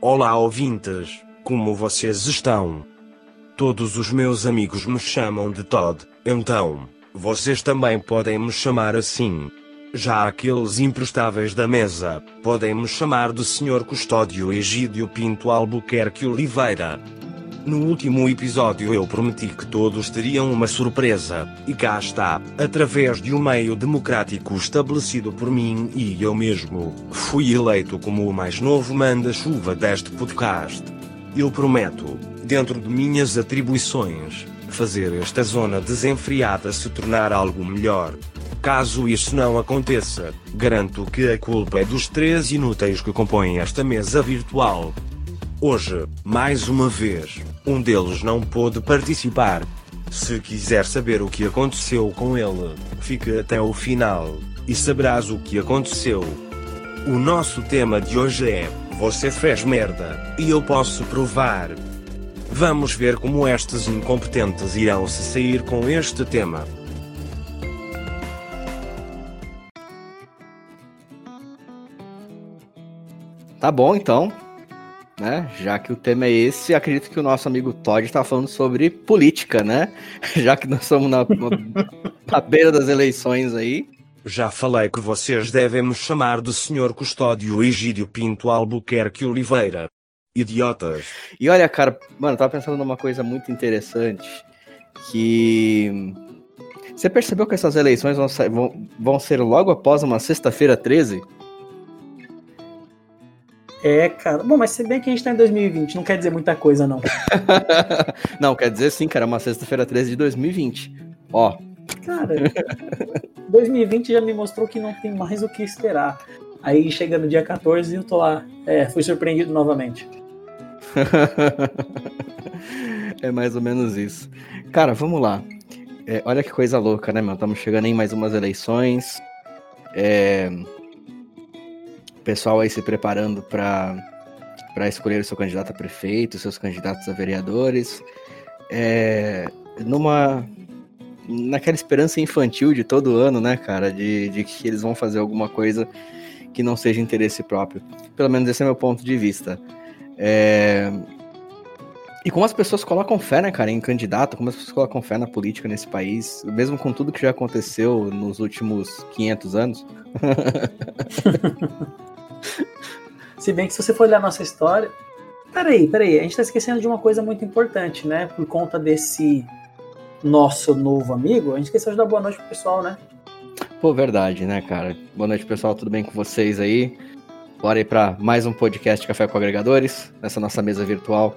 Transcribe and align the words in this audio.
Olá 0.00 0.36
ouvintes, 0.36 1.24
como 1.42 1.74
vocês 1.74 2.26
estão? 2.26 2.86
Todos 3.56 3.96
os 3.96 4.12
meus 4.12 4.46
amigos 4.46 4.86
me 4.86 4.96
chamam 4.96 5.50
de 5.50 5.64
Todd, 5.64 6.06
então, 6.24 6.88
vocês 7.12 7.62
também 7.62 7.98
podem 7.98 8.38
me 8.38 8.52
chamar 8.52 8.94
assim. 8.94 9.50
Já 9.92 10.28
aqueles 10.28 10.78
imprestáveis 10.78 11.52
da 11.52 11.66
mesa, 11.66 12.22
podem 12.44 12.76
me 12.76 12.86
chamar 12.86 13.32
de 13.32 13.44
Sr. 13.44 13.82
Custódio 13.84 14.52
Egídio 14.52 15.08
Pinto 15.08 15.50
Albuquerque 15.50 16.24
Oliveira. 16.28 17.00
No 17.68 17.84
último 17.84 18.26
episódio 18.30 18.94
eu 18.94 19.06
prometi 19.06 19.48
que 19.48 19.66
todos 19.66 20.08
teriam 20.08 20.50
uma 20.50 20.66
surpresa, 20.66 21.46
e 21.66 21.74
cá 21.74 21.98
está, 21.98 22.40
através 22.56 23.20
de 23.20 23.34
um 23.34 23.38
meio 23.38 23.76
democrático 23.76 24.56
estabelecido 24.56 25.30
por 25.30 25.50
mim 25.50 25.90
e 25.94 26.16
eu 26.22 26.34
mesmo, 26.34 26.94
fui 27.10 27.52
eleito 27.52 27.98
como 27.98 28.26
o 28.26 28.32
mais 28.32 28.58
novo 28.58 28.94
manda-chuva 28.94 29.74
deste 29.74 30.10
podcast. 30.12 30.82
Eu 31.36 31.50
prometo, 31.50 32.18
dentro 32.42 32.80
de 32.80 32.88
minhas 32.88 33.36
atribuições, 33.36 34.46
fazer 34.70 35.12
esta 35.20 35.42
zona 35.42 35.78
desenfreada 35.78 36.72
se 36.72 36.88
tornar 36.88 37.34
algo 37.34 37.62
melhor. 37.62 38.14
Caso 38.62 39.06
isso 39.06 39.36
não 39.36 39.58
aconteça, 39.58 40.32
garanto 40.54 41.04
que 41.04 41.30
a 41.30 41.36
culpa 41.36 41.80
é 41.80 41.84
dos 41.84 42.08
três 42.08 42.50
inúteis 42.50 43.02
que 43.02 43.12
compõem 43.12 43.58
esta 43.58 43.84
mesa 43.84 44.22
virtual. 44.22 44.94
Hoje, 45.60 46.06
mais 46.22 46.68
uma 46.68 46.88
vez, 46.88 47.40
um 47.68 47.82
deles 47.82 48.22
não 48.22 48.40
pôde 48.40 48.80
participar. 48.80 49.62
Se 50.10 50.40
quiser 50.40 50.86
saber 50.86 51.20
o 51.20 51.28
que 51.28 51.44
aconteceu 51.44 52.10
com 52.16 52.36
ele, 52.36 52.74
fique 52.98 53.38
até 53.38 53.60
o 53.60 53.74
final 53.74 54.38
e 54.66 54.74
saberás 54.74 55.30
o 55.30 55.38
que 55.38 55.58
aconteceu. 55.58 56.24
O 57.06 57.18
nosso 57.18 57.60
tema 57.62 58.00
de 58.00 58.18
hoje 58.18 58.50
é: 58.50 58.70
Você 58.98 59.30
fez 59.30 59.64
merda, 59.64 60.34
e 60.38 60.48
eu 60.48 60.62
posso 60.62 61.04
provar. 61.04 61.70
Vamos 62.50 62.94
ver 62.94 63.16
como 63.16 63.46
estes 63.46 63.86
incompetentes 63.86 64.74
irão 64.74 65.06
se 65.06 65.22
sair 65.22 65.62
com 65.62 65.86
este 65.88 66.24
tema. 66.24 66.66
Tá 73.60 73.70
bom 73.70 73.94
então 73.94 74.32
né? 75.20 75.50
Já 75.60 75.78
que 75.78 75.92
o 75.92 75.96
tema 75.96 76.26
é 76.26 76.30
esse, 76.30 76.74
acredito 76.74 77.10
que 77.10 77.18
o 77.18 77.22
nosso 77.22 77.48
amigo 77.48 77.72
Todd 77.72 78.04
está 78.04 78.22
falando 78.22 78.48
sobre 78.48 78.90
política, 78.90 79.62
né? 79.62 79.92
Já 80.36 80.56
que 80.56 80.66
nós 80.66 80.82
estamos 80.82 81.10
na, 81.10 81.26
na 82.26 82.40
beira 82.40 82.70
das 82.70 82.88
eleições 82.88 83.54
aí. 83.54 83.88
Já 84.24 84.50
falei 84.50 84.88
que 84.88 85.00
vocês 85.00 85.50
devem 85.50 85.82
me 85.82 85.94
chamar 85.94 86.40
de 86.40 86.52
Senhor 86.52 86.92
Custódio 86.92 87.62
Egídio 87.62 88.06
Pinto 88.06 88.50
Albuquerque 88.50 89.24
Oliveira. 89.24 89.88
Idiotas. 90.34 91.06
E 91.40 91.48
olha, 91.48 91.68
cara, 91.68 91.98
mano, 92.18 92.34
eu 92.34 92.38
tava 92.38 92.52
pensando 92.52 92.76
numa 92.76 92.96
coisa 92.96 93.22
muito 93.22 93.50
interessante. 93.50 94.28
Que. 95.10 96.14
Você 96.94 97.08
percebeu 97.08 97.46
que 97.46 97.54
essas 97.54 97.76
eleições 97.76 98.16
vão, 98.16 98.26
vão, 98.50 98.88
vão 98.98 99.20
ser 99.20 99.40
logo 99.40 99.70
após 99.70 100.02
uma 100.02 100.18
sexta-feira 100.18 100.76
13? 100.76 101.22
É, 103.82 104.08
cara. 104.08 104.42
Bom, 104.42 104.56
mas 104.56 104.70
se 104.70 104.86
bem 104.86 105.00
que 105.00 105.08
a 105.08 105.12
gente 105.12 105.22
tá 105.22 105.30
em 105.30 105.36
2020, 105.36 105.94
não 105.94 106.02
quer 106.02 106.16
dizer 106.16 106.30
muita 106.30 106.56
coisa, 106.56 106.86
não. 106.86 107.00
não, 108.40 108.54
quer 108.54 108.70
dizer 108.70 108.90
sim, 108.90 109.06
cara, 109.06 109.26
uma 109.26 109.38
sexta-feira 109.38 109.86
13 109.86 110.10
de 110.10 110.16
2020. 110.16 110.92
Ó. 111.32 111.56
Cara, 112.04 112.34
2020 113.48 114.12
já 114.12 114.20
me 114.20 114.34
mostrou 114.34 114.66
que 114.66 114.80
não 114.80 114.92
tem 114.94 115.14
mais 115.14 115.42
o 115.42 115.48
que 115.48 115.62
esperar. 115.62 116.18
Aí 116.62 116.90
chega 116.90 117.18
no 117.18 117.28
dia 117.28 117.42
14 117.42 117.92
e 117.92 117.96
eu 117.96 118.04
tô 118.04 118.16
lá. 118.16 118.44
É, 118.66 118.86
fui 118.86 119.02
surpreendido 119.02 119.52
novamente. 119.52 120.08
é 123.22 123.30
mais 123.30 123.54
ou 123.54 123.62
menos 123.62 123.96
isso. 123.96 124.28
Cara, 124.72 124.92
vamos 124.92 125.20
lá. 125.20 125.42
É, 126.06 126.22
olha 126.24 126.42
que 126.42 126.50
coisa 126.50 126.78
louca, 126.78 127.12
né, 127.12 127.20
meu? 127.20 127.34
Estamos 127.34 127.58
chegando 127.58 127.86
em 127.86 127.94
mais 127.94 128.12
umas 128.12 128.34
eleições. 128.34 129.20
É, 129.94 130.50
pessoal 132.18 132.60
aí 132.60 132.70
se 132.70 132.82
preparando 132.82 133.42
para 133.42 134.88
escolher 134.88 135.20
o 135.20 135.24
seu 135.24 135.36
candidato 135.36 135.70
a 135.70 135.74
prefeito, 135.74 136.38
seus 136.38 136.58
candidatos 136.58 137.08
a 137.08 137.12
vereadores, 137.12 138.02
é, 138.70 139.46
numa 139.80 140.46
naquela 141.28 141.74
esperança 141.74 142.20
infantil 142.20 142.72
de 142.72 142.82
todo 142.82 143.16
ano, 143.16 143.40
né, 143.40 143.56
cara, 143.56 143.92
de, 143.92 144.30
de 144.30 144.44
que 144.44 144.66
eles 144.66 144.80
vão 144.80 144.94
fazer 144.94 145.18
alguma 145.18 145.48
coisa 145.48 145.86
que 146.54 146.62
não 146.62 146.74
seja 146.74 147.00
interesse 147.00 147.42
próprio. 147.42 147.82
Pelo 148.16 148.30
menos 148.30 148.48
esse 148.48 148.62
é 148.62 148.66
meu 148.66 148.74
ponto 148.74 149.04
de 149.04 149.16
vista. 149.16 149.60
É... 150.16 150.90
E 152.24 152.30
como 152.30 152.44
as 152.44 152.52
pessoas 152.52 152.82
colocam 152.84 153.18
fé, 153.18 153.40
né, 153.40 153.50
cara, 153.50 153.70
em 153.70 153.80
candidato, 153.80 154.36
como 154.36 154.48
as 154.48 154.56
pessoas 154.56 154.72
colocam 154.72 155.00
fé 155.00 155.16
na 155.16 155.26
política 155.26 155.68
nesse 155.68 155.86
país, 155.86 156.42
mesmo 156.44 156.76
com 156.76 156.92
tudo 156.92 157.12
que 157.12 157.22
já 157.22 157.30
aconteceu 157.30 158.06
nos 158.06 158.40
últimos 158.40 159.06
500 159.12 159.54
anos. 159.54 159.86
Se 163.38 163.52
bem 163.52 163.68
que 163.68 163.72
se 163.72 163.82
você 163.82 163.94
for 163.94 164.04
olhar 164.04 164.18
a 164.18 164.20
nossa 164.20 164.42
história. 164.42 164.90
Peraí, 165.52 165.86
peraí, 165.86 166.18
a 166.18 166.22
gente 166.22 166.36
tá 166.36 166.42
esquecendo 166.42 166.80
de 166.80 166.86
uma 166.86 166.98
coisa 166.98 167.22
muito 167.22 167.44
importante, 167.44 168.06
né? 168.06 168.26
Por 168.26 168.44
conta 168.46 168.78
desse 168.78 169.46
nosso 170.22 170.74
novo 170.74 171.14
amigo, 171.14 171.54
a 171.54 171.56
gente 171.56 171.66
esqueceu 171.66 171.92
de 171.92 171.98
dar 171.98 172.04
boa 172.04 172.20
noite 172.20 172.36
pro 172.36 172.48
pessoal, 172.48 172.82
né? 172.82 172.98
Pô, 173.80 173.94
verdade, 173.94 174.44
né, 174.44 174.60
cara? 174.60 174.96
Boa 175.14 175.28
noite, 175.28 175.46
pessoal, 175.46 175.74
tudo 175.74 175.90
bem 175.90 176.02
com 176.02 176.10
vocês 176.10 176.58
aí? 176.58 176.98
Bora 177.60 177.78
aí 177.78 177.84
pra 177.84 178.16
mais 178.18 178.44
um 178.44 178.52
podcast 178.52 179.06
Café 179.06 179.26
com 179.26 179.38
Agregadores, 179.38 180.12
nessa 180.20 180.38
nossa 180.40 180.60
mesa 180.60 180.84
virtual, 180.84 181.34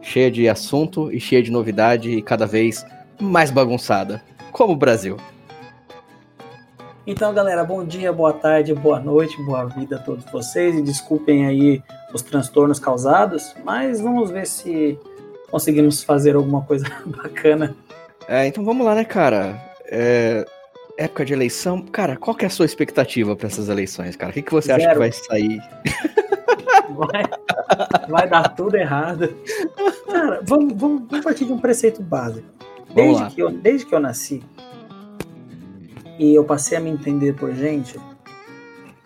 cheia 0.00 0.30
de 0.30 0.48
assunto 0.48 1.12
e 1.12 1.20
cheia 1.20 1.42
de 1.42 1.50
novidade 1.50 2.10
e 2.10 2.22
cada 2.22 2.46
vez 2.46 2.84
mais 3.20 3.50
bagunçada, 3.50 4.22
como 4.52 4.72
o 4.72 4.76
Brasil. 4.76 5.16
Então, 7.06 7.32
galera, 7.32 7.64
bom 7.64 7.84
dia, 7.84 8.12
boa 8.12 8.34
tarde, 8.34 8.74
boa 8.74 9.00
noite, 9.00 9.40
boa 9.42 9.64
vida 9.64 9.96
a 9.96 9.98
todos 9.98 10.24
vocês 10.30 10.76
e 10.76 10.82
desculpem 10.82 11.46
aí 11.46 11.82
os 12.12 12.20
transtornos 12.20 12.78
causados, 12.78 13.54
mas 13.64 14.00
vamos 14.00 14.30
ver 14.30 14.46
se 14.46 14.98
conseguimos 15.50 16.02
fazer 16.02 16.36
alguma 16.36 16.62
coisa 16.62 16.84
bacana. 17.06 17.74
É, 18.28 18.46
então 18.46 18.62
vamos 18.62 18.84
lá, 18.84 18.94
né, 18.94 19.04
cara? 19.04 19.58
É, 19.86 20.44
época 20.98 21.24
de 21.24 21.32
eleição, 21.32 21.80
cara, 21.80 22.14
qual 22.16 22.36
que 22.36 22.44
é 22.44 22.48
a 22.48 22.50
sua 22.50 22.66
expectativa 22.66 23.34
para 23.34 23.46
essas 23.46 23.70
eleições, 23.70 24.14
cara? 24.14 24.30
O 24.30 24.34
que, 24.34 24.42
que 24.42 24.52
você 24.52 24.66
Zero. 24.66 24.82
acha 24.82 24.92
que 24.92 24.98
vai 24.98 25.12
sair? 25.12 25.62
Vai, 26.90 27.24
vai 28.08 28.28
dar 28.28 28.48
tudo 28.54 28.76
errado. 28.76 29.34
Cara, 30.10 30.40
vamos, 30.44 30.74
vamos, 30.74 31.02
vamos 31.08 31.24
partir 31.24 31.44
de 31.44 31.52
um 31.52 31.58
preceito 31.58 32.02
básico. 32.02 32.46
Desde 32.94 33.26
que, 33.34 33.42
eu, 33.42 33.50
desde 33.50 33.86
que 33.86 33.94
eu 33.94 34.00
nasci, 34.00 34.42
e 36.18 36.34
eu 36.34 36.44
passei 36.44 36.78
a 36.78 36.80
me 36.80 36.90
entender 36.90 37.34
por 37.34 37.54
gente, 37.54 37.98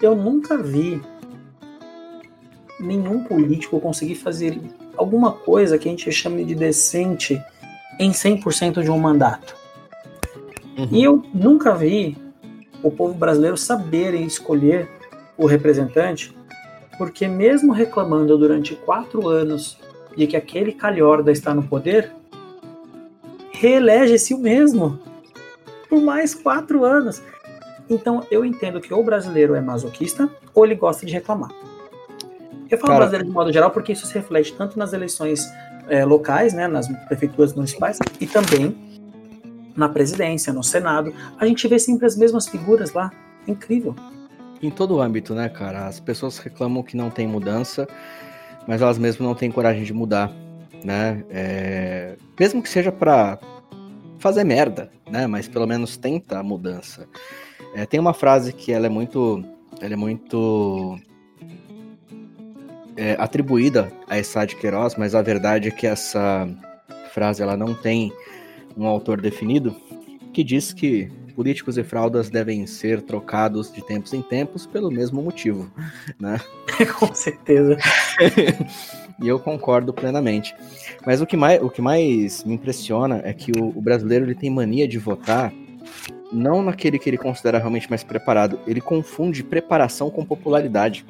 eu 0.00 0.14
nunca 0.14 0.56
vi 0.56 1.02
nenhum 2.80 3.24
político 3.24 3.80
conseguir 3.80 4.14
fazer 4.14 4.60
alguma 4.96 5.32
coisa 5.32 5.78
que 5.78 5.88
a 5.88 5.90
gente 5.90 6.10
chame 6.10 6.44
de 6.44 6.54
decente 6.54 7.40
em 7.98 8.10
100% 8.10 8.82
de 8.82 8.90
um 8.90 8.98
mandato. 8.98 9.56
Uhum. 10.76 10.88
E 10.90 11.04
eu 11.04 11.22
nunca 11.34 11.74
vi 11.74 12.16
o 12.82 12.90
povo 12.90 13.14
brasileiro 13.14 13.56
saberem 13.56 14.24
escolher 14.24 14.88
o 15.36 15.46
representante, 15.46 16.34
porque 16.98 17.26
mesmo 17.26 17.72
reclamando 17.72 18.36
durante 18.36 18.74
quatro 18.74 19.28
anos 19.28 19.78
de 20.16 20.26
que 20.26 20.36
aquele 20.36 20.72
calhorda 20.72 21.32
está 21.32 21.54
no 21.54 21.62
poder, 21.62 22.12
reelege-se 23.52 24.34
o 24.34 24.38
mesmo 24.38 24.98
por 25.88 26.00
mais 26.00 26.34
quatro 26.34 26.84
anos. 26.84 27.22
Então 27.88 28.26
eu 28.30 28.44
entendo 28.44 28.80
que 28.80 28.92
ou 28.92 29.00
o 29.00 29.04
brasileiro 29.04 29.54
é 29.54 29.60
masoquista 29.60 30.28
ou 30.54 30.64
ele 30.64 30.74
gosta 30.74 31.04
de 31.06 31.12
reclamar. 31.12 31.50
Eu 32.70 32.78
falo 32.78 32.92
Cara, 32.92 32.96
brasileiro 33.00 33.26
de 33.26 33.32
modo 33.32 33.52
geral 33.52 33.70
porque 33.70 33.92
isso 33.92 34.06
se 34.06 34.14
reflete 34.14 34.54
tanto 34.54 34.78
nas 34.78 34.92
eleições 34.92 35.46
é, 35.88 36.04
locais, 36.04 36.54
né, 36.54 36.66
nas 36.66 36.88
prefeituras 37.06 37.52
municipais, 37.54 37.98
e 38.20 38.26
também 38.26 38.74
na 39.76 39.88
presidência, 39.88 40.52
no 40.52 40.62
Senado. 40.62 41.14
A 41.38 41.46
gente 41.46 41.66
vê 41.66 41.78
sempre 41.78 42.06
as 42.06 42.16
mesmas 42.16 42.48
figuras 42.48 42.92
lá. 42.92 43.10
É 43.46 43.50
incrível. 43.50 43.94
Em 44.62 44.70
todo 44.70 44.94
o 44.94 45.00
âmbito, 45.02 45.34
né, 45.34 45.48
cara? 45.48 45.86
As 45.86 45.98
pessoas 45.98 46.38
reclamam 46.38 46.84
que 46.84 46.96
não 46.96 47.10
tem 47.10 47.26
mudança, 47.26 47.88
mas 48.66 48.80
elas 48.80 48.96
mesmas 48.96 49.26
não 49.26 49.34
têm 49.34 49.50
coragem 49.50 49.82
de 49.82 49.92
mudar, 49.92 50.32
né? 50.84 51.24
É... 51.28 52.16
Mesmo 52.38 52.62
que 52.62 52.68
seja 52.68 52.92
para 52.92 53.40
fazer 54.20 54.44
merda, 54.44 54.88
né? 55.10 55.26
Mas 55.26 55.48
pelo 55.48 55.66
menos 55.66 55.96
tenta 55.96 56.38
a 56.38 56.42
mudança. 56.44 57.08
É, 57.74 57.84
tem 57.84 57.98
uma 57.98 58.14
frase 58.14 58.52
que 58.52 58.70
ela 58.70 58.86
é 58.86 58.88
muito, 58.88 59.44
ela 59.80 59.94
é 59.94 59.96
muito 59.96 60.96
é, 62.96 63.16
atribuída 63.18 63.92
a 64.08 64.16
Essá 64.16 64.44
de 64.44 64.54
Queiroz, 64.54 64.94
mas 64.94 65.14
a 65.14 65.22
verdade 65.22 65.68
é 65.68 65.70
que 65.72 65.88
essa 65.88 66.48
frase 67.12 67.42
ela 67.42 67.56
não 67.56 67.74
tem 67.74 68.12
um 68.76 68.86
autor 68.86 69.20
definido, 69.20 69.74
que 70.32 70.44
diz 70.44 70.72
que 70.72 71.10
políticos 71.32 71.78
e 71.78 71.82
fraldas 71.82 72.30
devem 72.30 72.66
ser 72.66 73.02
trocados 73.02 73.72
de 73.72 73.84
tempos 73.84 74.12
em 74.12 74.22
tempos 74.22 74.66
pelo 74.66 74.90
mesmo 74.90 75.22
motivo, 75.22 75.70
né? 76.18 76.40
Com 76.98 77.14
certeza. 77.14 77.76
e 79.20 79.28
eu 79.28 79.38
concordo 79.38 79.92
plenamente. 79.92 80.54
Mas 81.04 81.20
o 81.20 81.26
que 81.26 81.36
mais, 81.36 81.62
o 81.62 81.68
que 81.68 81.82
mais 81.82 82.44
me 82.44 82.54
impressiona 82.54 83.20
é 83.24 83.32
que 83.32 83.52
o, 83.52 83.76
o 83.76 83.80
brasileiro 83.80 84.24
ele 84.24 84.34
tem 84.34 84.50
mania 84.50 84.86
de 84.86 84.98
votar 84.98 85.52
não 86.32 86.62
naquele 86.62 86.98
que 86.98 87.10
ele 87.10 87.18
considera 87.18 87.58
realmente 87.58 87.88
mais 87.90 88.02
preparado. 88.02 88.58
Ele 88.66 88.80
confunde 88.80 89.44
preparação 89.44 90.10
com 90.10 90.24
popularidade. 90.24 91.04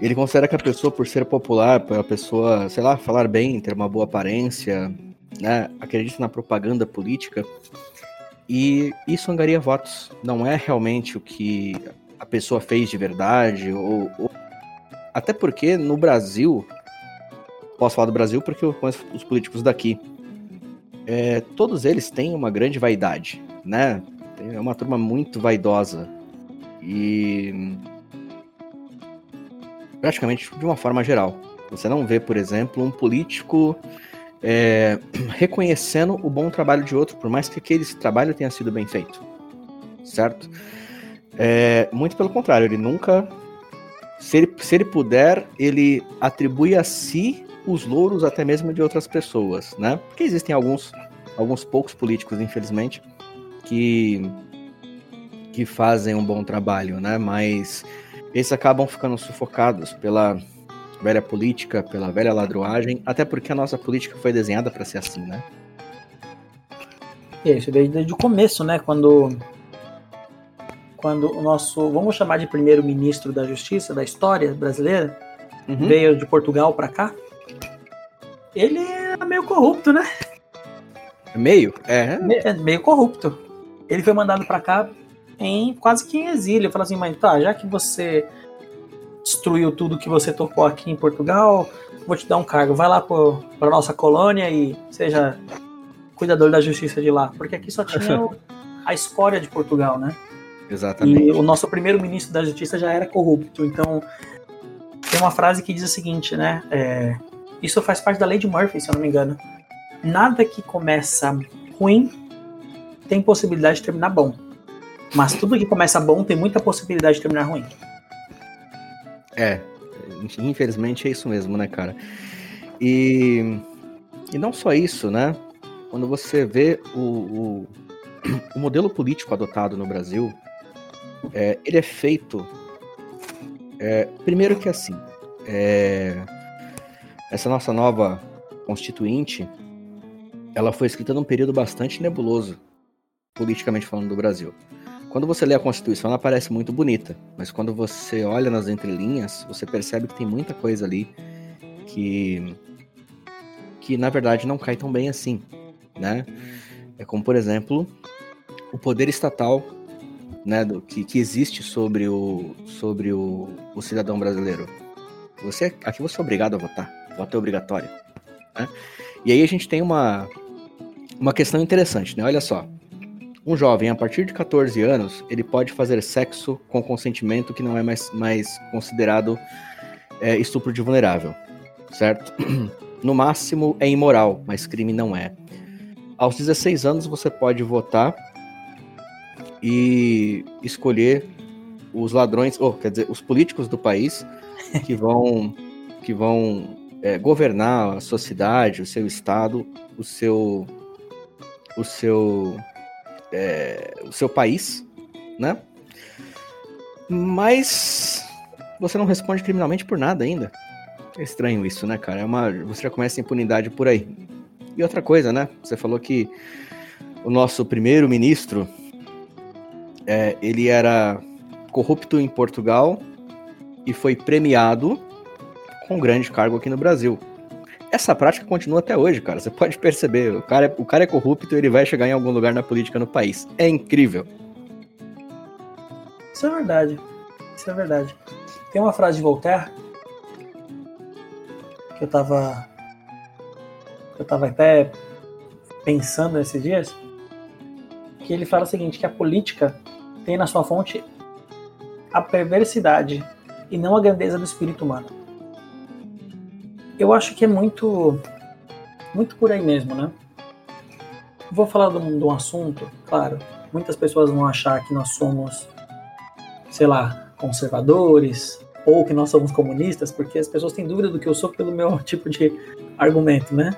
Ele 0.00 0.14
considera 0.14 0.48
que 0.48 0.56
a 0.56 0.58
pessoa, 0.58 0.90
por 0.90 1.06
ser 1.06 1.24
popular, 1.24 1.84
a 1.92 2.04
pessoa, 2.04 2.68
sei 2.68 2.82
lá, 2.82 2.96
falar 2.96 3.28
bem, 3.28 3.60
ter 3.60 3.72
uma 3.72 3.88
boa 3.88 4.04
aparência, 4.04 4.92
né, 5.40 5.70
acredita 5.80 6.20
na 6.20 6.28
propaganda 6.28 6.84
política, 6.84 7.44
e 8.48 8.92
isso 9.06 9.30
angaria 9.30 9.58
votos. 9.58 10.10
Não 10.22 10.46
é 10.46 10.56
realmente 10.56 11.16
o 11.16 11.20
que 11.20 11.74
a 12.18 12.26
pessoa 12.26 12.60
fez 12.60 12.90
de 12.90 12.96
verdade, 12.96 13.72
ou, 13.72 14.10
ou... 14.18 14.30
até 15.12 15.32
porque 15.32 15.76
no 15.76 15.96
Brasil, 15.96 16.66
posso 17.78 17.96
falar 17.96 18.06
do 18.06 18.12
Brasil 18.12 18.40
porque 18.40 18.64
eu 18.64 18.72
conheço 18.72 19.04
os 19.12 19.24
políticos 19.24 19.62
daqui, 19.62 19.98
é, 21.06 21.40
todos 21.40 21.84
eles 21.84 22.10
têm 22.10 22.34
uma 22.34 22.50
grande 22.50 22.78
vaidade, 22.78 23.42
né? 23.64 24.02
É 24.52 24.58
uma 24.58 24.74
turma 24.74 24.96
muito 24.96 25.38
vaidosa. 25.38 26.08
E 26.82 27.76
praticamente 30.00 30.50
de 30.58 30.64
uma 30.64 30.76
forma 30.76 31.02
geral. 31.02 31.34
Você 31.70 31.88
não 31.88 32.06
vê, 32.06 32.20
por 32.20 32.36
exemplo, 32.36 32.84
um 32.84 32.90
político 32.90 33.74
é, 34.44 34.98
reconhecendo 35.34 36.20
o 36.22 36.28
bom 36.28 36.50
trabalho 36.50 36.84
de 36.84 36.94
outro, 36.94 37.16
por 37.16 37.30
mais 37.30 37.48
que 37.48 37.58
aquele 37.58 37.84
trabalho 37.86 38.34
tenha 38.34 38.50
sido 38.50 38.70
bem 38.70 38.86
feito. 38.86 39.20
Certo? 40.04 40.48
É, 41.36 41.88
muito 41.90 42.14
pelo 42.16 42.28
contrário, 42.28 42.66
ele 42.66 42.76
nunca. 42.76 43.26
Se 44.20 44.36
ele, 44.36 44.54
se 44.58 44.74
ele 44.74 44.84
puder, 44.84 45.46
ele 45.58 46.02
atribui 46.20 46.76
a 46.76 46.84
si 46.84 47.44
os 47.66 47.86
louros 47.86 48.22
até 48.22 48.44
mesmo 48.44 48.72
de 48.72 48.82
outras 48.82 49.06
pessoas, 49.06 49.74
né? 49.78 49.98
Porque 50.08 50.22
existem 50.22 50.54
alguns, 50.54 50.92
alguns 51.36 51.64
poucos 51.64 51.94
políticos, 51.94 52.40
infelizmente, 52.40 53.02
que, 53.64 54.30
que 55.52 55.64
fazem 55.64 56.14
um 56.14 56.24
bom 56.24 56.44
trabalho, 56.44 57.00
né? 57.00 57.18
Mas 57.18 57.84
esses 58.34 58.52
acabam 58.52 58.86
ficando 58.86 59.16
sufocados 59.18 59.92
pela 59.94 60.38
velha 61.02 61.22
política, 61.22 61.82
pela 61.82 62.10
velha 62.10 62.32
ladroagem, 62.32 63.02
até 63.04 63.24
porque 63.24 63.52
a 63.52 63.54
nossa 63.54 63.76
política 63.76 64.16
foi 64.16 64.32
desenhada 64.32 64.70
para 64.70 64.84
ser 64.84 64.98
assim, 64.98 65.20
né? 65.20 65.42
É, 67.44 67.52
isso 67.52 67.70
desde, 67.70 67.92
desde 67.92 68.12
o 68.12 68.16
começo, 68.16 68.64
né? 68.64 68.78
Quando, 68.78 69.36
quando 70.96 71.30
o 71.36 71.42
nosso, 71.42 71.90
vamos 71.90 72.16
chamar 72.16 72.38
de 72.38 72.46
primeiro-ministro 72.46 73.32
da 73.32 73.44
Justiça 73.44 73.92
da 73.92 74.02
história 74.02 74.54
brasileira, 74.54 75.18
uhum. 75.68 75.86
veio 75.86 76.16
de 76.16 76.24
Portugal 76.24 76.72
para 76.72 76.88
cá, 76.88 77.14
ele 78.54 78.78
é 78.78 79.24
meio 79.24 79.44
corrupto, 79.44 79.92
né? 79.92 80.08
Meio? 81.34 81.74
É. 81.86 82.18
é 82.44 82.52
meio 82.52 82.80
corrupto. 82.80 83.36
Ele 83.88 84.02
foi 84.02 84.12
mandado 84.12 84.46
para 84.46 84.60
cá 84.60 84.88
em 85.38 85.74
quase 85.74 86.06
que 86.06 86.16
em 86.16 86.28
exílio. 86.28 86.70
Falou 86.70 86.84
assim, 86.84 86.96
mas 86.96 87.16
tá, 87.16 87.40
já 87.40 87.52
que 87.52 87.66
você 87.66 88.26
destruiu 89.24 89.72
tudo 89.72 89.98
que 89.98 90.08
você 90.08 90.32
tocou 90.32 90.66
aqui 90.66 90.90
em 90.90 90.96
Portugal, 90.96 91.68
vou 92.06 92.16
te 92.16 92.28
dar 92.28 92.36
um 92.36 92.44
cargo. 92.44 92.74
Vai 92.74 92.88
lá 92.88 93.00
para 93.00 93.70
nossa 93.70 93.94
colônia 93.94 94.50
e 94.50 94.76
seja 94.90 95.38
cuidador 96.14 96.50
da 96.50 96.60
justiça 96.60 97.00
de 97.00 97.10
lá. 97.10 97.32
Porque 97.36 97.56
aqui 97.56 97.70
só 97.70 97.82
tinha 97.84 98.28
a 98.84 98.92
escória 98.92 99.40
de 99.40 99.48
Portugal, 99.48 99.98
né? 99.98 100.14
Exatamente. 100.70 101.22
E 101.22 101.30
o 101.30 101.42
nosso 101.42 101.66
primeiro 101.68 102.00
ministro 102.00 102.32
da 102.32 102.44
justiça 102.44 102.78
já 102.78 102.92
era 102.92 103.06
corrupto. 103.06 103.64
Então, 103.64 104.02
tem 105.10 105.20
uma 105.20 105.30
frase 105.30 105.62
que 105.62 105.72
diz 105.72 105.82
o 105.84 105.88
seguinte, 105.88 106.36
né? 106.36 106.62
É, 106.70 107.16
isso 107.62 107.80
faz 107.80 108.00
parte 108.00 108.18
da 108.18 108.26
lei 108.26 108.38
de 108.38 108.46
Murphy, 108.46 108.80
se 108.80 108.90
eu 108.90 108.94
não 108.94 109.00
me 109.00 109.08
engano. 109.08 109.36
Nada 110.02 110.44
que 110.44 110.60
começa 110.60 111.38
ruim 111.78 112.10
tem 113.08 113.22
possibilidade 113.22 113.78
de 113.78 113.84
terminar 113.84 114.10
bom. 114.10 114.34
Mas 115.14 115.34
tudo 115.34 115.58
que 115.58 115.66
começa 115.66 116.00
bom 116.00 116.24
tem 116.24 116.36
muita 116.36 116.60
possibilidade 116.60 117.16
de 117.16 117.22
terminar 117.22 117.44
ruim. 117.44 117.64
É, 119.36 119.60
infelizmente 120.38 121.08
é 121.08 121.10
isso 121.10 121.28
mesmo, 121.28 121.56
né, 121.56 121.66
cara? 121.66 121.96
E, 122.80 123.58
e 124.32 124.38
não 124.38 124.52
só 124.52 124.72
isso, 124.72 125.10
né? 125.10 125.34
Quando 125.90 126.06
você 126.06 126.44
vê 126.44 126.80
o, 126.94 127.00
o, 127.00 127.68
o 128.56 128.58
modelo 128.58 128.90
político 128.90 129.32
adotado 129.32 129.76
no 129.76 129.86
Brasil, 129.86 130.32
é, 131.32 131.58
ele 131.64 131.78
é 131.78 131.82
feito. 131.82 132.46
É, 133.78 134.06
primeiro 134.24 134.56
que 134.56 134.68
assim, 134.68 134.94
é, 135.46 136.16
essa 137.30 137.48
nossa 137.48 137.72
nova 137.72 138.20
constituinte, 138.66 139.48
ela 140.54 140.72
foi 140.72 140.86
escrita 140.86 141.12
num 141.12 141.24
período 141.24 141.52
bastante 141.52 142.02
nebuloso, 142.02 142.58
politicamente 143.34 143.86
falando, 143.86 144.08
do 144.08 144.16
Brasil. 144.16 144.54
Quando 145.14 145.28
você 145.28 145.46
lê 145.46 145.54
a 145.54 145.60
Constituição, 145.60 146.10
ela 146.10 146.18
parece 146.18 146.52
muito 146.52 146.72
bonita, 146.72 147.16
mas 147.38 147.52
quando 147.52 147.72
você 147.72 148.24
olha 148.24 148.50
nas 148.50 148.66
entrelinhas, 148.66 149.46
você 149.46 149.64
percebe 149.64 150.08
que 150.08 150.16
tem 150.16 150.26
muita 150.26 150.52
coisa 150.52 150.84
ali 150.84 151.08
que 151.86 152.56
que 153.80 153.96
na 153.96 154.10
verdade 154.10 154.44
não 154.44 154.58
cai 154.58 154.74
tão 154.74 154.90
bem 154.90 155.08
assim, 155.08 155.40
né? 155.96 156.26
É 156.98 157.04
como, 157.04 157.22
por 157.22 157.36
exemplo, 157.36 157.86
o 158.72 158.76
poder 158.76 159.08
estatal, 159.08 159.62
né, 160.44 160.64
do, 160.64 160.80
que, 160.80 161.04
que 161.04 161.20
existe 161.20 161.62
sobre 161.62 162.08
o 162.08 162.56
sobre 162.66 163.12
o, 163.12 163.50
o 163.72 163.80
cidadão 163.80 164.18
brasileiro. 164.18 164.68
Você 165.44 165.72
aqui 165.84 166.02
você 166.02 166.20
é 166.20 166.24
obrigado 166.24 166.56
a 166.56 166.58
votar 166.58 166.92
voto 167.16 167.36
é 167.36 167.38
obrigatório. 167.38 167.88
Né? 168.58 168.68
E 169.24 169.30
aí 169.30 169.44
a 169.44 169.46
gente 169.46 169.68
tem 169.68 169.80
uma, 169.80 170.28
uma 171.20 171.32
questão 171.32 171.62
interessante, 171.62 172.16
né? 172.16 172.24
Olha 172.24 172.40
só. 172.40 172.66
Um 173.46 173.56
jovem, 173.56 173.90
a 173.90 173.94
partir 173.94 174.24
de 174.24 174.32
14 174.32 174.80
anos, 174.80 175.22
ele 175.28 175.44
pode 175.44 175.70
fazer 175.72 176.02
sexo 176.02 176.58
com 176.68 176.82
consentimento 176.82 177.52
que 177.52 177.62
não 177.62 177.76
é 177.76 177.82
mais, 177.82 178.10
mais 178.14 178.58
considerado 178.70 179.38
é, 180.20 180.36
estupro 180.36 180.72
de 180.72 180.80
vulnerável, 180.80 181.34
certo? 181.92 182.32
No 183.04 183.14
máximo 183.14 183.76
é 183.80 183.86
imoral, 183.86 184.42
mas 184.46 184.66
crime 184.66 184.90
não 184.90 185.14
é. 185.14 185.34
Aos 186.16 186.38
16 186.38 186.86
anos 186.86 187.06
você 187.06 187.28
pode 187.28 187.62
votar 187.62 188.16
e 189.62 190.42
escolher 190.62 191.26
os 191.92 192.12
ladrões, 192.12 192.58
ou 192.58 192.72
quer 192.72 192.90
dizer, 192.90 193.06
os 193.10 193.20
políticos 193.20 193.68
do 193.68 193.76
país 193.76 194.26
que 194.86 194.94
vão 194.94 195.54
que 196.02 196.14
vão 196.14 196.78
é, 197.02 197.18
governar 197.18 197.98
a 197.98 198.00
sua 198.00 198.16
cidade, 198.18 198.80
o 198.80 198.86
seu 198.86 199.06
estado, 199.06 199.66
o 199.98 200.02
seu 200.02 200.66
o 201.76 201.84
seu 201.84 202.56
é, 203.32 203.94
o 204.02 204.12
seu 204.12 204.28
país, 204.28 204.84
né? 205.38 205.56
Mas 207.08 208.24
você 208.80 208.98
não 208.98 209.04
responde 209.04 209.42
criminalmente 209.42 209.84
por 209.84 209.98
nada 209.98 210.24
ainda. 210.24 210.50
É 211.18 211.22
estranho 211.22 211.64
isso, 211.64 211.86
né, 211.86 211.96
cara? 211.96 212.20
É 212.20 212.24
uma, 212.24 212.50
você 212.50 212.82
já 212.82 212.90
começa 212.90 213.20
a 213.20 213.22
impunidade 213.22 213.70
por 213.70 213.86
aí. 213.86 214.08
E 214.76 214.82
outra 214.82 215.00
coisa, 215.00 215.32
né? 215.32 215.48
Você 215.62 215.76
falou 215.76 215.98
que 215.98 216.28
o 217.24 217.30
nosso 217.30 217.64
primeiro-ministro 217.64 218.68
é, 220.06 220.36
ele 220.42 220.68
era 220.68 221.20
corrupto 221.70 222.20
em 222.20 222.28
Portugal 222.28 223.00
e 223.86 223.92
foi 223.92 224.16
premiado 224.16 225.00
com 225.86 225.96
um 225.96 226.00
grande 226.00 226.30
cargo 226.30 226.56
aqui 226.56 226.68
no 226.68 226.76
Brasil. 226.76 227.18
Essa 227.94 228.12
prática 228.12 228.44
continua 228.44 228.80
até 228.80 228.96
hoje, 228.96 229.20
cara. 229.20 229.38
Você 229.38 229.52
pode 229.52 229.78
perceber. 229.78 230.34
O 230.34 230.42
cara, 230.42 230.66
é, 230.66 230.74
o 230.76 230.84
cara 230.84 231.04
é 231.04 231.06
corrupto 231.06 231.54
e 231.54 231.58
ele 231.58 231.70
vai 231.70 231.86
chegar 231.86 232.08
em 232.08 232.12
algum 232.12 232.32
lugar 232.32 232.52
na 232.52 232.60
política 232.60 232.98
no 232.98 233.06
país. 233.06 233.46
É 233.56 233.68
incrível. 233.68 234.26
Isso 236.34 236.44
é 236.44 236.50
verdade. 236.50 236.98
Isso 237.56 237.70
é 237.70 237.72
verdade. 237.72 238.16
Tem 238.72 238.82
uma 238.82 238.92
frase 238.92 239.18
de 239.18 239.22
Voltaire 239.22 239.70
que 241.96 242.02
eu 242.02 242.08
tava. 242.08 242.68
Eu 244.18 244.24
tava 244.24 244.48
até 244.48 244.90
pensando 245.84 246.36
nesses 246.36 246.60
dias. 246.60 246.92
Que 248.18 248.32
ele 248.32 248.44
fala 248.44 248.64
o 248.64 248.66
seguinte: 248.66 248.98
que 248.98 249.06
a 249.06 249.10
política 249.10 249.80
tem 250.24 250.36
na 250.36 250.48
sua 250.48 250.64
fonte 250.64 251.04
a 252.12 252.20
perversidade 252.20 253.24
e 253.70 253.78
não 253.78 253.96
a 253.96 254.00
grandeza 254.00 254.36
do 254.36 254.42
espírito 254.42 254.84
humano 254.84 255.23
eu 256.98 257.12
acho 257.12 257.34
que 257.34 257.44
é 257.44 257.48
muito, 257.48 258.18
muito 259.14 259.36
por 259.36 259.50
aí 259.50 259.62
mesmo, 259.62 259.94
né? 259.94 260.10
Vou 261.50 261.66
falar 261.66 261.90
de 261.90 261.96
um, 261.98 262.18
de 262.18 262.24
um 262.24 262.30
assunto, 262.30 262.90
claro. 263.06 263.38
Muitas 263.72 263.96
pessoas 263.96 264.30
vão 264.30 264.46
achar 264.46 264.84
que 264.86 264.94
nós 264.94 265.14
somos, 265.14 265.68
sei 266.70 266.86
lá, 266.86 267.32
conservadores 267.36 268.64
ou 268.86 269.04
que 269.04 269.12
nós 269.12 269.30
somos 269.30 269.50
comunistas, 269.50 270.12
porque 270.12 270.38
as 270.38 270.48
pessoas 270.48 270.72
têm 270.72 270.86
dúvida 270.86 271.08
do 271.08 271.18
que 271.18 271.26
eu 271.26 271.34
sou 271.34 271.50
pelo 271.50 271.72
meu 271.72 271.98
tipo 272.04 272.28
de 272.28 272.52
argumento, 272.98 273.54
né? 273.54 273.76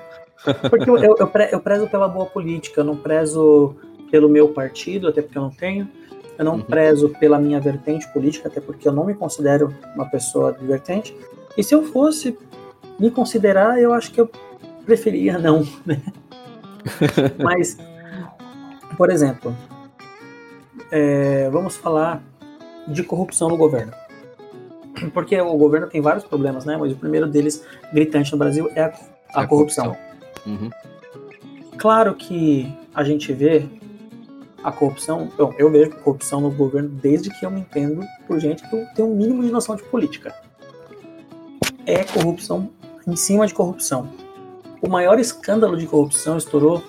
Porque 0.69 0.89
eu, 0.89 0.97
eu, 0.97 1.15
eu 1.51 1.59
prezo 1.59 1.87
pela 1.87 2.07
boa 2.07 2.25
política, 2.25 2.81
eu 2.81 2.85
não 2.85 2.95
prezo 2.95 3.75
pelo 4.11 4.29
meu 4.29 4.49
partido, 4.49 5.07
até 5.07 5.21
porque 5.21 5.37
eu 5.37 5.41
não 5.41 5.49
tenho. 5.49 5.89
Eu 6.37 6.45
não 6.45 6.53
Uhum. 6.53 6.61
prezo 6.61 7.09
pela 7.19 7.39
minha 7.39 7.59
vertente 7.59 8.07
política, 8.13 8.47
até 8.47 8.61
porque 8.61 8.87
eu 8.87 8.91
não 8.91 9.03
me 9.03 9.15
considero 9.15 9.73
uma 9.95 10.07
pessoa 10.07 10.53
de 10.53 10.63
vertente. 10.65 11.17
E 11.57 11.63
se 11.63 11.73
eu 11.73 11.83
fosse 11.83 12.37
me 12.99 13.11
considerar, 13.11 13.79
eu 13.79 13.93
acho 13.93 14.11
que 14.11 14.19
eu 14.19 14.29
preferia 14.85 15.37
não, 15.37 15.67
né? 15.85 16.01
Mas, 17.43 17.77
por 18.95 19.09
exemplo, 19.09 19.55
é, 20.91 21.49
vamos 21.49 21.75
falar 21.75 22.23
de 22.87 23.03
corrupção 23.03 23.49
no 23.49 23.57
governo. 23.57 23.91
Porque 25.13 25.39
o 25.39 25.57
governo 25.57 25.87
tem 25.87 26.01
vários 26.01 26.23
problemas, 26.23 26.65
né? 26.65 26.75
Mas 26.77 26.91
o 26.91 26.95
primeiro 26.95 27.27
deles, 27.27 27.63
gritante 27.93 28.31
no 28.31 28.37
Brasil, 28.37 28.71
é 28.73 28.83
a, 28.83 28.93
a 29.33 29.41
A 29.41 29.47
corrupção. 29.47 29.95
Uhum. 30.45 30.69
Claro 31.77 32.15
que 32.15 32.73
a 32.95 33.03
gente 33.03 33.31
vê 33.31 33.67
a 34.63 34.71
corrupção, 34.71 35.31
bom, 35.37 35.53
eu 35.57 35.69
vejo 35.69 35.91
corrupção 35.91 36.41
no 36.41 36.49
governo 36.49 36.89
desde 36.89 37.29
que 37.29 37.45
eu 37.45 37.51
me 37.51 37.61
entendo 37.61 38.03
por 38.25 38.39
gente 38.39 38.67
que 38.67 38.95
tem 38.95 39.05
um 39.05 39.15
mínimo 39.15 39.43
de 39.43 39.51
noção 39.51 39.75
de 39.75 39.83
política. 39.83 40.33
É 41.85 42.03
corrupção 42.03 42.71
em 43.07 43.15
cima 43.15 43.47
de 43.47 43.53
corrupção. 43.53 44.09
O 44.81 44.89
maior 44.89 45.19
escândalo 45.19 45.77
de 45.77 45.87
corrupção 45.87 46.37
estourou 46.37 46.83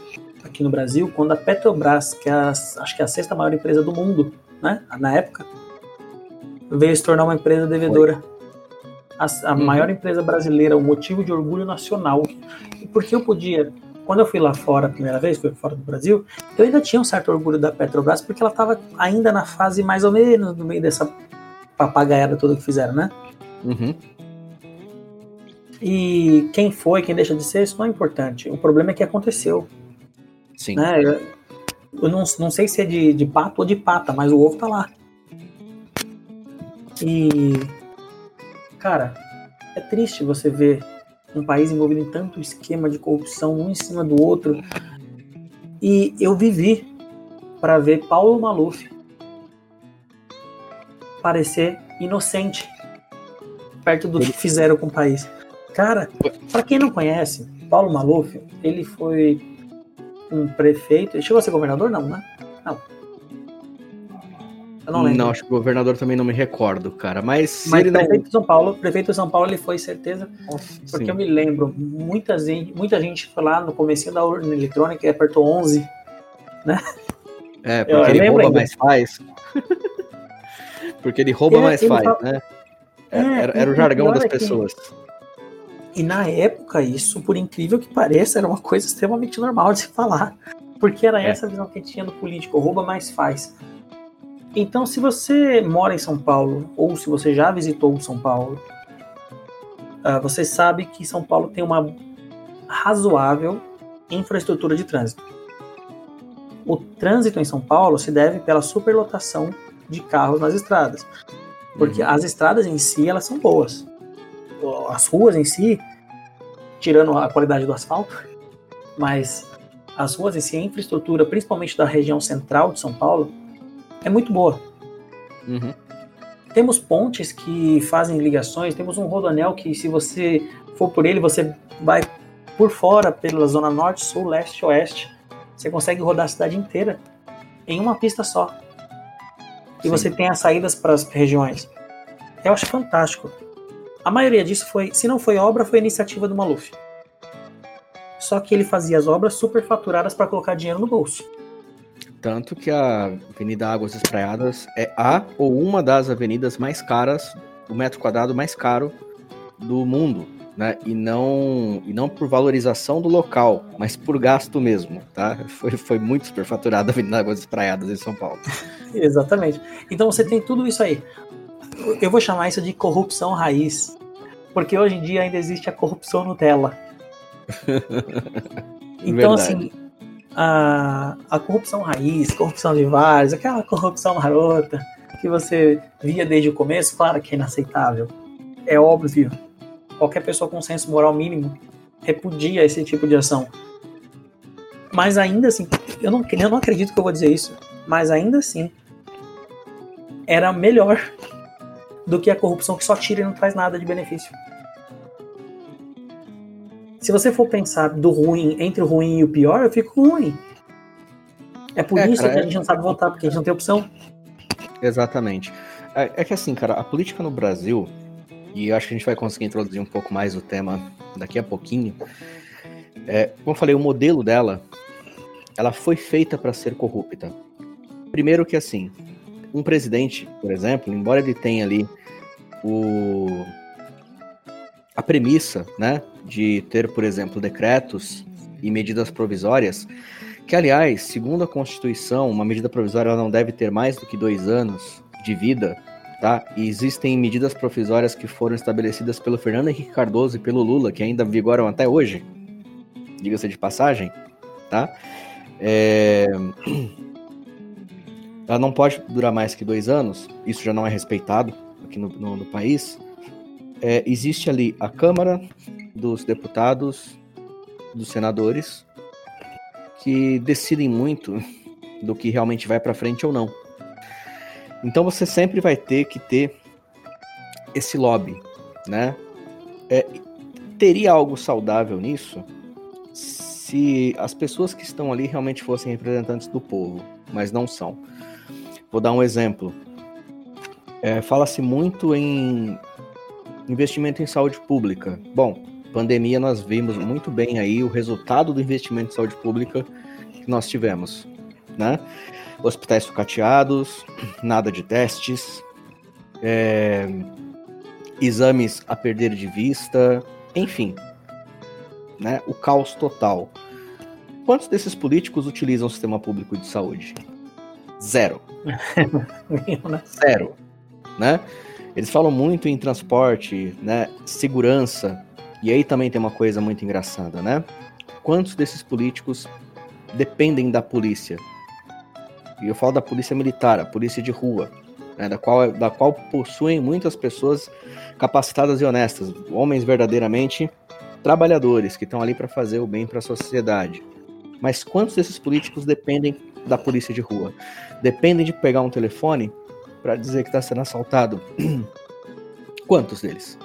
aqui 0.44 0.62
no 0.62 0.70
Brasil 0.70 1.10
quando 1.14 1.32
a 1.32 1.36
Petrobras, 1.36 2.12
que 2.14 2.28
é 2.28 2.32
a, 2.32 2.50
acho 2.50 2.96
que 2.96 3.00
é 3.02 3.04
a 3.04 3.08
sexta 3.08 3.34
maior 3.34 3.54
empresa 3.54 3.82
do 3.82 3.92
mundo, 3.92 4.34
né, 4.60 4.82
na 4.98 5.14
época, 5.14 5.46
veio 6.70 6.94
se 6.96 7.02
tornar 7.02 7.24
uma 7.24 7.34
empresa 7.34 7.66
devedora. 7.66 8.22
A, 9.18 9.26
a 9.50 9.54
Uhum. 9.54 9.64
maior 9.64 9.90
empresa 9.90 10.22
brasileira, 10.22 10.76
um 10.76 10.82
motivo 10.82 11.24
de 11.24 11.32
orgulho 11.32 11.64
nacional. 11.64 12.22
Porque 12.92 13.14
eu 13.14 13.24
podia 13.24 13.72
quando 14.06 14.20
eu 14.20 14.26
fui 14.26 14.40
lá 14.40 14.54
fora 14.54 14.86
a 14.86 14.90
primeira 14.90 15.18
vez, 15.18 15.36
fui 15.36 15.52
fora 15.52 15.76
do 15.76 15.82
Brasil, 15.82 16.24
eu 16.56 16.64
ainda 16.64 16.80
tinha 16.80 16.98
um 16.98 17.04
certo 17.04 17.30
orgulho 17.30 17.58
da 17.58 17.70
Petrobras, 17.70 18.22
porque 18.22 18.42
ela 18.42 18.50
estava 18.50 18.80
ainda 18.96 19.30
na 19.30 19.44
fase 19.44 19.82
mais 19.82 20.02
ou 20.02 20.10
menos 20.10 20.56
no 20.56 20.64
meio 20.64 20.80
dessa 20.80 21.12
papagaiada 21.76 22.34
toda 22.34 22.56
que 22.56 22.62
fizeram, 22.62 22.94
né? 22.94 23.10
Uhum. 23.62 23.94
E 25.80 26.50
quem 26.52 26.70
foi, 26.72 27.02
quem 27.02 27.14
deixa 27.14 27.34
de 27.34 27.44
ser, 27.44 27.62
isso 27.62 27.78
não 27.78 27.86
é 27.86 27.88
importante. 27.88 28.50
O 28.50 28.58
problema 28.58 28.90
é 28.90 28.94
que 28.94 29.02
aconteceu, 29.02 29.68
Sim. 30.56 30.74
né? 30.74 31.02
Eu, 32.00 32.08
não, 32.08 32.24
não 32.38 32.50
sei 32.50 32.66
se 32.66 32.82
é 32.82 32.84
de, 32.84 33.12
de 33.12 33.26
pato 33.26 33.62
ou 33.62 33.66
de 33.66 33.76
pata, 33.76 34.12
mas 34.12 34.32
o 34.32 34.40
ovo 34.40 34.56
tá 34.56 34.66
lá. 34.66 34.90
E, 37.00 37.52
cara, 38.78 39.14
é 39.76 39.80
triste 39.80 40.24
você 40.24 40.50
ver 40.50 40.84
um 41.34 41.44
país 41.44 41.70
envolvido 41.70 42.00
em 42.00 42.10
tanto 42.10 42.40
esquema 42.40 42.90
de 42.90 42.98
corrupção, 42.98 43.58
um 43.58 43.70
em 43.70 43.74
cima 43.74 44.04
do 44.04 44.20
outro. 44.20 44.60
E 45.80 46.14
eu 46.18 46.36
vivi 46.36 46.86
para 47.60 47.78
ver 47.78 48.06
Paulo 48.06 48.40
Maluf 48.40 48.88
parecer 51.22 51.78
inocente 52.00 52.68
perto 53.84 54.08
do 54.08 54.20
que 54.20 54.32
fizeram 54.32 54.76
com 54.76 54.86
o 54.86 54.90
país. 54.90 55.28
Cara, 55.78 56.08
para 56.50 56.64
quem 56.64 56.76
não 56.76 56.90
conhece, 56.90 57.48
Paulo 57.70 57.92
Maluf, 57.92 58.36
ele 58.64 58.82
foi 58.82 59.40
um 60.32 60.48
prefeito. 60.48 61.14
Ele 61.16 61.22
chegou 61.22 61.38
a 61.38 61.42
ser 61.42 61.52
governador? 61.52 61.88
Não, 61.88 62.02
né? 62.02 62.20
Não. 62.64 62.76
Eu 64.84 64.92
não 64.92 65.02
lembro. 65.02 65.18
Não, 65.18 65.30
acho 65.30 65.44
que 65.44 65.48
governador 65.50 65.96
também 65.96 66.16
não 66.16 66.24
me 66.24 66.32
recordo, 66.32 66.90
cara. 66.90 67.22
Mas 67.22 67.66
Mas 67.68 67.82
ele 67.82 67.92
não. 67.92 68.00
prefeito 68.00 68.24
de 68.24 68.30
São 68.32 68.42
Paulo, 68.42 68.74
prefeito 68.74 69.10
de 69.12 69.14
São 69.14 69.30
Paulo, 69.30 69.46
ele 69.50 69.56
foi 69.56 69.78
certeza, 69.78 70.28
porque 70.90 71.04
Sim. 71.04 71.10
eu 71.10 71.14
me 71.14 71.24
lembro, 71.26 71.72
muita 71.78 72.36
gente, 72.40 72.74
muita 72.76 73.00
gente 73.00 73.28
foi 73.28 73.44
lá 73.44 73.60
no 73.60 73.72
comecinho 73.72 74.12
da 74.12 74.24
urna 74.24 74.52
eletrônica 74.52 75.06
e 75.06 75.08
apertou 75.08 75.46
11. 75.46 75.86
É, 77.62 77.82
Eu 77.82 77.98
porque 77.98 78.10
ele 78.18 78.28
rouba 78.28 78.42
ainda. 78.42 78.58
mais 78.58 78.72
faz. 78.74 79.20
porque 81.02 81.20
ele 81.20 81.30
rouba 81.30 81.56
Ele- 81.58 81.64
mais 81.66 81.82
ele 81.82 81.88
faz, 81.88 82.02
fala- 82.02 82.18
né? 82.20 82.42
É, 83.12 83.20
Era, 83.20 83.58
era 83.60 83.70
o 83.70 83.74
jargão 83.76 84.10
das 84.10 84.24
é 84.24 84.28
que- 84.28 84.38
pessoas. 84.40 84.74
E 85.94 86.02
na 86.02 86.28
época, 86.28 86.80
isso, 86.82 87.20
por 87.22 87.36
incrível 87.36 87.78
que 87.78 87.92
pareça, 87.92 88.38
era 88.38 88.46
uma 88.46 88.58
coisa 88.58 88.86
extremamente 88.86 89.40
normal 89.40 89.72
de 89.72 89.80
se 89.80 89.88
falar. 89.88 90.36
Porque 90.78 91.06
era 91.06 91.20
É. 91.20 91.28
essa 91.28 91.46
a 91.46 91.48
visão 91.48 91.66
que 91.66 91.80
tinha 91.80 92.04
do 92.04 92.12
político, 92.12 92.58
rouba 92.58 92.82
mais 92.84 93.10
faz. 93.10 93.54
Então, 94.54 94.86
se 94.86 95.00
você 95.00 95.60
mora 95.60 95.94
em 95.94 95.98
São 95.98 96.16
Paulo, 96.18 96.70
ou 96.76 96.96
se 96.96 97.08
você 97.08 97.34
já 97.34 97.50
visitou 97.50 97.98
São 98.00 98.18
Paulo, 98.18 98.60
ah, 100.04 100.18
você 100.20 100.44
sabe 100.44 100.86
que 100.86 101.04
São 101.04 101.22
Paulo 101.22 101.48
tem 101.48 101.62
uma 101.64 101.92
razoável 102.66 103.60
infraestrutura 104.10 104.76
de 104.76 104.84
trânsito. 104.84 105.22
O 106.66 106.76
trânsito 106.76 107.40
em 107.40 107.44
São 107.44 107.60
Paulo 107.60 107.98
se 107.98 108.10
deve 108.10 108.40
pela 108.40 108.60
superlotação 108.62 109.50
de 109.88 110.00
carros 110.00 110.40
nas 110.40 110.54
estradas. 110.54 111.06
Porque 111.76 112.02
Uhum. 112.02 112.08
as 112.08 112.24
estradas 112.24 112.66
em 112.66 112.76
si, 112.78 113.08
elas 113.08 113.24
são 113.24 113.38
boas. 113.38 113.86
As 114.88 115.06
ruas 115.06 115.36
em 115.36 115.44
si, 115.44 115.78
tirando 116.80 117.16
a 117.16 117.30
qualidade 117.30 117.66
do 117.66 117.72
asfalto, 117.72 118.26
mas 118.96 119.48
as 119.96 120.14
ruas 120.14 120.36
em 120.36 120.40
si, 120.40 120.56
a 120.56 120.60
infraestrutura, 120.60 121.24
principalmente 121.24 121.76
da 121.76 121.84
região 121.84 122.20
central 122.20 122.72
de 122.72 122.80
São 122.80 122.92
Paulo, 122.92 123.32
é 124.04 124.08
muito 124.08 124.32
boa. 124.32 124.60
Uhum. 125.46 125.74
Temos 126.54 126.78
pontes 126.78 127.32
que 127.32 127.80
fazem 127.82 128.18
ligações, 128.18 128.74
temos 128.74 128.98
um 128.98 129.06
rodoanel 129.06 129.54
que, 129.54 129.74
se 129.74 129.88
você 129.88 130.42
for 130.76 130.90
por 130.90 131.06
ele, 131.06 131.20
você 131.20 131.54
vai 131.80 132.00
por 132.56 132.70
fora 132.70 133.12
pela 133.12 133.46
zona 133.46 133.70
norte, 133.70 134.04
sul, 134.04 134.26
leste, 134.26 134.64
oeste. 134.64 135.08
Você 135.56 135.70
consegue 135.70 136.00
rodar 136.00 136.24
a 136.24 136.28
cidade 136.28 136.56
inteira 136.56 136.98
em 137.66 137.80
uma 137.80 137.96
pista 137.96 138.24
só. 138.24 138.54
E 139.80 139.82
Sim. 139.82 139.90
você 139.90 140.10
tem 140.10 140.28
as 140.28 140.38
saídas 140.38 140.74
para 140.74 140.92
as 140.92 141.04
regiões. 141.04 141.68
Eu 142.44 142.52
acho 142.52 142.66
fantástico. 142.66 143.30
A 144.08 144.10
maioria 144.10 144.42
disso 144.42 144.64
foi, 144.72 144.88
se 144.94 145.06
não 145.06 145.18
foi 145.18 145.36
obra, 145.36 145.66
foi 145.66 145.80
iniciativa 145.80 146.26
do 146.26 146.34
Maluf. 146.34 146.72
Só 148.18 148.40
que 148.40 148.54
ele 148.54 148.64
fazia 148.64 148.96
as 148.96 149.06
obras 149.06 149.34
superfaturadas 149.34 150.14
para 150.14 150.26
colocar 150.26 150.54
dinheiro 150.54 150.80
no 150.80 150.86
bolso. 150.86 151.22
Tanto 152.18 152.56
que 152.56 152.70
a 152.70 153.12
Avenida 153.34 153.68
Águas 153.68 153.94
Espraiadas 153.94 154.66
é 154.78 154.90
a 154.96 155.24
ou 155.36 155.60
uma 155.60 155.82
das 155.82 156.08
avenidas 156.08 156.56
mais 156.56 156.80
caras, 156.80 157.36
o 157.68 157.74
metro 157.74 158.00
quadrado 158.00 158.34
mais 158.34 158.54
caro 158.54 158.90
do 159.58 159.84
mundo, 159.84 160.26
né? 160.56 160.78
E 160.86 160.94
não, 160.94 161.82
e 161.84 161.92
não 161.92 162.08
por 162.08 162.28
valorização 162.28 163.02
do 163.02 163.10
local, 163.10 163.62
mas 163.76 163.94
por 163.94 164.18
gasto 164.18 164.58
mesmo, 164.58 165.02
tá? 165.12 165.36
Foi, 165.60 165.72
foi 165.72 165.98
muito 165.98 166.28
superfaturada 166.28 166.90
a 166.90 166.92
Avenida 166.92 167.18
Águas 167.18 167.40
Espraiadas 167.40 167.90
em 167.90 167.96
São 167.96 168.14
Paulo. 168.14 168.38
Exatamente. 168.94 169.60
Então 169.90 170.10
você 170.10 170.24
tem 170.24 170.40
tudo 170.40 170.66
isso 170.66 170.82
aí. 170.82 171.02
Eu 172.00 172.10
vou 172.10 172.22
chamar 172.22 172.48
isso 172.48 172.62
de 172.62 172.72
corrupção 172.72 173.34
raiz. 173.34 173.97
Porque 174.58 174.76
hoje 174.76 174.96
em 174.96 175.00
dia 175.00 175.22
ainda 175.22 175.36
existe 175.36 175.70
a 175.70 175.72
corrupção 175.72 176.24
Nutella. 176.24 176.76
Então, 179.00 179.36
Verdade. 179.36 179.40
assim, 179.40 179.72
a, 180.34 181.16
a 181.30 181.38
corrupção 181.38 181.82
raiz, 181.82 182.34
corrupção 182.34 182.74
de 182.74 182.84
vários, 182.84 183.32
aquela 183.32 183.62
corrupção 183.62 184.16
marota 184.16 184.84
que 185.20 185.28
você 185.28 185.80
via 186.02 186.26
desde 186.26 186.48
o 186.48 186.52
começo, 186.52 186.96
claro 186.96 187.20
que 187.22 187.32
é 187.32 187.36
inaceitável. 187.36 188.08
É 188.66 188.78
óbvio. 188.78 189.30
Qualquer 189.98 190.24
pessoa 190.24 190.50
com 190.50 190.60
senso 190.60 190.90
moral 190.90 191.14
mínimo 191.14 191.56
repudia 192.02 192.64
esse 192.64 192.82
tipo 192.82 193.06
de 193.06 193.14
ação. 193.14 193.46
Mas 194.92 195.16
ainda 195.16 195.46
assim, 195.46 195.68
eu 196.02 196.10
não, 196.10 196.26
eu 196.28 196.50
não 196.50 196.58
acredito 196.58 196.92
que 196.92 196.98
eu 196.98 197.04
vou 197.04 197.12
dizer 197.12 197.30
isso, 197.30 197.56
mas 197.86 198.10
ainda 198.10 198.38
assim, 198.38 198.68
era 200.26 200.52
melhor 200.52 201.00
do 202.04 202.18
que 202.18 202.32
a 202.32 202.36
corrupção 202.36 202.76
que 202.76 202.84
só 202.84 202.96
tira 202.96 203.20
e 203.20 203.24
não 203.24 203.32
traz 203.32 203.54
nada 203.54 203.78
de 203.78 203.86
benefício. 203.86 204.32
Se 207.00 207.12
você 207.12 207.30
for 207.32 207.48
pensar 207.48 207.88
do 207.88 208.10
ruim, 208.10 208.56
entre 208.60 208.82
o 208.82 208.86
ruim 208.86 209.18
e 209.18 209.24
o 209.24 209.28
pior, 209.28 209.62
eu 209.64 209.70
fico 209.70 210.00
ruim. 210.00 210.34
É 211.74 211.82
por 211.82 211.98
É, 211.98 212.08
isso 212.08 212.22
cara, 212.22 212.32
que 212.34 212.38
a 212.38 212.42
é- 212.42 212.44
gente 212.44 212.54
não 212.56 212.64
sabe 212.64 212.82
votar, 212.82 213.10
porque 213.10 213.26
a 213.26 213.30
gente 213.30 213.36
não 213.36 213.44
tem 213.44 213.52
opção. 213.52 213.88
Exatamente. 214.82 215.52
É, 215.94 216.10
é 216.16 216.24
que 216.24 216.34
assim, 216.34 216.54
cara, 216.54 216.74
a 216.74 216.82
política 216.84 217.22
no 217.22 217.30
Brasil, 217.30 217.88
e 218.54 218.68
eu 218.68 218.76
acho 218.76 218.88
que 218.88 218.94
a 218.94 218.96
gente 218.98 219.06
vai 219.06 219.14
conseguir 219.14 219.44
introduzir 219.46 219.80
um 219.80 219.84
pouco 219.84 220.12
mais 220.12 220.34
o 220.34 220.40
tema 220.40 220.80
daqui 221.16 221.38
a 221.38 221.42
pouquinho. 221.42 221.94
É, 223.06 223.26
como 223.44 223.50
eu 223.50 223.54
falei, 223.54 223.74
o 223.74 223.78
modelo 223.78 224.22
dela, 224.24 224.60
ela 225.56 225.72
foi 225.72 225.96
feita 225.96 226.36
para 226.36 226.52
ser 226.52 226.74
corrupta. 226.74 227.32
Primeiro 228.10 228.44
que 228.44 228.56
assim, 228.56 228.90
um 229.54 229.62
presidente, 229.62 230.28
por 230.40 230.50
exemplo, 230.52 230.92
embora 230.92 231.20
ele 231.20 231.34
tenha 231.34 231.64
ali 231.64 231.88
o 232.64 233.26
a 234.98 235.02
premissa, 235.02 235.64
né, 235.78 236.02
de 236.24 236.60
ter, 236.62 236.92
por 236.92 237.04
exemplo, 237.04 237.40
decretos 237.40 238.26
e 238.60 238.68
medidas 238.68 239.12
provisórias, 239.12 239.86
que 240.44 240.56
aliás, 240.56 241.02
segundo 241.02 241.44
a 241.44 241.46
Constituição, 241.46 242.28
uma 242.28 242.44
medida 242.44 242.68
provisória 242.68 243.14
não 243.14 243.30
deve 243.30 243.52
ter 243.52 243.70
mais 243.70 243.94
do 243.94 244.04
que 244.06 244.16
dois 244.16 244.48
anos 244.48 245.00
de 245.24 245.36
vida, 245.36 245.80
tá? 246.20 246.44
E 246.56 246.68
existem 246.68 247.16
medidas 247.16 247.54
provisórias 247.54 248.16
que 248.16 248.26
foram 248.26 248.56
estabelecidas 248.56 249.20
pelo 249.20 249.38
Fernando 249.38 249.68
Henrique 249.68 249.92
Cardoso 249.92 250.36
e 250.36 250.40
pelo 250.40 250.64
Lula, 250.64 250.90
que 250.90 251.04
ainda 251.04 251.24
vigoram 251.24 251.68
até 251.68 251.86
hoje, 251.86 252.24
diga-se 253.22 253.46
de 253.46 253.56
passagem, 253.56 254.10
tá? 254.68 254.92
É, 255.60 256.26
ela 258.48 258.58
não 258.58 258.72
pode 258.72 259.00
durar 259.08 259.30
mais 259.30 259.54
que 259.54 259.64
dois 259.64 259.88
anos, 259.88 260.28
isso 260.44 260.64
já 260.64 260.72
não 260.72 260.84
é 260.84 260.90
respeitado 260.90 261.54
aqui 261.84 262.00
no, 262.00 262.08
no, 262.08 262.36
no 262.38 262.44
país. 262.46 262.98
É, 263.80 264.02
existe 264.06 264.50
ali 264.50 264.74
a 264.80 264.88
Câmara 264.88 265.40
dos 265.94 266.24
Deputados, 266.24 267.18
dos 267.94 268.08
Senadores, 268.08 268.84
que 270.02 270.38
decidem 270.38 270.88
muito 270.88 271.42
do 272.02 272.14
que 272.14 272.30
realmente 272.30 272.68
vai 272.68 272.80
para 272.80 272.94
frente 272.94 273.26
ou 273.26 273.32
não. 273.32 273.52
Então 274.84 275.02
você 275.04 275.26
sempre 275.26 275.60
vai 275.60 275.76
ter 275.76 276.04
que 276.04 276.18
ter 276.18 276.56
esse 277.74 277.98
lobby, 277.98 278.40
né? 278.86 279.14
É, 279.90 280.06
teria 280.78 281.12
algo 281.12 281.36
saudável 281.36 282.00
nisso 282.00 282.44
se 283.12 284.14
as 284.18 284.32
pessoas 284.32 284.72
que 284.72 284.82
estão 284.82 285.12
ali 285.12 285.26
realmente 285.26 285.62
fossem 285.62 285.92
representantes 285.92 286.46
do 286.46 286.60
povo, 286.60 287.04
mas 287.32 287.52
não 287.52 287.66
são. 287.66 287.98
Vou 288.90 289.00
dar 289.00 289.12
um 289.12 289.22
exemplo. 289.22 289.74
É, 291.02 291.20
Fala-se 291.20 291.60
muito 291.60 292.14
em 292.14 292.78
investimento 293.68 294.22
em 294.22 294.26
saúde 294.26 294.60
pública. 294.60 295.20
Bom, 295.34 295.62
pandemia 295.92 296.40
nós 296.40 296.60
vimos 296.60 296.96
muito 296.96 297.30
bem 297.30 297.58
aí 297.58 297.82
o 297.82 297.88
resultado 297.88 298.52
do 298.52 298.60
investimento 298.60 299.12
em 299.12 299.14
saúde 299.14 299.34
pública 299.36 299.84
que 300.32 300.48
nós 300.48 300.68
tivemos, 300.68 301.26
né? 301.76 301.98
Hospitais 302.62 303.04
sucateados, 303.04 304.04
nada 304.42 304.72
de 304.72 304.82
testes, 304.82 305.62
é, 306.42 307.06
exames 308.20 308.82
a 308.88 308.96
perder 308.96 309.34
de 309.34 309.46
vista, 309.46 310.22
enfim, 310.54 310.94
né? 312.18 312.40
O 312.46 312.54
caos 312.54 312.94
total. 312.94 313.50
Quantos 314.44 314.66
desses 314.66 314.94
políticos 314.94 315.46
utilizam 315.46 315.86
o 315.86 315.90
sistema 315.90 316.18
público 316.18 316.56
de 316.56 316.66
saúde? 316.66 317.14
Zero. 318.00 318.40
Zero. 320.06 320.54
Né? 321.18 321.38
Eles 321.98 322.10
falam 322.10 322.30
muito 322.30 322.68
em 322.68 322.78
transporte, 322.78 323.76
né? 323.82 324.08
Segurança. 324.24 325.20
E 325.60 325.72
aí 325.72 325.82
também 325.82 326.08
tem 326.08 326.20
uma 326.20 326.30
coisa 326.30 326.60
muito 326.60 326.84
engraçada, 326.84 327.42
né? 327.42 327.64
Quantos 328.22 328.54
desses 328.54 328.84
políticos 328.84 329.48
dependem 330.14 330.70
da 330.70 330.80
polícia? 330.80 331.36
E 332.62 332.68
eu 332.68 332.74
falo 332.76 332.92
da 332.92 333.02
polícia 333.02 333.34
militar, 333.34 333.80
a 333.80 333.84
polícia 333.84 334.22
de 334.22 334.30
rua, 334.30 334.70
né? 335.16 335.28
da, 335.28 335.36
qual, 335.36 335.72
da 335.72 335.90
qual 335.90 336.12
possuem 336.12 336.80
muitas 336.80 337.16
pessoas 337.16 337.68
capacitadas 338.16 338.80
e 338.80 338.84
honestas, 338.84 339.34
homens 339.50 339.82
verdadeiramente 339.82 340.70
trabalhadores 341.20 341.96
que 341.96 342.04
estão 342.04 342.22
ali 342.22 342.32
para 342.32 342.46
fazer 342.46 342.78
o 342.78 342.86
bem 342.86 343.08
para 343.08 343.18
a 343.18 343.22
sociedade. 343.22 344.04
Mas 344.60 344.84
quantos 344.84 345.16
desses 345.16 345.36
políticos 345.36 345.84
dependem 345.84 346.36
da 346.64 346.78
polícia 346.78 347.12
de 347.12 347.20
rua? 347.20 347.52
Dependem 348.00 348.46
de 348.46 348.52
pegar 348.52 348.82
um 348.82 348.90
telefone 348.90 349.50
para 350.02 350.16
dizer 350.16 350.42
que 350.42 350.48
está 350.48 350.62
sendo 350.62 350.80
assaltado? 350.80 351.40
Quantos 352.86 353.20
deles? 353.20 353.58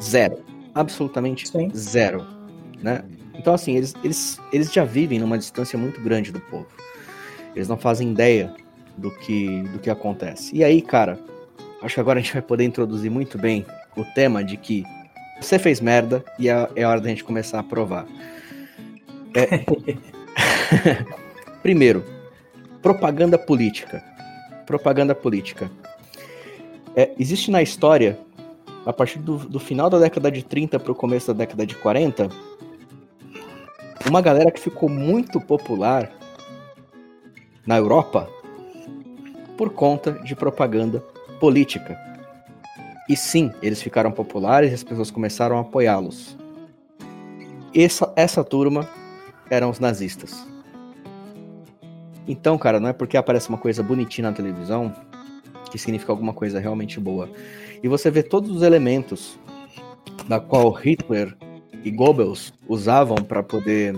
Zero. 0.00 0.38
Absolutamente 0.74 1.48
Sim. 1.48 1.70
zero. 1.74 2.26
Né? 2.82 3.02
Então, 3.34 3.54
assim, 3.54 3.76
eles, 3.76 3.94
eles, 4.04 4.40
eles 4.52 4.72
já 4.72 4.84
vivem 4.84 5.18
numa 5.18 5.38
distância 5.38 5.78
muito 5.78 6.00
grande 6.00 6.32
do 6.32 6.40
povo. 6.40 6.68
Eles 7.54 7.68
não 7.68 7.76
fazem 7.76 8.10
ideia 8.10 8.54
do 8.96 9.10
que, 9.10 9.62
do 9.62 9.78
que 9.78 9.90
acontece. 9.90 10.54
E 10.54 10.62
aí, 10.62 10.82
cara, 10.82 11.18
acho 11.82 11.94
que 11.94 12.00
agora 12.00 12.18
a 12.18 12.22
gente 12.22 12.32
vai 12.32 12.42
poder 12.42 12.64
introduzir 12.64 13.10
muito 13.10 13.38
bem 13.38 13.64
o 13.96 14.04
tema 14.04 14.44
de 14.44 14.56
que 14.56 14.84
você 15.40 15.58
fez 15.58 15.80
merda 15.80 16.24
e 16.38 16.48
é, 16.48 16.68
é 16.74 16.84
hora 16.84 17.00
da 17.00 17.08
gente 17.08 17.24
começar 17.24 17.60
a 17.60 17.62
provar. 17.62 18.06
É... 19.34 19.64
Primeiro, 21.62 22.04
propaganda 22.82 23.38
política. 23.38 24.02
Propaganda 24.68 25.14
política. 25.14 25.70
É, 26.94 27.10
existe 27.18 27.50
na 27.50 27.62
história, 27.62 28.18
a 28.84 28.92
partir 28.92 29.18
do, 29.18 29.38
do 29.38 29.58
final 29.58 29.88
da 29.88 29.98
década 29.98 30.30
de 30.30 30.44
30 30.44 30.78
para 30.78 30.92
o 30.92 30.94
começo 30.94 31.28
da 31.28 31.32
década 31.32 31.64
de 31.64 31.74
40, 31.74 32.28
uma 34.06 34.20
galera 34.20 34.50
que 34.50 34.60
ficou 34.60 34.86
muito 34.90 35.40
popular 35.40 36.12
na 37.66 37.78
Europa 37.78 38.28
por 39.56 39.70
conta 39.70 40.12
de 40.12 40.36
propaganda 40.36 41.00
política. 41.40 41.98
E 43.08 43.16
sim, 43.16 43.50
eles 43.62 43.80
ficaram 43.80 44.12
populares 44.12 44.70
e 44.70 44.74
as 44.74 44.84
pessoas 44.84 45.10
começaram 45.10 45.56
a 45.56 45.62
apoiá-los. 45.62 46.36
Essa, 47.74 48.12
essa 48.14 48.44
turma 48.44 48.86
eram 49.48 49.70
os 49.70 49.80
nazistas. 49.80 50.46
Então, 52.28 52.58
cara, 52.58 52.78
não 52.78 52.90
é 52.90 52.92
porque 52.92 53.16
aparece 53.16 53.48
uma 53.48 53.56
coisa 53.56 53.82
bonitinha 53.82 54.28
na 54.28 54.36
televisão 54.36 54.94
que 55.70 55.78
significa 55.78 56.12
alguma 56.12 56.34
coisa 56.34 56.60
realmente 56.60 57.00
boa. 57.00 57.28
E 57.82 57.88
você 57.88 58.10
vê 58.10 58.22
todos 58.22 58.54
os 58.54 58.62
elementos 58.62 59.38
da 60.28 60.38
qual 60.38 60.70
Hitler 60.70 61.34
e 61.82 61.90
Goebbels 61.90 62.52
usavam 62.68 63.16
para 63.16 63.42
poder 63.42 63.96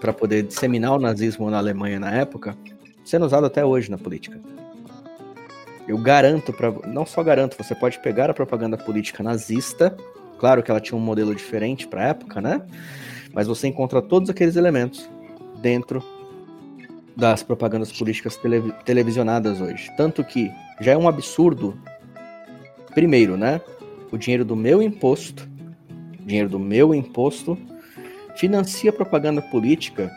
para 0.00 0.12
poder 0.12 0.42
disseminar 0.42 0.94
o 0.94 0.98
nazismo 0.98 1.48
na 1.48 1.58
Alemanha 1.58 1.98
na 2.00 2.10
época, 2.10 2.56
sendo 3.04 3.24
usado 3.24 3.46
até 3.46 3.64
hoje 3.64 3.88
na 3.88 3.96
política. 3.96 4.40
Eu 5.86 5.96
garanto 5.98 6.52
para 6.52 6.72
não 6.88 7.06
só 7.06 7.22
garanto, 7.22 7.56
você 7.56 7.74
pode 7.74 8.00
pegar 8.00 8.28
a 8.28 8.34
propaganda 8.34 8.76
política 8.76 9.22
nazista, 9.22 9.96
claro 10.38 10.60
que 10.62 10.70
ela 10.72 10.80
tinha 10.80 10.98
um 10.98 11.00
modelo 11.00 11.34
diferente 11.34 11.86
para 11.86 12.02
a 12.02 12.08
época, 12.08 12.40
né? 12.40 12.62
Mas 13.32 13.46
você 13.46 13.68
encontra 13.68 14.02
todos 14.02 14.28
aqueles 14.28 14.56
elementos 14.56 15.08
dentro 15.60 16.02
das 17.16 17.42
propagandas 17.42 17.92
políticas 17.92 18.36
tele, 18.36 18.72
televisionadas 18.84 19.60
hoje. 19.60 19.90
Tanto 19.96 20.24
que 20.24 20.50
já 20.80 20.92
é 20.92 20.96
um 20.96 21.08
absurdo, 21.08 21.78
primeiro, 22.94 23.36
né? 23.36 23.60
O 24.10 24.16
dinheiro 24.16 24.44
do 24.44 24.56
meu 24.56 24.82
imposto, 24.82 25.48
dinheiro 26.20 26.48
do 26.48 26.58
meu 26.58 26.94
imposto, 26.94 27.58
financia 28.36 28.92
propaganda 28.92 29.42
política 29.42 30.10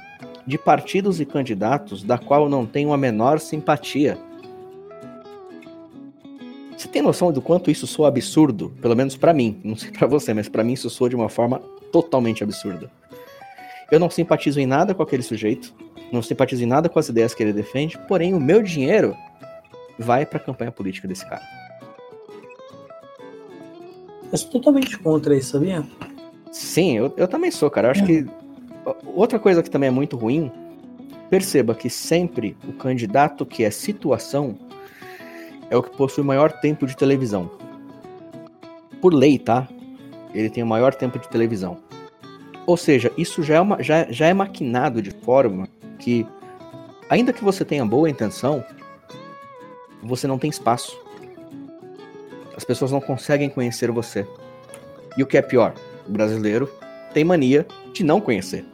de 0.46 0.58
partidos 0.58 1.20
e 1.20 1.26
candidatos 1.26 2.04
da 2.04 2.18
qual 2.18 2.44
eu 2.44 2.50
não 2.50 2.66
tenho 2.66 2.94
a 2.94 2.98
menor 2.98 3.40
simpatia. 3.40 4.18
Você 6.78 6.88
tem 6.88 7.02
noção 7.02 7.32
do 7.32 7.42
quanto 7.42 7.72
isso 7.72 7.88
soa 7.88 8.10
absurdo? 8.10 8.74
Pelo 8.82 8.96
menos 8.96 9.16
para 9.16 9.34
mim, 9.34 9.60
não 9.64 9.76
sei 9.76 9.92
para 9.92 10.08
você, 10.08 10.34
mas 10.34 10.50
para 10.50 10.64
mim 10.64 10.74
isso 10.74 10.90
soa 10.90 11.10
de 11.10 11.16
uma 11.16 11.30
forma 11.30 11.60
totalmente 11.92 12.44
absurda. 12.44 12.92
Eu 13.92 14.00
não 14.00 14.10
simpatizo 14.10 14.60
em 14.60 14.66
nada 14.66 14.94
com 14.94 15.02
aquele 15.02 15.24
sujeito, 15.24 15.74
não 16.16 16.24
simpatizo 16.24 16.64
em 16.64 16.68
nada 16.68 16.90
com 16.90 16.98
as 16.98 17.10
ideias 17.10 17.34
que 17.34 17.44
ele 17.44 17.54
defende, 17.54 17.98
porém 18.08 18.34
o 18.34 18.40
meu 18.40 18.64
dinheiro 18.64 19.16
vai 20.00 20.26
para 20.26 20.38
a 20.38 20.42
campanha 20.42 20.72
política 20.72 21.08
desse 21.08 21.28
cara. 21.28 21.44
Eu 24.32 24.38
sou 24.38 24.50
totalmente 24.50 24.98
contra 24.98 25.36
isso, 25.36 25.52
sabia? 25.52 25.86
Sim, 26.52 26.98
eu, 26.98 27.14
eu 27.16 27.28
também 27.28 27.52
sou, 27.52 27.70
cara. 27.70 27.88
Eu 27.88 27.92
acho 27.92 28.04
é. 28.04 28.08
que 28.08 28.28
outra 29.06 29.40
coisa 29.40 29.62
que 29.62 29.70
também 29.70 29.88
é 29.88 29.92
muito 29.92 30.18
ruim, 30.18 30.52
perceba 31.30 31.76
que 31.76 31.90
sempre 31.90 32.58
o 32.68 32.74
candidato 32.74 33.46
que 33.46 33.64
é 33.64 33.70
situação 33.70 34.58
é 35.70 35.76
o 35.76 35.84
que 35.84 35.96
possui 35.96 36.24
maior 36.24 36.52
tempo 36.52 36.86
de 36.86 36.96
televisão. 36.96 37.50
Por 39.02 39.14
lei, 39.14 39.38
tá? 39.38 39.68
Ele 40.34 40.50
tem 40.50 40.64
o 40.64 40.68
maior 40.68 40.94
tempo 40.94 41.20
de 41.20 41.28
televisão. 41.30 41.78
Ou 42.66 42.76
seja, 42.76 43.12
isso 43.18 43.44
já 43.44 43.56
é, 43.56 43.62
uma, 43.62 43.82
já, 43.82 44.12
já 44.12 44.28
é 44.28 44.34
maquinado 44.34 45.02
de 45.02 45.12
forma 45.12 45.68
que, 46.00 46.26
ainda 47.10 47.34
que 47.34 47.44
você 47.44 47.66
tenha 47.66 47.86
boa 47.86 48.10
intenção, 48.10 48.64
você 50.04 50.28
não 50.28 50.38
tem 50.38 50.50
espaço. 50.50 51.00
As 52.56 52.64
pessoas 52.64 52.92
não 52.92 53.02
conseguem 53.02 53.50
conhecer 53.50 53.92
você. 53.92 54.28
E 55.18 55.24
o 55.24 55.26
que 55.26 55.38
é 55.38 55.42
pior, 55.42 55.74
o 56.08 56.12
brasileiro 56.12 56.70
tem 57.14 57.24
mania 57.24 57.66
de 57.94 58.04
não 58.04 58.20
conhecer. 58.20 58.66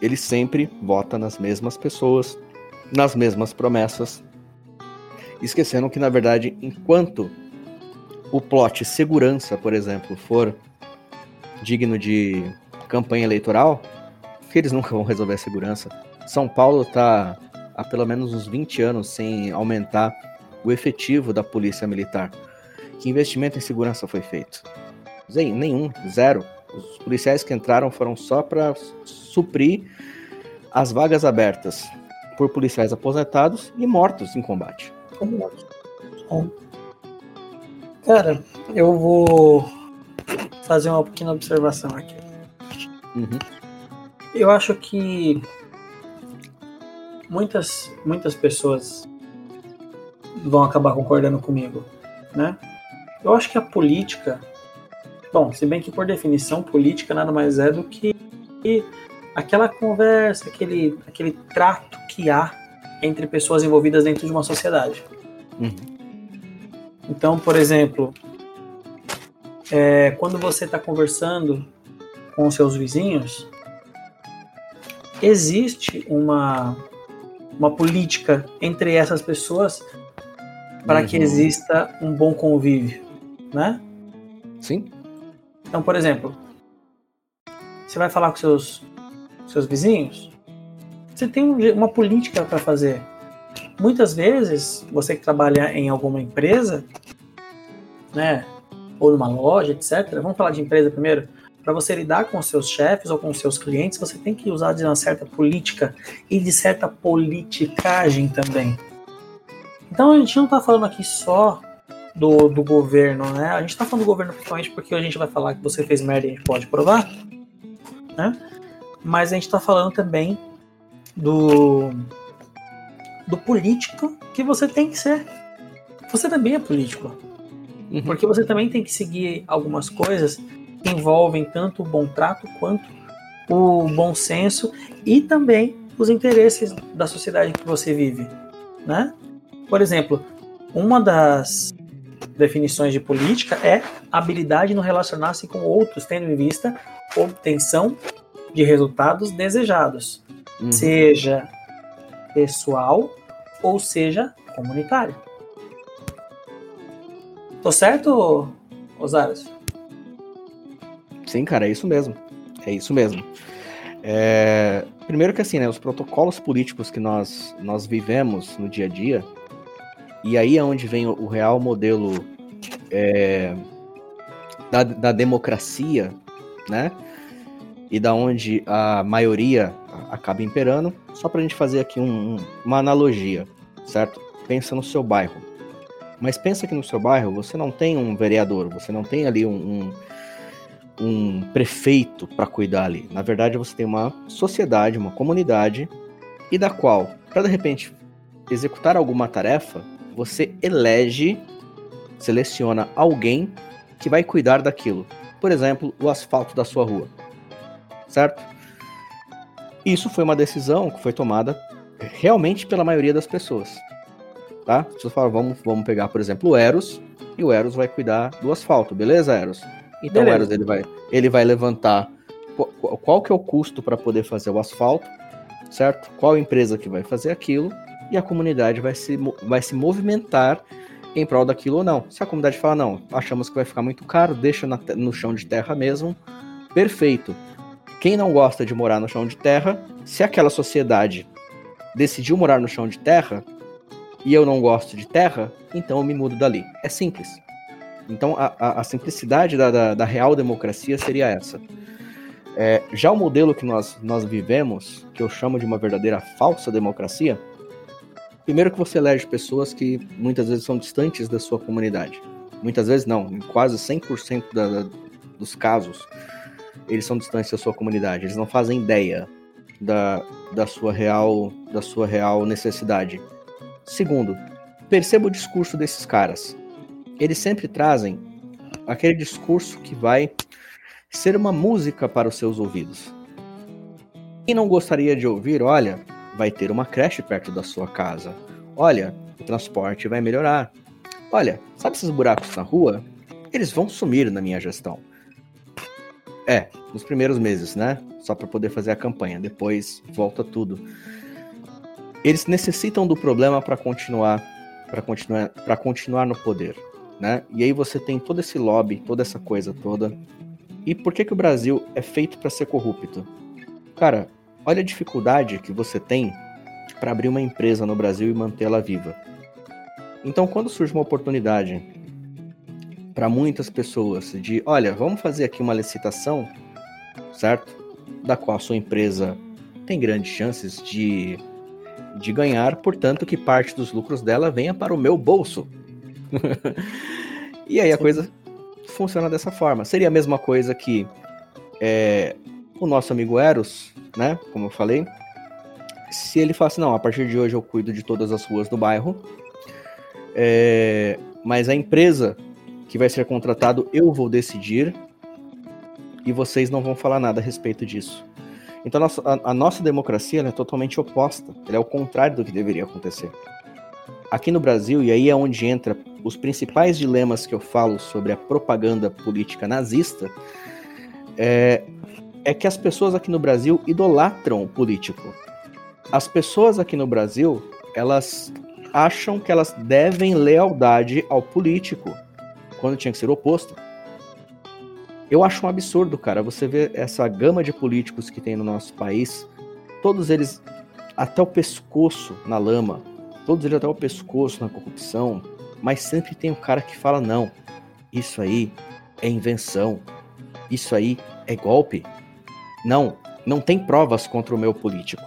Ele 0.00 0.16
sempre 0.16 0.70
vota 0.82 1.18
nas 1.18 1.38
mesmas 1.38 1.76
pessoas, 1.76 2.38
nas 2.92 3.14
mesmas 3.14 3.52
promessas, 3.52 4.22
esquecendo 5.40 5.88
que, 5.88 5.98
na 5.98 6.08
verdade, 6.08 6.56
enquanto 6.60 7.30
o 8.30 8.40
plot 8.40 8.84
segurança, 8.84 9.56
por 9.56 9.72
exemplo, 9.72 10.16
for 10.16 10.54
digno 11.62 11.98
de 11.98 12.44
campanha 12.88 13.24
eleitoral, 13.24 13.80
que 14.50 14.58
eles 14.58 14.72
nunca 14.72 14.90
vão 14.90 15.02
resolver 15.02 15.34
a 15.34 15.38
segurança. 15.38 15.88
São 16.26 16.48
Paulo 16.48 16.82
está 16.82 17.36
há 17.74 17.84
pelo 17.84 18.06
menos 18.06 18.32
uns 18.32 18.46
20 18.46 18.82
anos 18.82 19.08
sem 19.08 19.50
aumentar 19.50 20.14
o 20.64 20.72
efetivo 20.72 21.32
da 21.32 21.44
polícia 21.44 21.86
militar. 21.86 22.30
Que 22.98 23.10
investimento 23.10 23.58
em 23.58 23.60
segurança 23.60 24.06
foi 24.06 24.22
feito? 24.22 24.62
Zem, 25.30 25.52
nenhum, 25.52 25.90
zero. 26.08 26.44
Os 26.74 26.98
policiais 26.98 27.42
que 27.42 27.54
entraram 27.54 27.90
foram 27.90 28.16
só 28.16 28.42
para 28.42 28.74
suprir 29.04 29.90
as 30.72 30.92
vagas 30.92 31.24
abertas 31.24 31.88
por 32.36 32.48
policiais 32.50 32.92
aposentados 32.92 33.72
e 33.76 33.86
mortos 33.86 34.34
em 34.36 34.42
combate. 34.42 34.92
Cara, 38.04 38.42
eu 38.74 38.96
vou 38.98 39.70
fazer 40.64 40.90
uma 40.90 41.02
pequena 41.02 41.32
observação 41.32 41.90
aqui. 41.96 42.14
Uhum. 43.14 43.55
Eu 44.36 44.50
acho 44.50 44.74
que 44.74 45.40
muitas, 47.28 47.90
muitas 48.04 48.34
pessoas 48.34 49.08
vão 50.44 50.62
acabar 50.62 50.94
concordando 50.94 51.38
comigo, 51.38 51.82
né? 52.34 52.56
Eu 53.24 53.32
acho 53.32 53.50
que 53.50 53.56
a 53.56 53.62
política, 53.62 54.38
bom, 55.32 55.52
se 55.54 55.64
bem 55.64 55.80
que 55.80 55.90
por 55.90 56.06
definição 56.06 56.62
política 56.62 57.14
nada 57.14 57.32
mais 57.32 57.58
é 57.58 57.72
do 57.72 57.82
que 57.84 58.14
aquela 59.34 59.68
conversa, 59.70 60.48
aquele, 60.48 60.98
aquele 61.06 61.32
trato 61.32 61.98
que 62.08 62.28
há 62.28 62.52
entre 63.02 63.26
pessoas 63.26 63.64
envolvidas 63.64 64.04
dentro 64.04 64.26
de 64.26 64.32
uma 64.32 64.42
sociedade. 64.42 65.02
Uhum. 65.58 65.74
Então, 67.08 67.38
por 67.38 67.56
exemplo, 67.56 68.12
é, 69.70 70.10
quando 70.12 70.38
você 70.38 70.66
está 70.66 70.78
conversando 70.78 71.64
com 72.34 72.50
seus 72.50 72.76
vizinhos, 72.76 73.48
existe 75.22 76.04
uma, 76.08 76.76
uma 77.58 77.70
política 77.70 78.44
entre 78.60 78.94
essas 78.94 79.22
pessoas 79.22 79.82
para 80.86 81.00
uhum. 81.00 81.06
que 81.06 81.16
exista 81.16 81.96
um 82.00 82.12
bom 82.12 82.32
convívio, 82.32 83.02
né? 83.52 83.80
Sim. 84.60 84.90
Então, 85.68 85.82
por 85.82 85.96
exemplo, 85.96 86.34
você 87.86 87.98
vai 87.98 88.08
falar 88.08 88.30
com 88.30 88.36
seus 88.36 88.82
seus 89.46 89.66
vizinhos, 89.66 90.30
você 91.14 91.28
tem 91.28 91.72
uma 91.72 91.88
política 91.88 92.44
para 92.44 92.58
fazer. 92.58 93.00
Muitas 93.80 94.14
vezes, 94.14 94.86
você 94.92 95.14
que 95.14 95.22
trabalha 95.22 95.72
em 95.72 95.88
alguma 95.88 96.20
empresa, 96.20 96.84
né, 98.14 98.44
ou 98.98 99.12
numa 99.12 99.28
loja, 99.28 99.72
etc. 99.72 100.20
Vamos 100.20 100.36
falar 100.36 100.50
de 100.50 100.60
empresa 100.60 100.90
primeiro. 100.90 101.28
Para 101.66 101.74
você 101.74 101.96
lidar 101.96 102.26
com 102.26 102.40
seus 102.40 102.68
chefes 102.68 103.10
ou 103.10 103.18
com 103.18 103.34
seus 103.34 103.58
clientes, 103.58 103.98
você 103.98 104.16
tem 104.16 104.36
que 104.36 104.52
usar 104.52 104.72
de 104.72 104.84
uma 104.84 104.94
certa 104.94 105.26
política 105.26 105.96
e 106.30 106.38
de 106.38 106.52
certa 106.52 106.86
politicagem 106.86 108.28
também. 108.28 108.78
Então 109.90 110.12
a 110.12 110.16
gente 110.16 110.36
não 110.36 110.44
está 110.44 110.60
falando 110.60 110.86
aqui 110.86 111.02
só 111.02 111.60
do, 112.14 112.48
do 112.48 112.62
governo, 112.62 113.28
né? 113.32 113.48
A 113.48 113.60
gente 113.62 113.70
está 113.70 113.84
falando 113.84 114.04
do 114.04 114.06
governo 114.06 114.32
principalmente 114.32 114.70
porque 114.70 114.94
a 114.94 115.02
gente 115.02 115.18
vai 115.18 115.26
falar 115.26 115.56
que 115.56 115.60
você 115.60 115.82
fez 115.82 116.00
merda 116.00 116.28
e 116.28 116.30
a 116.30 116.34
gente 116.34 116.44
pode 116.44 116.68
provar, 116.68 117.04
né? 118.16 118.40
Mas 119.02 119.32
a 119.32 119.34
gente 119.34 119.46
está 119.46 119.58
falando 119.58 119.92
também 119.92 120.38
do 121.16 121.90
do 123.26 123.36
político 123.36 124.16
que 124.32 124.44
você 124.44 124.68
tem 124.68 124.88
que 124.88 124.96
ser. 124.96 125.26
Você 126.12 126.28
também 126.28 126.54
é 126.54 126.60
político. 126.60 127.18
Uhum. 127.90 128.02
Porque 128.02 128.24
você 128.24 128.44
também 128.44 128.70
tem 128.70 128.84
que 128.84 128.92
seguir 128.92 129.42
algumas 129.48 129.90
coisas 129.90 130.40
que 130.86 130.92
envolvem 130.92 131.44
tanto 131.44 131.82
o 131.82 131.84
bom 131.84 132.06
trato 132.06 132.46
quanto 132.60 132.84
o 133.48 133.88
bom 133.88 134.14
senso 134.14 134.72
e 135.04 135.20
também 135.20 135.76
os 135.98 136.08
interesses 136.08 136.72
da 136.94 137.06
sociedade 137.06 137.52
que 137.52 137.66
você 137.66 137.92
vive, 137.92 138.26
né? 138.86 139.12
Por 139.68 139.82
exemplo, 139.82 140.24
uma 140.74 141.00
das 141.00 141.74
definições 142.36 142.92
de 142.92 143.00
política 143.00 143.56
é 143.66 143.82
habilidade 144.12 144.74
no 144.74 144.80
relacionar-se 144.80 145.48
com 145.48 145.58
outros, 145.60 146.04
tendo 146.04 146.30
em 146.30 146.36
vista 146.36 146.78
obtenção 147.16 147.96
de 148.54 148.62
resultados 148.62 149.30
desejados, 149.30 150.24
uhum. 150.60 150.70
seja 150.70 151.48
pessoal 152.34 153.10
ou 153.62 153.78
seja 153.78 154.34
comunitário. 154.54 155.14
Tô 157.62 157.72
certo, 157.72 158.48
Osários? 158.98 159.55
Sim, 161.26 161.44
cara, 161.44 161.66
é 161.66 161.70
isso 161.70 161.86
mesmo. 161.86 162.14
É 162.64 162.72
isso 162.72 162.94
mesmo. 162.94 163.22
É... 164.02 164.84
Primeiro 165.06 165.32
que 165.32 165.42
assim, 165.42 165.58
né, 165.58 165.68
os 165.68 165.78
protocolos 165.78 166.40
políticos 166.40 166.90
que 166.90 166.98
nós, 166.98 167.54
nós 167.60 167.86
vivemos 167.86 168.56
no 168.58 168.68
dia 168.68 168.86
a 168.86 168.88
dia, 168.88 169.24
e 170.24 170.36
aí 170.36 170.58
é 170.58 170.64
onde 170.64 170.88
vem 170.88 171.06
o, 171.06 171.26
real 171.26 171.60
modelo 171.60 172.24
é, 172.90 173.54
da, 174.70 174.82
da 174.82 175.12
democracia, 175.12 176.12
né? 176.68 176.90
E 177.88 178.00
da 178.00 178.12
onde 178.12 178.64
a 178.66 179.04
maioria 179.04 179.72
acaba 180.10 180.42
imperando. 180.42 180.92
Só 181.14 181.28
para 181.28 181.38
a 181.38 181.42
gente 181.42 181.54
fazer 181.54 181.78
aqui 181.78 182.00
um, 182.00 182.36
uma 182.64 182.78
analogia, 182.78 183.46
certo? 183.84 184.20
Pensa 184.48 184.74
no 184.74 184.82
seu 184.82 185.02
bairro. 185.02 185.40
Mas 186.20 186.36
pensa 186.36 186.66
que 186.66 186.74
no 186.74 186.82
seu 186.82 186.98
bairro 186.98 187.30
você 187.30 187.56
não 187.56 187.70
tem 187.70 187.96
um 187.96 188.16
vereador, 188.16 188.68
você 188.68 188.90
não 188.90 189.04
tem 189.04 189.26
ali 189.26 189.46
um, 189.46 189.54
um, 189.54 189.92
um 191.00 191.42
prefeito 191.52 192.26
para 192.26 192.46
cuidar 192.46 192.84
ali. 192.84 193.08
Na 193.12 193.22
verdade, 193.22 193.58
você 193.58 193.74
tem 193.74 193.86
uma 193.86 194.12
sociedade, 194.28 194.98
uma 194.98 195.10
comunidade, 195.10 195.88
e 196.50 196.58
da 196.58 196.70
qual, 196.70 197.10
para 197.30 197.42
de 197.42 197.48
repente 197.48 197.92
executar 198.50 198.96
alguma 198.96 199.28
tarefa, 199.28 199.82
você 200.14 200.54
elege, 200.62 201.38
seleciona 202.18 202.88
alguém 202.94 203.52
que 203.98 204.08
vai 204.08 204.22
cuidar 204.22 204.62
daquilo. 204.62 205.06
Por 205.40 205.52
exemplo, 205.52 205.94
o 206.00 206.08
asfalto 206.08 206.54
da 206.54 206.64
sua 206.64 206.84
rua. 206.84 207.08
Certo? 208.08 208.42
Isso 209.84 210.08
foi 210.08 210.24
uma 210.24 210.36
decisão 210.36 210.90
que 210.90 211.02
foi 211.02 211.12
tomada 211.12 211.60
realmente 212.00 212.66
pela 212.66 212.84
maioria 212.84 213.12
das 213.12 213.26
pessoas. 213.26 213.76
Tá? 214.64 214.86
Você 214.92 215.10
fala, 215.10 215.28
vamos, 215.28 215.58
vamos 215.64 215.84
pegar, 215.84 216.08
por 216.08 216.20
exemplo, 216.20 216.50
o 216.50 216.56
Eros, 216.56 217.00
e 217.38 217.44
o 217.44 217.52
Eros 217.52 217.74
vai 217.74 217.86
cuidar 217.86 218.30
do 218.40 218.50
asfalto, 218.50 218.94
beleza, 218.94 219.34
Eros? 219.34 219.62
Então 220.02 220.24
beleza. 220.24 220.30
o 220.30 220.34
Eros 220.34 220.50
ele 220.50 220.64
vai, 220.64 220.84
ele 221.10 221.28
vai 221.28 221.44
levantar 221.44 222.10
qual, 222.56 222.98
qual 222.98 223.22
que 223.22 223.32
é 223.32 223.34
o 223.34 223.38
custo 223.38 223.82
para 223.82 223.96
poder 223.96 224.24
fazer 224.24 224.50
o 224.50 224.58
asfalto, 224.58 225.06
certo? 225.70 226.10
Qual 226.18 226.36
empresa 226.36 226.78
que 226.78 226.88
vai 226.88 227.02
fazer 227.02 227.30
aquilo, 227.30 227.70
e 228.10 228.16
a 228.16 228.22
comunidade 228.22 228.80
vai 228.80 228.94
se, 228.94 229.18
vai 229.42 229.60
se 229.60 229.74
movimentar 229.74 230.62
em 231.14 231.24
prol 231.24 231.44
daquilo 231.44 231.78
ou 231.78 231.84
não. 231.84 232.04
Se 232.10 232.22
a 232.22 232.26
comunidade 232.26 232.58
fala, 232.58 232.74
não, 232.74 233.02
achamos 233.12 233.48
que 233.48 233.54
vai 233.54 233.64
ficar 233.64 233.82
muito 233.82 234.04
caro, 234.04 234.34
deixa 234.34 234.66
na, 234.66 234.78
no 234.94 235.12
chão 235.12 235.34
de 235.34 235.46
terra 235.46 235.74
mesmo, 235.74 236.14
perfeito. 236.74 237.34
Quem 238.00 238.16
não 238.16 238.32
gosta 238.32 238.66
de 238.66 238.74
morar 238.74 239.00
no 239.00 239.08
chão 239.08 239.26
de 239.26 239.36
terra, 239.36 239.82
se 240.04 240.22
aquela 240.22 240.50
sociedade 240.50 241.26
decidiu 241.94 242.36
morar 242.36 242.60
no 242.60 242.68
chão 242.68 242.86
de 242.86 242.98
terra 242.98 243.42
e 244.24 244.34
eu 244.34 244.44
não 244.44 244.60
gosto 244.60 244.96
de 244.96 245.06
terra, 245.06 245.50
então 245.74 245.98
eu 245.98 246.04
me 246.04 246.12
mudo 246.12 246.36
dali. 246.36 246.62
É 246.84 246.88
simples. 246.88 247.28
Então 248.08 248.36
a, 248.36 248.54
a, 248.58 248.80
a 248.80 248.84
simplicidade 248.84 249.56
da, 249.56 249.70
da, 249.70 249.94
da, 249.94 250.04
real 250.04 250.36
democracia 250.36 250.96
seria 250.96 251.26
essa. 251.26 251.60
É, 252.56 252.82
já 252.92 253.10
o 253.10 253.16
modelo 253.16 253.54
que 253.54 253.66
nós, 253.66 253.98
nós 254.02 254.24
vivemos, 254.24 255.06
que 255.12 255.22
eu 255.22 255.28
chamo 255.28 255.58
de 255.58 255.66
uma 255.66 255.76
verdadeira 255.76 256.20
falsa 256.20 256.70
democracia, 256.70 257.38
Primeiro 258.46 258.70
que 258.70 258.78
você 258.78 258.98
elege 258.98 259.26
pessoas 259.26 259.74
que 259.74 259.98
muitas 260.16 260.48
vezes 260.48 260.64
são 260.64 260.78
distantes 260.78 261.28
da 261.28 261.40
sua 261.40 261.58
comunidade. 261.58 262.22
Muitas 262.62 262.86
vezes 262.86 263.04
não, 263.04 263.26
em 263.26 263.40
quase 263.40 263.76
100% 263.76 264.54
da, 264.54 264.68
da, 264.68 264.88
dos 265.36 265.56
casos, 265.56 266.06
eles 266.88 267.04
são 267.04 267.18
distantes 267.18 267.50
da 267.50 267.58
sua 267.58 267.74
comunidade. 267.74 268.24
Eles 268.24 268.36
não 268.36 268.46
fazem 268.46 268.80
ideia 268.80 269.26
da, 269.80 270.24
da, 270.52 270.64
sua, 270.64 270.92
real, 270.92 271.52
da 271.72 271.82
sua 271.82 272.06
real 272.06 272.46
necessidade. 272.46 273.20
Segundo, 273.84 274.36
perceba 274.88 275.26
o 275.26 275.30
discurso 275.30 275.76
desses 275.76 276.06
caras. 276.06 276.56
Eles 277.18 277.38
sempre 277.38 277.66
trazem 277.66 278.18
aquele 278.86 279.14
discurso 279.14 279.78
que 279.78 279.94
vai 279.94 280.30
ser 281.10 281.36
uma 281.36 281.52
música 281.52 282.08
para 282.08 282.28
os 282.28 282.36
seus 282.36 282.58
ouvidos. 282.58 283.14
Quem 284.44 284.54
não 284.54 284.68
gostaria 284.68 285.16
de 285.16 285.26
ouvir, 285.26 285.62
olha, 285.62 285.98
vai 286.36 286.50
ter 286.50 286.70
uma 286.70 286.84
creche 286.84 287.22
perto 287.22 287.50
da 287.50 287.62
sua 287.62 287.88
casa. 287.88 288.34
Olha, 288.76 289.14
o 289.40 289.44
transporte 289.44 290.06
vai 290.06 290.20
melhorar. 290.20 290.70
Olha, 291.32 291.58
sabe 291.76 291.96
esses 291.96 292.10
buracos 292.10 292.54
na 292.54 292.62
rua? 292.62 293.02
Eles 293.52 293.72
vão 293.72 293.88
sumir 293.88 294.30
na 294.30 294.40
minha 294.40 294.60
gestão. 294.60 295.00
É, 296.46 296.68
nos 296.92 297.02
primeiros 297.02 297.38
meses, 297.38 297.74
né? 297.74 297.98
Só 298.20 298.34
para 298.34 298.46
poder 298.46 298.70
fazer 298.70 298.90
a 298.92 298.96
campanha. 298.96 299.40
Depois 299.40 300.02
volta 300.12 300.44
tudo. 300.44 300.78
Eles 302.22 302.46
necessitam 302.46 303.06
do 303.06 303.16
problema 303.16 303.60
para 303.62 303.76
continuar, 303.76 304.42
para 304.90 305.00
continuar, 305.02 305.48
para 305.48 305.76
continuar 305.76 306.26
no 306.26 306.36
poder, 306.36 306.76
né? 307.20 307.42
E 307.50 307.64
aí 307.64 307.72
você 307.72 307.98
tem 307.98 308.18
todo 308.18 308.40
esse 308.40 308.58
lobby, 308.58 309.02
toda 309.06 309.22
essa 309.22 309.38
coisa 309.38 309.74
toda. 309.74 310.16
E 310.84 310.94
por 310.94 311.12
que 311.12 311.24
que 311.24 311.32
o 311.32 311.36
Brasil 311.36 311.84
é 311.94 312.02
feito 312.02 312.38
para 312.38 312.50
ser 312.50 312.66
corrupto? 312.66 313.26
Cara, 313.96 314.28
Olha 314.68 314.80
a 314.80 314.84
dificuldade 314.84 315.60
que 315.60 315.70
você 315.70 316.00
tem 316.00 316.32
para 316.98 317.12
abrir 317.12 317.28
uma 317.28 317.40
empresa 317.40 317.86
no 317.86 317.94
Brasil 317.94 318.28
e 318.28 318.34
mantê-la 318.34 318.80
viva. 318.80 319.14
Então, 320.24 320.44
quando 320.44 320.68
surge 320.68 320.92
uma 320.92 321.02
oportunidade 321.02 321.80
para 323.14 323.28
muitas 323.28 323.70
pessoas 323.70 324.32
de, 324.32 324.60
olha, 324.66 324.92
vamos 324.92 325.20
fazer 325.20 325.44
aqui 325.44 325.62
uma 325.62 325.72
licitação, 325.72 326.48
certo? 327.32 327.72
Da 328.24 328.36
qual 328.36 328.56
a 328.56 328.60
sua 328.60 328.74
empresa 328.74 329.38
tem 329.86 330.00
grandes 330.00 330.32
chances 330.32 330.82
de, 330.82 331.38
de 332.18 332.32
ganhar, 332.32 332.74
portanto, 332.74 333.24
que 333.24 333.36
parte 333.36 333.72
dos 333.72 333.92
lucros 333.92 334.20
dela 334.20 334.50
venha 334.50 334.74
para 334.74 334.92
o 334.92 334.98
meu 334.98 335.16
bolso. 335.16 335.68
e 337.68 337.80
aí 337.80 337.92
a 337.92 337.98
coisa 337.98 338.30
funciona 338.88 339.28
dessa 339.28 339.50
forma. 339.50 339.84
Seria 339.84 340.08
a 340.08 340.10
mesma 340.10 340.38
coisa 340.38 340.74
que 340.74 341.06
é, 341.80 342.36
o 342.80 342.86
nosso 342.86 343.12
amigo 343.12 343.38
Eros, 343.38 343.92
né? 344.16 344.38
Como 344.52 344.66
eu 344.66 344.70
falei, 344.70 345.06
se 346.10 346.38
ele 346.38 346.52
fala 346.52 346.68
assim, 346.68 346.80
não, 346.80 346.94
a 346.94 346.98
partir 346.98 347.28
de 347.28 347.38
hoje 347.38 347.54
eu 347.54 347.62
cuido 347.62 347.92
de 347.92 348.02
todas 348.02 348.32
as 348.32 348.44
ruas 348.44 348.68
do 348.68 348.76
bairro, 348.76 349.16
é, 350.34 351.18
mas 351.44 351.68
a 351.68 351.74
empresa 351.74 352.36
que 352.88 352.98
vai 352.98 353.08
ser 353.08 353.24
contratado 353.24 353.88
eu 353.92 354.12
vou 354.12 354.28
decidir 354.28 354.94
e 356.24 356.32
vocês 356.32 356.70
não 356.70 356.82
vão 356.82 356.94
falar 356.94 357.20
nada 357.20 357.40
a 357.40 357.44
respeito 357.44 357.84
disso. 357.84 358.24
Então 358.84 358.98
a 358.98 359.02
nossa, 359.02 359.22
a, 359.24 359.50
a 359.50 359.54
nossa 359.54 359.82
democracia 359.82 360.40
é 360.40 360.52
totalmente 360.52 361.00
oposta, 361.00 361.52
ela 361.66 361.76
é 361.76 361.80
o 361.80 361.84
contrário 361.84 362.36
do 362.36 362.44
que 362.44 362.52
deveria 362.52 362.84
acontecer. 362.84 363.30
Aqui 364.30 364.50
no 364.50 364.58
Brasil, 364.58 365.02
e 365.02 365.12
aí 365.12 365.30
é 365.30 365.36
onde 365.36 365.66
entra 365.66 365.96
os 366.24 366.36
principais 366.36 366.98
dilemas 366.98 367.46
que 367.46 367.54
eu 367.54 367.60
falo 367.60 367.98
sobre 367.98 368.32
a 368.32 368.36
propaganda 368.36 369.08
política 369.08 369.68
nazista, 369.68 370.28
é, 371.38 371.84
é 372.44 372.52
que 372.52 372.66
as 372.66 372.76
pessoas 372.76 373.14
aqui 373.14 373.30
no 373.30 373.38
Brasil 373.38 373.80
idolatram 373.86 374.62
o 374.62 374.68
político. 374.68 375.32
As 376.10 376.26
pessoas 376.26 376.78
aqui 376.78 376.96
no 376.96 377.06
Brasil, 377.06 377.62
elas 377.94 378.52
acham 378.92 379.38
que 379.38 379.52
elas 379.52 379.72
devem 379.78 380.34
lealdade 380.34 381.24
ao 381.28 381.42
político, 381.42 382.12
quando 382.80 382.96
tinha 382.96 383.12
que 383.12 383.18
ser 383.18 383.28
o 383.28 383.32
oposto. 383.32 383.74
Eu 385.30 385.44
acho 385.44 385.66
um 385.66 385.68
absurdo, 385.68 386.16
cara. 386.16 386.42
Você 386.42 386.66
vê 386.66 386.90
essa 386.94 387.26
gama 387.28 387.62
de 387.62 387.72
políticos 387.72 388.30
que 388.30 388.40
tem 388.40 388.56
no 388.56 388.64
nosso 388.64 388.92
país, 388.94 389.46
todos 390.02 390.30
eles 390.30 390.62
até 391.16 391.42
o 391.42 391.46
pescoço 391.46 392.36
na 392.46 392.58
lama, 392.58 393.00
todos 393.46 393.64
eles 393.64 393.76
até 393.76 393.86
o 393.86 393.94
pescoço 393.94 394.62
na 394.62 394.68
corrupção, 394.68 395.40
mas 395.80 396.00
sempre 396.00 396.34
tem 396.34 396.50
um 396.50 396.54
cara 396.54 396.82
que 396.82 396.96
fala: 396.96 397.20
não, 397.20 397.50
isso 398.12 398.42
aí 398.42 398.72
é 399.22 399.28
invenção, 399.28 400.00
isso 400.70 400.94
aí 400.94 401.16
é 401.46 401.54
golpe. 401.54 402.02
Não, 402.84 403.16
não 403.46 403.60
tem 403.60 403.78
provas 403.78 404.26
contra 404.26 404.54
o 404.54 404.58
meu 404.58 404.74
político. 404.74 405.22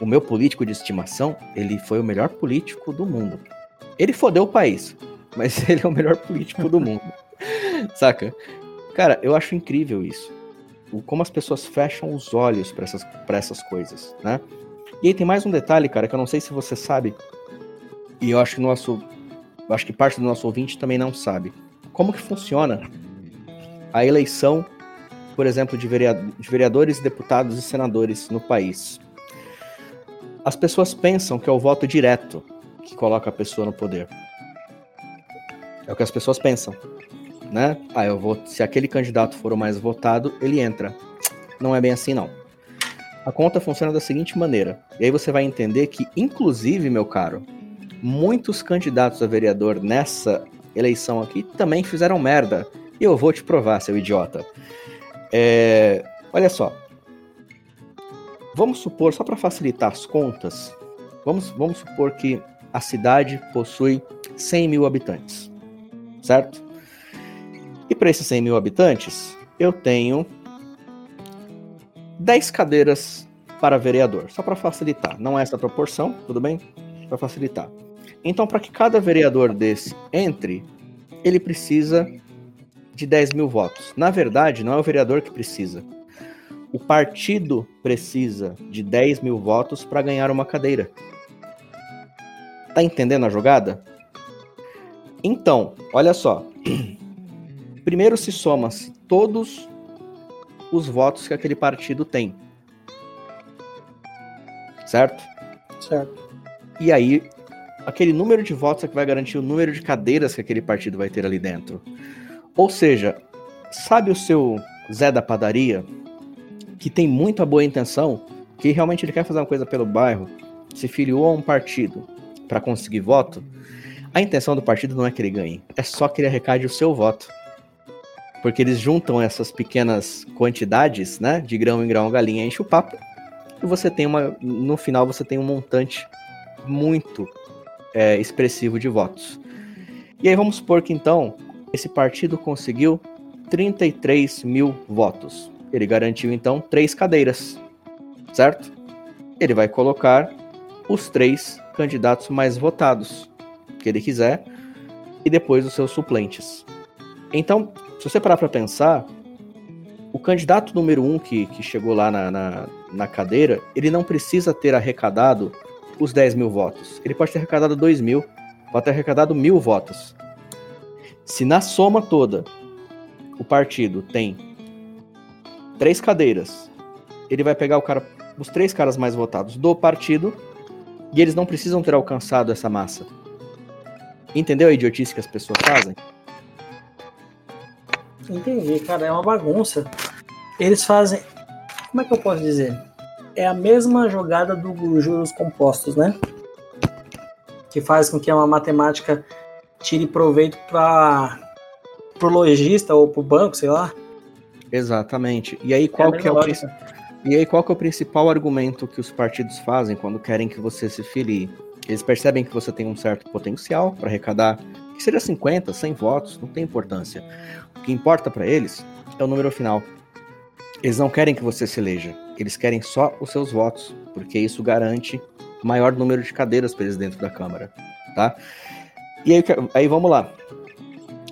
O 0.00 0.06
meu 0.06 0.20
político 0.20 0.64
de 0.64 0.72
estimação, 0.72 1.36
ele 1.54 1.78
foi 1.78 2.00
o 2.00 2.04
melhor 2.04 2.30
político 2.30 2.92
do 2.92 3.04
mundo. 3.04 3.38
Ele 3.98 4.14
fodeu 4.14 4.44
o 4.44 4.48
país, 4.48 4.96
mas 5.36 5.68
ele 5.68 5.82
é 5.84 5.86
o 5.86 5.92
melhor 5.92 6.16
político 6.16 6.68
do 6.68 6.80
mundo. 6.80 7.02
Saca? 7.94 8.34
Cara, 8.94 9.20
eu 9.22 9.36
acho 9.36 9.54
incrível 9.54 10.02
isso. 10.02 10.32
Como 11.06 11.22
as 11.22 11.30
pessoas 11.30 11.64
fecham 11.64 12.12
os 12.12 12.34
olhos 12.34 12.72
para 12.72 12.84
essas, 12.84 13.04
pra 13.26 13.38
essas 13.38 13.62
coisas, 13.64 14.14
né? 14.24 14.40
E 15.02 15.08
aí 15.08 15.14
tem 15.14 15.26
mais 15.26 15.46
um 15.46 15.50
detalhe, 15.50 15.88
cara, 15.88 16.06
que 16.06 16.14
eu 16.14 16.18
não 16.18 16.26
sei 16.26 16.40
se 16.40 16.52
você 16.52 16.76
sabe, 16.76 17.14
e 18.20 18.30
eu 18.30 18.38
acho 18.38 18.56
que 18.56 18.60
nosso. 18.60 19.02
Acho 19.68 19.86
que 19.86 19.92
parte 19.92 20.18
do 20.18 20.26
nosso 20.26 20.46
ouvinte 20.46 20.76
também 20.76 20.98
não 20.98 21.14
sabe. 21.14 21.52
Como 21.92 22.12
que 22.12 22.20
funciona 22.20 22.90
a 23.92 24.04
eleição 24.04 24.66
por 25.40 25.46
exemplo, 25.46 25.78
de 25.78 25.88
vereadores, 25.88 27.00
deputados 27.00 27.56
e 27.56 27.62
senadores 27.62 28.28
no 28.28 28.38
país. 28.38 29.00
As 30.44 30.54
pessoas 30.54 30.92
pensam 30.92 31.38
que 31.38 31.48
é 31.48 31.52
o 31.52 31.58
voto 31.58 31.86
direto 31.86 32.44
que 32.84 32.94
coloca 32.94 33.30
a 33.30 33.32
pessoa 33.32 33.64
no 33.66 33.72
poder. 33.72 34.06
É 35.86 35.90
o 35.90 35.96
que 35.96 36.02
as 36.02 36.10
pessoas 36.10 36.38
pensam, 36.38 36.74
né? 37.50 37.76
Ah, 37.94 38.04
eu 38.04 38.18
vou, 38.18 38.38
se 38.44 38.62
aquele 38.62 38.86
candidato 38.86 39.34
for 39.34 39.50
o 39.50 39.56
mais 39.56 39.78
votado, 39.78 40.34
ele 40.42 40.60
entra. 40.60 40.94
Não 41.58 41.74
é 41.74 41.80
bem 41.80 41.92
assim 41.92 42.12
não. 42.12 42.28
A 43.24 43.30
conta 43.30 43.60
funciona 43.60 43.92
da 43.92 44.00
seguinte 44.00 44.38
maneira. 44.38 44.80
E 44.98 45.04
aí 45.04 45.10
você 45.10 45.30
vai 45.30 45.44
entender 45.44 45.86
que, 45.88 46.06
inclusive, 46.16 46.88
meu 46.88 47.04
caro, 47.04 47.42
muitos 48.02 48.62
candidatos 48.62 49.22
a 49.22 49.26
vereador 49.26 49.82
nessa 49.82 50.44
eleição 50.74 51.20
aqui 51.20 51.42
também 51.42 51.84
fizeram 51.84 52.18
merda. 52.18 52.66
E 52.98 53.04
eu 53.04 53.16
vou 53.16 53.32
te 53.32 53.42
provar, 53.42 53.80
seu 53.80 53.96
idiota. 53.96 54.44
É, 55.32 56.04
olha 56.32 56.48
só. 56.48 56.72
Vamos 58.54 58.78
supor, 58.78 59.12
só 59.12 59.22
para 59.22 59.36
facilitar 59.36 59.92
as 59.92 60.04
contas, 60.04 60.74
vamos, 61.24 61.50
vamos 61.50 61.78
supor 61.78 62.12
que 62.12 62.42
a 62.72 62.80
cidade 62.80 63.40
possui 63.52 64.02
100 64.36 64.68
mil 64.68 64.86
habitantes, 64.86 65.50
certo? 66.20 66.62
E 67.88 67.94
para 67.94 68.10
esses 68.10 68.26
100 68.26 68.42
mil 68.42 68.56
habitantes, 68.56 69.36
eu 69.58 69.72
tenho 69.72 70.26
10 72.20 72.50
cadeiras 72.50 73.26
para 73.62 73.78
vereador, 73.78 74.30
só 74.30 74.42
para 74.42 74.54
facilitar. 74.54 75.18
Não 75.18 75.38
é 75.38 75.42
essa 75.42 75.56
proporção, 75.56 76.14
tudo 76.26 76.38
bem? 76.38 76.60
Para 77.08 77.16
facilitar. 77.16 77.70
Então, 78.22 78.46
para 78.46 78.60
que 78.60 78.70
cada 78.70 79.00
vereador 79.00 79.54
desse 79.54 79.96
entre, 80.12 80.62
ele 81.24 81.40
precisa 81.40 82.06
de 82.94 83.06
10 83.06 83.32
mil 83.32 83.48
votos. 83.48 83.94
Na 83.96 84.10
verdade, 84.10 84.62
não 84.62 84.74
é 84.74 84.76
o 84.76 84.82
vereador 84.82 85.22
que 85.22 85.30
precisa. 85.30 85.82
O 86.70 86.78
partido 86.78 87.66
precisa 87.82 88.54
de 88.70 88.82
10 88.82 89.20
mil 89.20 89.38
votos 89.38 89.82
para 89.82 90.02
ganhar 90.02 90.30
uma 90.30 90.44
cadeira. 90.44 90.90
Tá 92.74 92.82
entendendo 92.82 93.24
a 93.24 93.30
jogada? 93.30 93.82
Então, 95.24 95.72
olha 95.94 96.12
só. 96.12 96.44
Primeiro 97.82 98.18
se 98.18 98.30
soma-se 98.30 98.92
todos 99.08 99.69
os 100.72 100.86
votos 100.86 101.26
que 101.26 101.34
aquele 101.34 101.54
partido 101.54 102.04
tem. 102.04 102.34
Certo? 104.86 105.22
Certo. 105.80 106.28
E 106.80 106.90
aí, 106.90 107.22
aquele 107.86 108.12
número 108.12 108.42
de 108.42 108.54
votos 108.54 108.84
é 108.84 108.88
que 108.88 108.94
vai 108.94 109.06
garantir 109.06 109.38
o 109.38 109.42
número 109.42 109.72
de 109.72 109.82
cadeiras 109.82 110.34
que 110.34 110.40
aquele 110.40 110.62
partido 110.62 110.98
vai 110.98 111.08
ter 111.08 111.24
ali 111.24 111.38
dentro. 111.38 111.80
Ou 112.56 112.68
seja, 112.68 113.16
sabe 113.70 114.10
o 114.10 114.16
seu 114.16 114.56
Zé 114.92 115.12
da 115.12 115.22
padaria, 115.22 115.84
que 116.78 116.90
tem 116.90 117.06
muita 117.06 117.46
boa 117.46 117.62
intenção, 117.62 118.24
que 118.58 118.72
realmente 118.72 119.04
ele 119.04 119.12
quer 119.12 119.24
fazer 119.24 119.38
uma 119.38 119.46
coisa 119.46 119.64
pelo 119.64 119.86
bairro, 119.86 120.28
se 120.74 120.88
filiou 120.88 121.26
a 121.26 121.32
um 121.32 121.42
partido 121.42 122.08
para 122.48 122.60
conseguir 122.60 123.00
voto, 123.00 123.42
a 124.12 124.20
intenção 124.20 124.56
do 124.56 124.62
partido 124.62 124.96
não 124.96 125.06
é 125.06 125.10
que 125.10 125.22
ele 125.22 125.30
ganhe, 125.30 125.62
é 125.76 125.82
só 125.82 126.08
que 126.08 126.20
ele 126.20 126.26
arrecade 126.26 126.66
o 126.66 126.68
seu 126.68 126.92
voto. 126.92 127.28
Porque 128.42 128.62
eles 128.62 128.78
juntam 128.78 129.20
essas 129.20 129.52
pequenas 129.52 130.24
quantidades, 130.34 131.20
né, 131.20 131.40
de 131.40 131.58
grão 131.58 131.84
em 131.84 131.88
grão 131.88 132.06
a 132.06 132.10
galinha 132.10 132.44
enche 132.44 132.62
o 132.62 132.64
papo, 132.64 132.96
e 133.62 133.66
você 133.66 133.90
tem 133.90 134.06
uma, 134.06 134.36
no 134.40 134.76
final 134.76 135.06
você 135.06 135.24
tem 135.24 135.38
um 135.38 135.42
montante 135.42 136.06
muito 136.66 137.28
é, 137.94 138.16
expressivo 138.18 138.78
de 138.78 138.88
votos. 138.88 139.38
E 140.22 140.28
aí 140.28 140.36
vamos 140.36 140.56
supor 140.56 140.82
que 140.82 140.92
então 140.92 141.34
esse 141.72 141.88
partido 141.88 142.36
conseguiu 142.36 143.00
33 143.50 144.44
mil 144.44 144.74
votos. 144.88 145.50
Ele 145.72 145.86
garantiu 145.86 146.32
então 146.32 146.60
três 146.60 146.94
cadeiras, 146.94 147.58
certo? 148.32 148.72
Ele 149.38 149.54
vai 149.54 149.68
colocar 149.68 150.30
os 150.88 151.08
três 151.08 151.60
candidatos 151.74 152.28
mais 152.28 152.56
votados 152.56 153.30
que 153.78 153.88
ele 153.88 154.00
quiser 154.00 154.44
e 155.24 155.30
depois 155.30 155.64
os 155.64 155.72
seus 155.72 155.90
suplentes. 155.90 156.64
Então, 157.32 157.72
se 158.00 158.08
você 158.08 158.18
parar 158.18 158.38
para 158.38 158.48
pensar, 158.48 159.04
o 160.10 160.18
candidato 160.18 160.74
número 160.74 161.04
um 161.04 161.18
que, 161.18 161.44
que 161.44 161.62
chegou 161.62 161.92
lá 161.92 162.10
na, 162.10 162.30
na, 162.30 162.66
na, 162.90 163.06
cadeira, 163.06 163.60
ele 163.76 163.90
não 163.90 164.02
precisa 164.02 164.54
ter 164.54 164.74
arrecadado 164.74 165.52
os 165.98 166.10
10 166.10 166.34
mil 166.34 166.48
votos. 166.48 166.98
Ele 167.04 167.14
pode 167.14 167.30
ter 167.30 167.38
arrecadado 167.38 167.76
2 167.76 168.00
mil, 168.00 168.24
pode 168.72 168.86
ter 168.86 168.92
arrecadado 168.92 169.34
mil 169.34 169.60
votos. 169.60 170.16
Se 171.26 171.44
na 171.44 171.60
soma 171.60 172.00
toda 172.00 172.42
o 173.38 173.44
partido 173.44 174.00
tem 174.00 174.34
três 175.78 176.00
cadeiras, 176.00 176.70
ele 177.28 177.44
vai 177.44 177.54
pegar 177.54 177.78
cara, 177.82 178.02
os 178.38 178.48
três 178.48 178.72
caras 178.72 178.96
mais 178.96 179.14
votados 179.14 179.58
do 179.58 179.76
partido 179.76 180.32
e 181.12 181.20
eles 181.20 181.34
não 181.34 181.44
precisam 181.44 181.82
ter 181.82 181.92
alcançado 181.92 182.50
essa 182.50 182.70
massa. 182.70 183.04
Entendeu 184.34 184.68
a 184.68 184.72
idiotice 184.72 185.12
que 185.12 185.20
as 185.20 185.26
pessoas 185.26 185.58
fazem? 185.62 185.94
Entendi, 188.30 188.78
cara, 188.80 189.06
é 189.06 189.12
uma 189.12 189.22
bagunça. 189.22 189.84
Eles 190.58 190.84
fazem. 190.84 191.20
Como 191.90 192.02
é 192.02 192.04
que 192.04 192.14
eu 192.14 192.18
posso 192.18 192.40
dizer? 192.42 192.78
É 193.34 193.46
a 193.46 193.54
mesma 193.54 194.08
jogada 194.08 194.54
dos 194.54 195.02
juros 195.02 195.32
compostos, 195.32 195.96
né? 195.96 196.18
Que 197.70 197.80
faz 197.80 198.08
com 198.08 198.20
que 198.20 198.32
uma 198.32 198.46
matemática 198.46 199.24
tire 199.80 200.06
proveito 200.06 200.56
para 200.68 201.38
o 202.22 202.26
lojista 202.26 202.94
ou 202.94 203.08
para 203.08 203.20
o 203.20 203.22
banco, 203.22 203.56
sei 203.56 203.68
lá. 203.68 203.92
Exatamente. 204.70 205.58
E 205.64 205.74
aí 205.74 205.88
qual 205.88 206.14
é 206.14 206.18
que 206.18 206.28
é 206.28 206.32
o 206.32 206.38
e 207.22 207.36
aí 207.36 207.44
qual 207.44 207.62
que 207.62 207.70
é 207.70 207.74
o 207.74 207.76
principal 207.76 208.30
argumento 208.30 208.86
que 208.86 208.98
os 208.98 209.10
partidos 209.10 209.58
fazem 209.58 209.94
quando 209.94 210.18
querem 210.18 210.48
que 210.48 210.58
você 210.58 210.88
se 210.88 211.02
filie? 211.02 211.50
Eles 211.86 212.02
percebem 212.02 212.44
que 212.44 212.54
você 212.54 212.72
tem 212.72 212.86
um 212.86 212.96
certo 212.96 213.30
potencial 213.30 213.92
para 213.92 214.08
arrecadar, 214.08 214.58
que 215.00 215.04
seria 215.04 215.18
50, 215.18 215.72
100 215.72 215.94
votos, 215.94 216.38
não 216.38 216.46
tem 216.46 216.62
importância. 216.62 217.24
O 217.74 217.80
que 217.80 217.90
importa 217.90 218.30
para 218.30 218.46
eles 218.46 218.84
é 219.18 219.24
o 219.24 219.26
número 219.26 219.50
final. 219.50 219.82
Eles 220.82 220.98
não 220.98 221.08
querem 221.08 221.34
que 221.34 221.42
você 221.42 221.66
se 221.66 221.80
eleja, 221.80 222.14
eles 222.38 222.54
querem 222.54 222.82
só 222.82 223.16
os 223.18 223.30
seus 223.30 223.50
votos, 223.50 223.96
porque 224.12 224.38
isso 224.38 224.62
garante 224.62 225.18
maior 225.64 225.92
número 225.92 226.22
de 226.22 226.32
cadeiras 226.34 226.74
para 226.74 226.84
eles 226.84 226.98
dentro 226.98 227.18
da 227.18 227.30
Câmara, 227.30 227.72
tá? 228.14 228.36
E 229.24 229.32
aí, 229.32 229.42
aí 229.72 229.88
vamos 229.88 230.10
lá. 230.10 230.30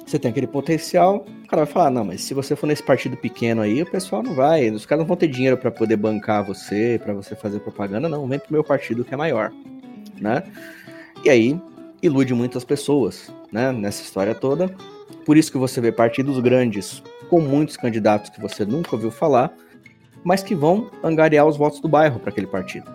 você 0.07 0.19
tem 0.19 0.31
aquele 0.31 0.47
potencial, 0.47 1.27
o 1.45 1.47
cara 1.47 1.67
vai 1.67 1.73
falar, 1.73 1.91
não, 1.91 2.07
mas 2.07 2.23
se 2.23 2.33
você 2.33 2.57
for 2.57 2.67
nesse 2.67 2.83
partido 2.83 3.19
pequeno 3.19 3.61
aí, 3.61 3.83
o 3.83 3.91
pessoal 3.91 4.23
não 4.23 4.35
vai, 4.35 4.71
os 4.71 4.87
caras 4.87 5.01
não 5.03 5.09
vão 5.09 5.17
ter 5.17 5.29
dinheiro 5.29 5.59
para 5.59 5.71
poder 5.71 5.97
bancar 5.99 6.43
você, 6.43 6.99
para 7.05 7.13
você 7.13 7.37
fazer 7.37 7.61
propaganda, 7.61 8.09
não, 8.09 8.27
vem 8.27 8.39
pro 8.39 8.51
meu 8.51 8.65
partido 8.65 9.05
que 9.05 9.13
é 9.13 9.17
maior, 9.17 9.53
né? 10.19 10.43
E 11.23 11.29
aí 11.29 11.61
ilude 12.03 12.35
muitas 12.35 12.65
pessoas, 12.65 13.33
né, 13.53 13.73
nessa 13.73 14.03
história 14.03 14.35
toda. 14.35 14.75
Por 15.25 15.37
isso 15.37 15.53
que 15.53 15.59
você 15.59 15.81
vê 15.81 15.93
partidos 15.93 16.39
grandes 16.41 17.03
com 17.29 17.41
muitos 17.41 17.77
candidatos 17.77 18.31
que 18.31 18.41
você 18.41 18.65
nunca 18.65 18.95
ouviu 18.95 19.11
falar, 19.11 19.53
mas 20.25 20.43
que 20.43 20.55
vão 20.55 20.91
angariar 21.03 21.47
os 21.47 21.57
votos 21.57 21.81
do 21.81 21.89
bairro 21.89 22.19
para 22.19 22.31
aquele 22.31 22.47
partido. 22.47 22.91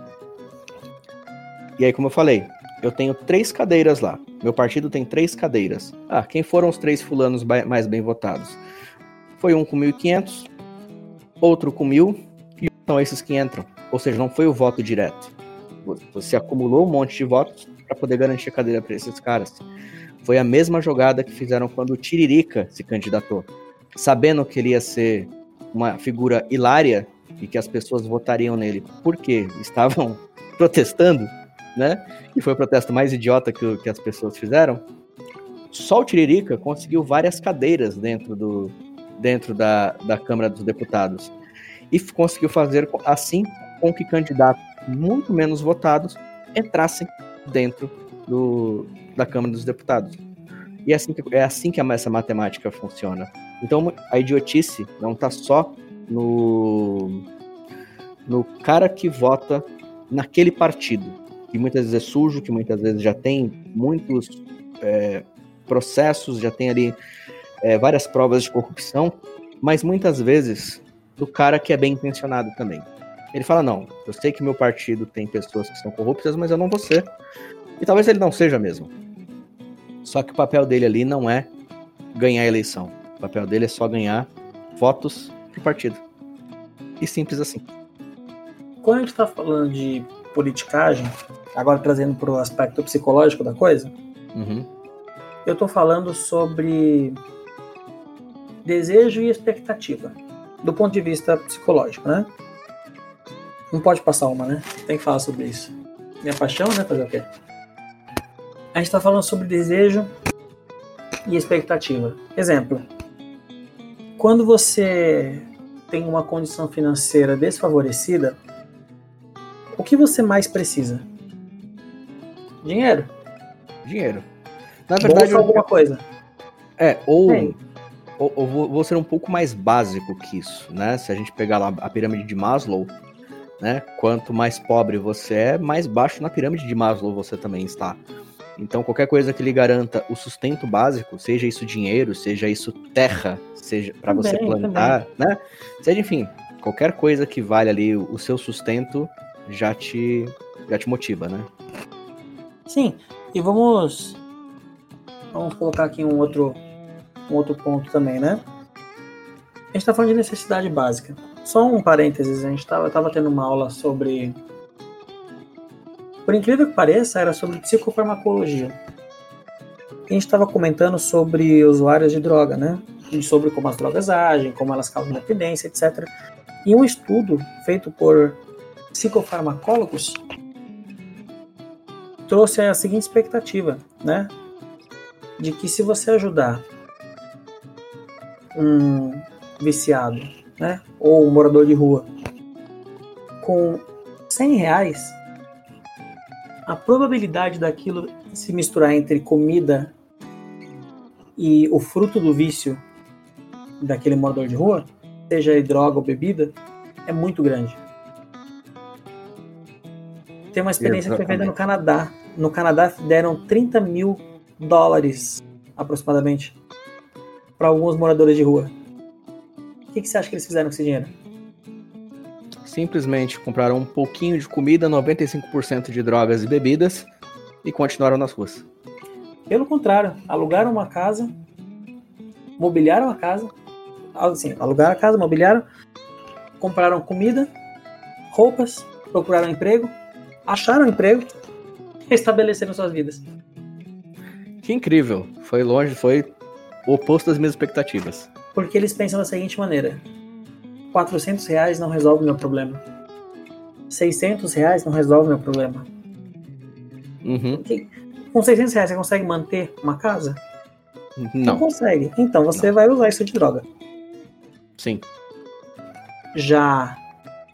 E 1.79 1.85
aí, 1.85 1.93
como 1.93 2.07
eu 2.07 2.11
falei, 2.11 2.45
eu 2.81 2.91
tenho 2.91 3.13
três 3.13 3.51
cadeiras 3.51 3.99
lá. 3.99 4.19
Meu 4.43 4.53
partido 4.53 4.89
tem 4.89 5.05
três 5.05 5.35
cadeiras. 5.35 5.93
Ah, 6.09 6.23
quem 6.23 6.43
foram 6.43 6.69
os 6.69 6.77
três 6.77 7.01
fulanos 7.01 7.43
mais 7.43 7.87
bem 7.87 8.01
votados? 8.01 8.57
Foi 9.39 9.53
um 9.53 9.65
com 9.65 9.77
1.500, 9.77 10.49
outro 11.39 11.71
com 11.71 11.87
1.000, 11.87 12.15
e 12.61 12.67
são 12.85 12.99
esses 12.99 13.21
que 13.21 13.37
entram. 13.37 13.65
Ou 13.91 13.99
seja, 13.99 14.17
não 14.17 14.29
foi 14.29 14.47
o 14.47 14.53
voto 14.53 14.83
direto. 14.83 15.31
Você 16.13 16.35
acumulou 16.35 16.85
um 16.85 16.89
monte 16.89 17.17
de 17.17 17.23
votos 17.23 17.67
para 17.93 17.99
poder 17.99 18.17
garantir 18.17 18.49
a 18.49 18.51
cadeira 18.51 18.82
para 18.82 18.95
esses 18.95 19.19
caras. 19.19 19.53
Foi 20.23 20.38
a 20.38 20.43
mesma 20.43 20.82
jogada 20.82 21.23
que 21.23 21.32
fizeram 21.32 21.67
quando 21.67 21.91
o 21.91 21.97
Tiririca 21.97 22.67
se 22.69 22.84
candidatou. 22.84 23.45
Sabendo 23.95 24.43
que 24.43 24.60
ele 24.60 24.69
ia 24.69 24.82
ser 24.82 25.27
uma 25.73 25.97
figura 25.97 26.45
hilária 26.49 27.08
e 27.41 27.47
que 27.47 27.58
as 27.58 27.67
pessoas 27.67 28.06
votariam 28.06 28.56
nele 28.56 28.84
porque 29.03 29.47
estavam 29.62 30.17
protestando, 30.58 31.27
né? 31.77 32.03
E 32.36 32.41
foi 32.41 32.53
o 32.53 32.56
protesto 32.56 32.91
mais 32.91 33.13
idiota 33.13 33.51
que, 33.51 33.77
que 33.77 33.89
as 33.89 33.99
pessoas 33.99 34.38
fizeram. 34.38 34.84
Só 35.71 36.01
o 36.01 36.06
Tiririca 36.06 36.58
conseguiu 36.58 37.03
várias 37.03 37.39
cadeiras 37.39 37.97
dentro, 37.97 38.36
do, 38.36 38.71
dentro 39.19 39.53
da, 39.53 39.91
da 40.06 40.17
Câmara 40.17 40.49
dos 40.49 40.63
Deputados. 40.63 41.32
E 41.91 41.99
conseguiu 41.99 42.49
fazer 42.49 42.89
assim 43.06 43.43
com 43.82 43.93
que 43.93 44.06
candidatos 44.06 44.63
muito 44.88 45.34
menos 45.34 45.62
votados 45.62 46.15
entrassem 46.56 47.08
dentro 47.47 47.89
do, 48.27 48.86
da 49.15 49.25
Câmara 49.25 49.51
dos 49.51 49.65
Deputados. 49.65 50.17
E 50.86 50.91
é 50.91 50.95
assim 50.95 51.13
que, 51.13 51.36
é 51.36 51.43
assim 51.43 51.71
que 51.71 51.79
essa 51.79 52.10
matemática 52.10 52.69
funciona. 52.71 53.32
Então 53.62 53.93
a 54.12 54.19
idiotice 54.19 54.86
não 54.99 55.13
está 55.13 55.29
só 55.29 55.73
no, 56.10 57.23
no 58.27 58.43
cara 58.43 58.89
que 58.89 59.10
vota 59.10 59.63
naquele 60.12 60.51
partido, 60.51 61.06
que 61.49 61.58
muitas 61.58 61.86
vezes 61.86 61.95
é 61.95 62.06
sujo, 62.06 62.41
que 62.41 62.51
muitas 62.51 62.82
vezes 62.82 63.01
já 63.01 63.13
tem 63.13 63.51
muitos 63.73 64.43
é, 64.82 65.23
processos, 65.65 66.39
já 66.39 66.51
tem 66.51 66.69
ali 66.69 66.93
é, 67.63 67.77
várias 67.77 68.06
provas 68.06 68.43
de 68.43 68.51
corrupção, 68.51 69.13
mas 69.62 69.84
muitas 69.84 70.21
vezes 70.21 70.82
do 71.15 71.25
cara 71.25 71.58
que 71.58 71.71
é 71.71 71.77
bem 71.77 71.93
intencionado 71.93 72.51
também. 72.58 72.82
Ele 73.34 73.43
fala: 73.43 73.63
não, 73.63 73.88
eu 74.06 74.13
sei 74.13 74.32
que 74.32 74.43
meu 74.43 74.54
partido 74.54 75.06
tem 75.06 75.26
pessoas 75.26 75.69
que 75.69 75.78
são 75.80 75.91
corruptas, 75.91 76.36
mas 76.36 76.52
eu 76.52 76.58
não 76.58 76.69
vou 76.69 76.80
ser. 76.80 77.04
E 77.82 77.86
talvez 77.86 78.08
ele 78.08 78.19
não 78.19 78.32
seja 78.32 78.60
mesmo. 78.60 78.89
Só 80.04 80.22
que 80.22 80.32
o 80.32 80.36
papel 80.36 80.65
dele 80.65 80.86
ali 80.86 81.04
não 81.04 81.30
é 81.30 81.48
ganhar 82.15 82.43
a 82.43 82.46
eleição. 82.46 82.91
O 83.17 83.22
papel 83.22 83.48
dele 83.48 83.65
é 83.65 83.67
só 83.67 83.88
ganhar 83.88 84.28
votos 84.78 85.32
pro 85.52 85.62
partido. 85.62 85.96
E 87.02 87.08
simples 87.08 87.39
assim. 87.39 87.65
Quando 88.82 88.98
a 88.98 89.00
gente 89.00 89.10
está 89.10 89.26
falando 89.26 89.72
de 89.72 90.04
politicagem, 90.34 91.10
agora 91.56 91.80
trazendo 91.80 92.15
para 92.15 92.30
o 92.30 92.38
aspecto 92.38 92.84
psicológico 92.84 93.43
da 93.43 93.54
coisa, 93.54 93.91
uhum. 94.36 94.65
eu 95.46 95.54
estou 95.54 95.67
falando 95.67 96.13
sobre 96.13 97.13
desejo 98.65 99.22
e 99.22 99.30
expectativa, 99.30 100.12
do 100.63 100.74
ponto 100.74 100.93
de 100.93 101.02
vista 101.02 101.38
psicológico, 101.38 102.08
né? 102.08 102.26
Não 103.73 103.81
pode 103.81 104.01
passar 104.01 104.27
uma, 104.27 104.45
né? 104.45 104.62
Tem 104.86 104.99
que 104.99 105.03
falar 105.03 105.17
sobre 105.17 105.45
isso. 105.45 105.73
Minha 106.21 106.36
paixão, 106.36 106.67
né? 106.67 106.86
Fazer 106.86 107.01
o 107.01 107.07
quê? 107.07 107.23
A 108.71 108.77
gente 108.77 108.86
está 108.86 109.01
falando 109.01 109.23
sobre 109.23 109.47
desejo 109.47 110.05
e 111.25 111.36
expectativa. 111.36 112.15
Exemplo: 112.38 112.83
quando 114.15 114.45
você 114.45 115.41
tem 115.89 116.03
uma 116.03 116.21
condição 116.21 116.67
financeira 116.67 117.36
desfavorecida, 117.36 118.38
o 119.75 119.83
que 119.83 119.97
você 119.97 120.21
mais 120.21 120.47
precisa? 120.47 121.01
Dinheiro. 122.63 123.09
Dinheiro. 123.88 124.23
Na 124.88 124.97
verdade, 124.97 125.31
Bolsa 125.31 125.38
alguma 125.38 125.63
coisa. 125.63 125.97
É, 126.77 126.99
ou, 127.07 127.55
ou, 128.19 128.33
ou, 128.36 128.47
vou 128.69 128.83
ser 128.83 128.95
um 128.97 129.03
pouco 129.03 129.31
mais 129.31 129.51
básico 129.51 130.15
que 130.15 130.38
isso, 130.38 130.71
né? 130.71 130.95
Se 130.99 131.12
a 131.12 131.15
gente 131.15 131.31
pegar 131.31 131.57
lá 131.57 131.73
a 131.77 131.89
pirâmide 131.89 132.23
de 132.23 132.36
Maslow, 132.36 132.86
né? 133.63 133.80
Quanto 133.97 134.34
mais 134.34 134.60
pobre 134.60 134.97
você 134.97 135.34
é, 135.36 135.58
mais 135.58 135.88
baixo 135.88 136.21
na 136.21 136.30
pirâmide 136.30 136.67
de 136.67 136.76
Maslow 136.76 137.15
você 137.15 137.38
também 137.38 137.63
está. 137.63 137.95
Então, 138.60 138.84
qualquer 138.84 139.08
coisa 139.08 139.32
que 139.32 139.41
lhe 139.41 139.54
garanta 139.54 140.04
o 140.10 140.15
sustento 140.17 140.67
básico, 140.67 141.17
seja 141.17 141.47
isso 141.47 141.65
dinheiro, 141.65 142.13
seja 142.13 142.49
isso 142.49 142.73
terra, 142.93 143.39
seja 143.56 143.93
para 144.02 144.13
você 144.13 144.38
plantar, 144.38 145.06
também. 145.06 145.30
né? 145.30 145.38
Seja, 145.82 145.97
enfim, 145.97 146.28
qualquer 146.62 146.91
coisa 146.91 147.26
que 147.26 147.41
vale 147.41 147.69
ali 147.69 147.95
o 147.95 148.17
seu 148.17 148.38
sustento, 148.38 149.08
já 149.49 149.73
te, 149.73 150.26
já 150.69 150.78
te 150.78 150.89
motiva, 150.89 151.30
né? 151.30 151.39
Sim, 152.67 152.95
e 153.34 153.39
vamos 153.39 154.13
vamos 155.32 155.54
colocar 155.54 155.86
aqui 155.86 156.04
um 156.04 156.19
outro 156.19 156.54
um 157.32 157.36
outro 157.36 157.56
ponto 157.56 157.89
também, 157.89 158.19
né? 158.19 158.41
A 159.56 159.67
gente 159.67 159.78
está 159.78 159.93
falando 159.93 160.12
de 160.12 160.17
necessidade 160.17 160.69
básica. 160.69 161.15
Só 161.43 161.65
um 161.65 161.82
parênteses, 161.82 162.43
a 162.43 162.49
gente 162.49 162.60
estava 162.60 162.89
tava 162.89 163.12
tendo 163.12 163.29
uma 163.29 163.45
aula 163.45 163.69
sobre 163.69 164.34
por 166.25 166.34
incrível 166.34 166.67
que 166.67 166.73
pareça, 166.73 167.19
era 167.19 167.34
sobre 167.34 167.60
psicofarmacologia. 167.60 168.73
A 170.10 170.13
gente 170.13 170.21
estava 170.25 170.47
comentando 170.47 170.97
sobre 170.97 171.65
usuários 171.65 172.12
de 172.12 172.19
droga, 172.19 172.56
né? 172.56 172.79
E 173.12 173.21
sobre 173.21 173.51
como 173.51 173.67
as 173.67 173.75
drogas 173.75 174.10
agem, 174.10 174.51
como 174.51 174.73
elas 174.73 174.89
causam 174.89 175.13
dependência, 175.13 175.67
etc. 175.67 176.06
E 176.65 176.75
um 176.75 176.84
estudo 176.84 177.38
feito 177.65 177.91
por 177.91 178.36
psicofarmacólogos 178.91 180.13
trouxe 182.27 182.62
a 182.62 182.73
seguinte 182.73 183.01
expectativa, 183.01 183.77
né? 184.03 184.27
De 185.39 185.51
que 185.51 185.67
se 185.67 185.84
você 185.84 186.12
ajudar 186.12 186.62
um 188.56 189.12
viciado, 189.60 190.21
né? 190.59 190.81
Ou 190.99 191.25
um 191.25 191.31
morador 191.31 191.65
de 191.65 191.73
rua 191.73 192.05
com 193.43 193.79
100 194.29 194.55
reais, 194.55 195.13
a 196.65 196.75
probabilidade 196.75 197.59
daquilo 197.59 198.09
se 198.33 198.53
misturar 198.53 198.93
entre 198.93 199.19
comida 199.19 199.93
e 201.37 201.67
o 201.71 201.79
fruto 201.79 202.19
do 202.19 202.33
vício 202.33 202.77
daquele 203.81 204.15
morador 204.15 204.47
de 204.47 204.55
rua, 204.55 204.85
seja 205.29 205.61
droga 205.61 205.97
ou 205.97 206.03
bebida, 206.03 206.51
é 207.05 207.11
muito 207.11 207.43
grande. 207.43 207.75
Tem 210.53 210.61
uma 210.61 210.71
experiência 210.71 211.09
Exatamente. 211.09 211.09
que 211.09 211.15
foi 211.15 211.25
feita 211.25 211.45
no 211.45 211.53
Canadá. 211.53 212.11
No 212.37 212.49
Canadá 212.49 212.93
deram 213.07 213.45
30 213.45 213.81
mil 213.81 214.17
dólares, 214.59 215.43
aproximadamente, 215.75 216.55
para 217.57 217.67
alguns 217.67 217.97
moradores 217.97 218.37
de 218.37 218.43
rua. 218.43 218.69
O 219.93 219.95
que, 219.95 220.01
que 220.01 220.08
você 220.10 220.17
acha 220.17 220.27
que 220.27 220.34
eles 220.34 220.47
fizeram 220.47 220.71
com 220.71 220.73
esse 220.73 220.84
dinheiro? 220.84 221.06
Simplesmente 222.65 223.39
compraram 223.39 223.77
um 223.77 223.86
pouquinho 223.86 224.39
de 224.39 224.49
comida, 224.49 224.89
95% 224.89 225.91
de 225.91 226.01
drogas 226.01 226.43
e 226.43 226.47
bebidas 226.47 227.06
e 227.63 227.71
continuaram 227.71 228.17
nas 228.17 228.32
ruas. 228.32 228.65
Pelo 229.47 229.67
contrário, 229.67 230.15
alugaram 230.27 230.71
uma 230.71 230.88
casa, 230.88 231.29
mobiliaram 232.58 233.08
a 233.08 233.13
casa, 233.13 233.47
assim, 234.15 234.56
alugaram 234.60 234.93
a 234.93 234.95
casa, 234.95 235.15
mobiliaram, 235.15 235.62
compraram 236.60 236.99
comida, 236.99 237.47
roupas, 238.32 238.84
procuraram 239.12 239.51
emprego, 239.51 239.88
acharam 240.43 240.88
emprego 240.88 241.23
e 242.10 242.15
estabeleceram 242.15 242.73
suas 242.73 242.91
vidas. 242.91 243.21
Que 244.63 244.73
incrível. 244.73 245.27
Foi 245.44 245.62
longe, 245.62 245.94
foi 245.94 246.33
o 246.87 246.96
oposto 246.96 247.29
das 247.29 247.37
minhas 247.37 247.52
expectativas. 247.52 248.33
Porque 248.54 248.77
eles 248.77 248.93
pensam 248.93 249.19
da 249.19 249.25
seguinte 249.25 249.60
maneira: 249.60 249.99
400 250.91 251.45
reais 251.47 251.79
não 251.79 251.89
resolve 251.89 252.23
meu 252.23 252.35
problema. 252.35 252.81
600 253.89 254.54
reais 254.54 254.85
não 254.85 254.91
resolve 254.91 255.29
meu 255.29 255.39
problema. 255.39 255.85
Uhum. 257.23 257.63
Com 258.31 258.41
600 258.41 258.73
reais 258.73 258.89
você 258.89 258.95
consegue 258.95 259.25
manter 259.25 259.73
uma 259.83 259.97
casa? 259.97 260.35
Não. 261.17 261.29
Não 261.33 261.60
consegue. 261.60 262.12
Então 262.17 262.43
você 262.43 262.67
não. 262.67 262.73
vai 262.73 262.89
usar 262.89 263.10
isso 263.10 263.23
de 263.23 263.33
droga. 263.33 263.63
Sim. 264.77 264.99
Já 266.35 266.97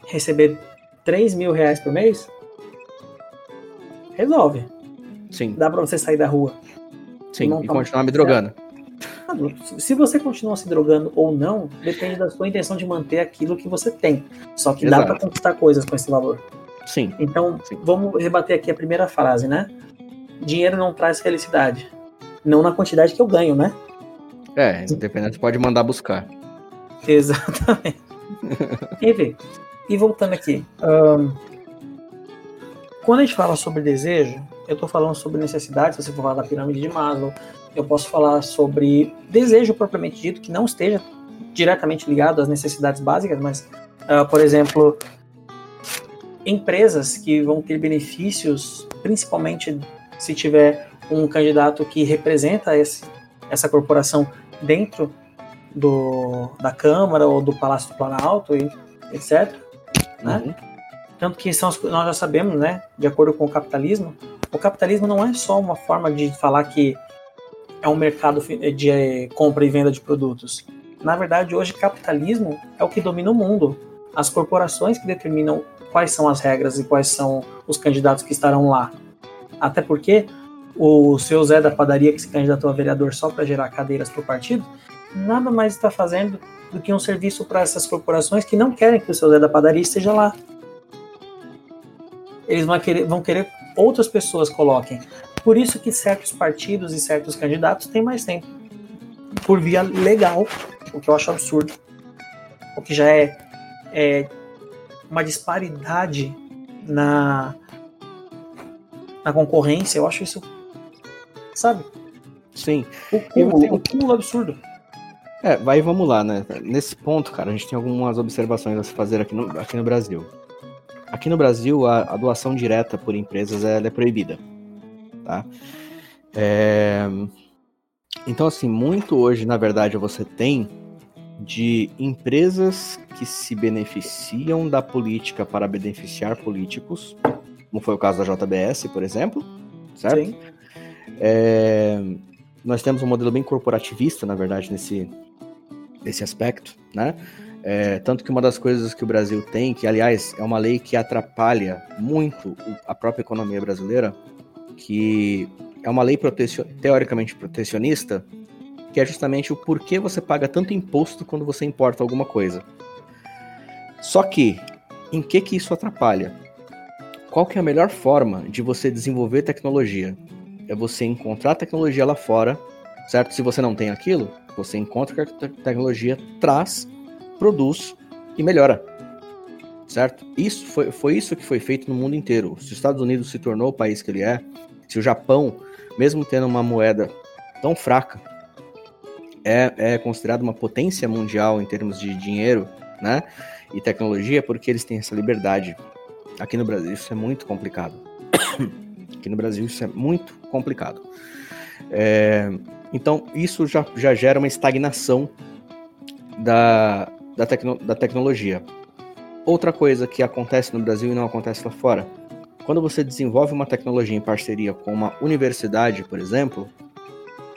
receber 0.07 0.57
3 1.03 1.35
mil 1.35 1.51
reais 1.51 1.79
por 1.79 1.91
mês? 1.91 2.29
Resolve. 4.15 4.65
Sim. 5.29 5.53
Dá 5.57 5.69
pra 5.69 5.81
você 5.81 5.97
sair 5.97 6.17
da 6.17 6.27
rua. 6.27 6.53
Sim, 7.33 7.45
e, 7.63 7.67
continuar 7.67 8.03
me 8.03 8.11
drogando. 8.11 8.53
Mercado. 9.33 9.79
Se 9.79 9.93
você 9.93 10.19
continua 10.19 10.55
se 10.55 10.67
drogando 10.67 11.11
ou 11.15 11.31
não, 11.31 11.69
depende 11.83 12.17
da 12.17 12.29
sua 12.29 12.47
intenção 12.47 12.75
de 12.75 12.85
manter 12.85 13.19
aquilo 13.19 13.55
que 13.55 13.67
você 13.67 13.91
tem. 13.91 14.23
Só 14.55 14.73
que 14.73 14.85
Exato. 14.85 15.01
dá 15.01 15.07
para 15.07 15.19
conquistar 15.19 15.53
coisas 15.53 15.85
com 15.85 15.95
esse 15.95 16.09
valor. 16.09 16.41
Sim. 16.85 17.13
Então, 17.19 17.59
Sim. 17.63 17.77
vamos 17.83 18.21
rebater 18.21 18.55
aqui 18.55 18.71
a 18.71 18.73
primeira 18.73 19.07
frase, 19.07 19.47
né? 19.47 19.69
Dinheiro 20.41 20.77
não 20.77 20.93
traz 20.93 21.19
felicidade. 21.19 21.89
Não 22.43 22.61
na 22.61 22.71
quantidade 22.71 23.13
que 23.13 23.21
eu 23.21 23.27
ganho, 23.27 23.55
né? 23.55 23.73
É, 24.55 24.85
independente 24.89 25.37
pode 25.37 25.57
mandar 25.57 25.83
buscar. 25.83 26.25
Exatamente. 27.07 27.99
Enfim, 29.01 29.35
e 29.89 29.97
voltando 29.97 30.33
aqui. 30.33 30.65
Um, 30.81 31.31
quando 33.03 33.19
a 33.19 33.25
gente 33.25 33.35
fala 33.35 33.55
sobre 33.55 33.81
desejo, 33.81 34.39
eu 34.69 34.75
estou 34.75 34.87
falando 34.87 35.15
sobre 35.15 35.41
necessidade, 35.41 35.95
se 35.95 36.03
você 36.03 36.11
for 36.11 36.21
falar 36.21 36.35
da 36.35 36.43
pirâmide 36.43 36.79
de 36.79 36.87
Maslow, 36.87 37.33
eu 37.75 37.83
posso 37.83 38.07
falar 38.07 38.43
sobre 38.43 39.13
desejo 39.27 39.73
propriamente 39.73 40.21
dito, 40.21 40.39
que 40.39 40.51
não 40.51 40.65
esteja 40.65 41.01
diretamente 41.53 42.07
ligado 42.07 42.39
às 42.39 42.47
necessidades 42.47 43.01
básicas, 43.01 43.39
mas, 43.41 43.67
uh, 44.03 44.27
por 44.29 44.39
exemplo, 44.39 44.95
empresas 46.45 47.17
que 47.17 47.41
vão 47.41 47.63
ter 47.63 47.79
benefícios, 47.79 48.87
principalmente 49.01 49.79
se 50.19 50.35
tiver 50.35 50.87
um 51.09 51.27
candidato 51.27 51.83
que 51.83 52.03
representa 52.03 52.77
esse, 52.77 53.03
essa 53.49 53.67
corporação 53.67 54.27
dentro 54.61 55.11
do, 55.73 56.51
da 56.61 56.71
Câmara 56.71 57.25
ou 57.25 57.41
do 57.41 57.55
Palácio 57.55 57.89
do 57.89 57.97
Planalto, 57.97 58.55
e 58.55 58.69
etc. 59.11 59.55
Né? 60.21 60.43
Uhum. 60.45 60.53
Tanto 61.17 61.39
que 61.39 61.51
são, 61.53 61.69
nós 61.83 62.05
já 62.05 62.13
sabemos, 62.13 62.55
né, 62.55 62.83
de 62.97 63.07
acordo 63.07 63.33
com 63.33 63.45
o 63.45 63.49
capitalismo, 63.49 64.15
o 64.51 64.57
capitalismo 64.57 65.07
não 65.07 65.23
é 65.25 65.33
só 65.33 65.59
uma 65.59 65.75
forma 65.75 66.11
de 66.11 66.31
falar 66.39 66.63
que 66.65 66.95
é 67.81 67.87
um 67.87 67.95
mercado 67.95 68.41
de 68.41 68.89
eh, 68.89 69.27
compra 69.35 69.65
e 69.65 69.69
venda 69.69 69.91
de 69.91 70.01
produtos. 70.01 70.65
Na 71.01 71.15
verdade, 71.15 71.55
hoje, 71.55 71.73
capitalismo 71.73 72.59
é 72.77 72.83
o 72.83 72.89
que 72.89 72.99
domina 72.99 73.31
o 73.31 73.33
mundo. 73.33 73.77
As 74.13 74.29
corporações 74.29 74.97
que 74.97 75.07
determinam 75.07 75.63
quais 75.91 76.11
são 76.11 76.27
as 76.27 76.41
regras 76.41 76.77
e 76.77 76.83
quais 76.83 77.07
são 77.07 77.43
os 77.65 77.77
candidatos 77.77 78.23
que 78.23 78.33
estarão 78.33 78.69
lá. 78.69 78.91
Até 79.61 79.81
porque 79.81 80.25
o 80.75 81.17
seu 81.19 81.43
Zé 81.43 81.61
da 81.61 81.71
padaria 81.71 82.11
que 82.11 82.19
se 82.19 82.27
candidatou 82.27 82.69
a 82.69 82.73
vereador 82.73 83.13
só 83.13 83.29
para 83.29 83.45
gerar 83.45 83.69
cadeiras 83.69 84.09
para 84.09 84.21
o 84.21 84.25
partido, 84.25 84.65
nada 85.15 85.49
mais 85.49 85.75
está 85.75 85.89
fazendo 85.89 86.39
do 86.71 86.79
que 86.79 86.93
um 86.93 86.99
serviço 86.99 87.45
para 87.45 87.61
essas 87.61 87.87
corporações 87.87 88.45
que 88.45 88.55
não 88.55 88.71
querem 88.71 88.99
que 88.99 89.09
o 89.09 89.13
seu 89.13 89.29
Zé 89.29 89.39
da 89.39 89.49
padaria 89.49 89.81
esteja 89.81 90.11
lá. 90.11 90.33
Eles 92.49 92.65
vão 92.65 92.79
querer, 92.79 93.05
vão 93.05 93.21
querer 93.21 93.47
outras 93.77 94.07
pessoas 94.07 94.49
coloquem. 94.49 94.99
Por 95.43 95.55
isso 95.55 95.79
que 95.79 95.91
certos 95.91 96.31
partidos 96.31 96.93
e 96.93 96.99
certos 96.99 97.35
candidatos 97.35 97.87
têm 97.87 98.01
mais 98.01 98.25
tempo. 98.25 98.47
Por 99.45 99.61
via 99.61 99.83
legal, 99.83 100.47
o 100.91 100.99
que 100.99 101.09
eu 101.09 101.15
acho 101.15 101.29
absurdo. 101.31 101.71
O 102.75 102.81
que 102.81 102.93
já 102.93 103.07
é, 103.07 103.37
é 103.93 104.27
uma 105.09 105.23
disparidade 105.23 106.35
na, 106.85 107.55
na 109.23 109.31
concorrência. 109.31 109.99
Eu 109.99 110.07
acho 110.07 110.23
isso. 110.23 110.41
Sabe? 111.53 111.85
Sim. 112.55 112.85
O 113.11 113.19
cúmulo, 113.19 113.75
o 113.75 113.79
cúmulo 113.79 114.13
absurdo. 114.13 114.57
É, 115.43 115.55
vai 115.55 115.81
vamos 115.81 116.07
lá, 116.07 116.23
né? 116.23 116.45
Nesse 116.61 116.95
ponto, 116.95 117.31
cara, 117.31 117.49
a 117.49 117.51
gente 117.53 117.69
tem 117.69 117.77
algumas 117.77 118.17
observações 118.17 118.77
a 118.77 118.83
se 118.83 118.91
fazer 118.91 119.21
aqui 119.21 119.33
no, 119.33 119.57
aqui 119.59 119.77
no 119.77 119.83
Brasil. 119.83 120.25
Aqui 121.11 121.29
no 121.29 121.37
Brasil, 121.37 121.85
a, 121.85 122.01
a 122.01 122.17
doação 122.17 122.53
direta 122.53 122.97
por 122.97 123.15
empresas 123.15 123.63
é, 123.63 123.77
é 123.77 123.89
proibida, 123.89 124.37
tá? 125.25 125.45
É... 126.35 127.07
Então, 128.27 128.47
assim, 128.47 128.69
muito 128.69 129.15
hoje, 129.15 129.45
na 129.45 129.57
verdade, 129.57 129.97
você 129.97 130.23
tem 130.23 130.67
de 131.39 131.89
empresas 131.97 132.99
que 133.17 133.25
se 133.25 133.55
beneficiam 133.55 134.67
da 134.67 134.81
política 134.81 135.45
para 135.45 135.67
beneficiar 135.67 136.35
políticos, 136.37 137.15
como 137.71 137.81
foi 137.81 137.93
o 137.93 137.97
caso 137.97 138.23
da 138.23 138.35
JBS, 138.35 138.87
por 138.87 139.03
exemplo, 139.03 139.43
certo? 139.95 140.25
Sim. 140.25 140.35
É... 141.19 141.99
Nós 142.63 142.83
temos 142.83 143.01
um 143.01 143.07
modelo 143.07 143.31
bem 143.31 143.41
corporativista, 143.41 144.25
na 144.25 144.35
verdade, 144.35 144.71
nesse, 144.71 145.09
nesse 146.03 146.23
aspecto, 146.23 146.75
né? 146.93 147.15
É, 147.61 147.99
tanto 147.99 148.23
que 148.23 148.31
uma 148.31 148.41
das 148.41 148.57
coisas 148.57 148.93
que 148.93 149.03
o 149.03 149.07
Brasil 149.07 149.41
tem, 149.41 149.73
que 149.73 149.85
aliás 149.85 150.33
é 150.37 150.43
uma 150.43 150.57
lei 150.57 150.79
que 150.79 150.95
atrapalha 150.95 151.83
muito 151.97 152.55
a 152.87 152.95
própria 152.95 153.21
economia 153.21 153.59
brasileira, 153.59 154.15
que 154.77 155.49
é 155.83 155.89
uma 155.89 156.03
lei 156.03 156.17
protecion, 156.17 156.65
teoricamente 156.81 157.35
protecionista, 157.35 158.25
que 158.93 158.99
é 158.99 159.05
justamente 159.05 159.51
o 159.51 159.55
porquê 159.55 159.99
você 159.99 160.21
paga 160.21 160.47
tanto 160.47 160.73
imposto 160.73 161.25
quando 161.25 161.45
você 161.45 161.65
importa 161.65 162.01
alguma 162.01 162.25
coisa. 162.25 162.63
Só 164.01 164.23
que, 164.23 164.59
em 165.11 165.21
que 165.21 165.41
que 165.41 165.55
isso 165.55 165.73
atrapalha? 165.73 166.33
Qual 167.29 167.45
que 167.45 167.57
é 167.57 167.61
a 167.61 167.63
melhor 167.63 167.89
forma 167.89 168.41
de 168.49 168.61
você 168.61 168.89
desenvolver 168.89 169.43
tecnologia? 169.43 170.17
É 170.67 170.75
você 170.75 171.05
encontrar 171.05 171.55
tecnologia 171.55 172.05
lá 172.05 172.15
fora, 172.15 172.57
certo? 173.07 173.33
Se 173.33 173.41
você 173.41 173.61
não 173.61 173.75
tem 173.75 173.89
aquilo, 173.89 174.31
você 174.55 174.77
encontra 174.77 175.23
a 175.23 175.25
tecnologia 175.25 176.17
traz, 176.39 176.87
produz 177.39 177.95
e 178.37 178.43
melhora. 178.43 178.83
Certo? 179.87 180.23
Isso 180.37 180.67
foi, 180.67 180.91
foi 180.91 181.17
isso 181.17 181.35
que 181.35 181.43
foi 181.43 181.59
feito 181.59 181.89
no 181.89 181.95
mundo 181.95 182.15
inteiro. 182.15 182.55
Se 182.59 182.65
os 182.65 182.71
Estados 182.73 183.01
Unidos 183.01 183.31
se 183.31 183.39
tornou 183.39 183.69
o 183.69 183.73
país 183.73 184.03
que 184.03 184.11
ele 184.11 184.21
é, 184.21 184.39
se 184.87 184.99
o 184.99 185.01
Japão, 185.01 185.55
mesmo 185.97 186.23
tendo 186.23 186.45
uma 186.45 186.61
moeda 186.61 187.09
tão 187.61 187.75
fraca, 187.75 188.21
é, 189.43 189.73
é 189.77 189.97
considerado 189.97 190.43
uma 190.43 190.53
potência 190.53 191.07
mundial 191.07 191.61
em 191.61 191.65
termos 191.65 191.99
de 191.99 192.13
dinheiro, 192.13 192.67
né? 193.01 193.23
E 193.73 193.81
tecnologia, 193.81 194.43
porque 194.43 194.69
eles 194.69 194.83
têm 194.83 194.99
essa 194.99 195.15
liberdade. 195.15 195.75
Aqui 196.39 196.57
no 196.57 196.65
Brasil 196.65 196.93
isso 196.93 197.11
é 197.11 197.15
muito 197.15 197.45
complicado. 197.45 197.95
Aqui 199.17 199.29
no 199.29 199.35
Brasil 199.35 199.65
isso 199.65 199.83
é 199.83 199.87
muito 199.87 200.33
complicado. 200.51 201.01
É, 201.91 202.51
então, 202.91 203.25
isso 203.33 203.65
já, 203.67 203.85
já 203.95 204.13
gera 204.13 204.39
uma 204.39 204.47
estagnação 204.47 205.29
da, 206.39 207.11
da, 207.39 207.45
tecno, 207.45 207.79
da 207.81 207.95
tecnologia. 207.95 208.61
Outra 209.45 209.71
coisa 209.71 210.05
que 210.05 210.21
acontece 210.21 210.73
no 210.73 210.83
Brasil 210.83 211.09
e 211.09 211.15
não 211.15 211.25
acontece 211.25 211.63
lá 211.63 211.71
fora. 211.71 212.05
Quando 212.65 212.81
você 212.81 213.01
desenvolve 213.01 213.53
uma 213.53 213.65
tecnologia 213.65 214.15
em 214.15 214.19
parceria 214.19 214.73
com 214.73 214.93
uma 214.93 215.15
universidade, 215.21 216.03
por 216.03 216.19
exemplo, 216.19 216.67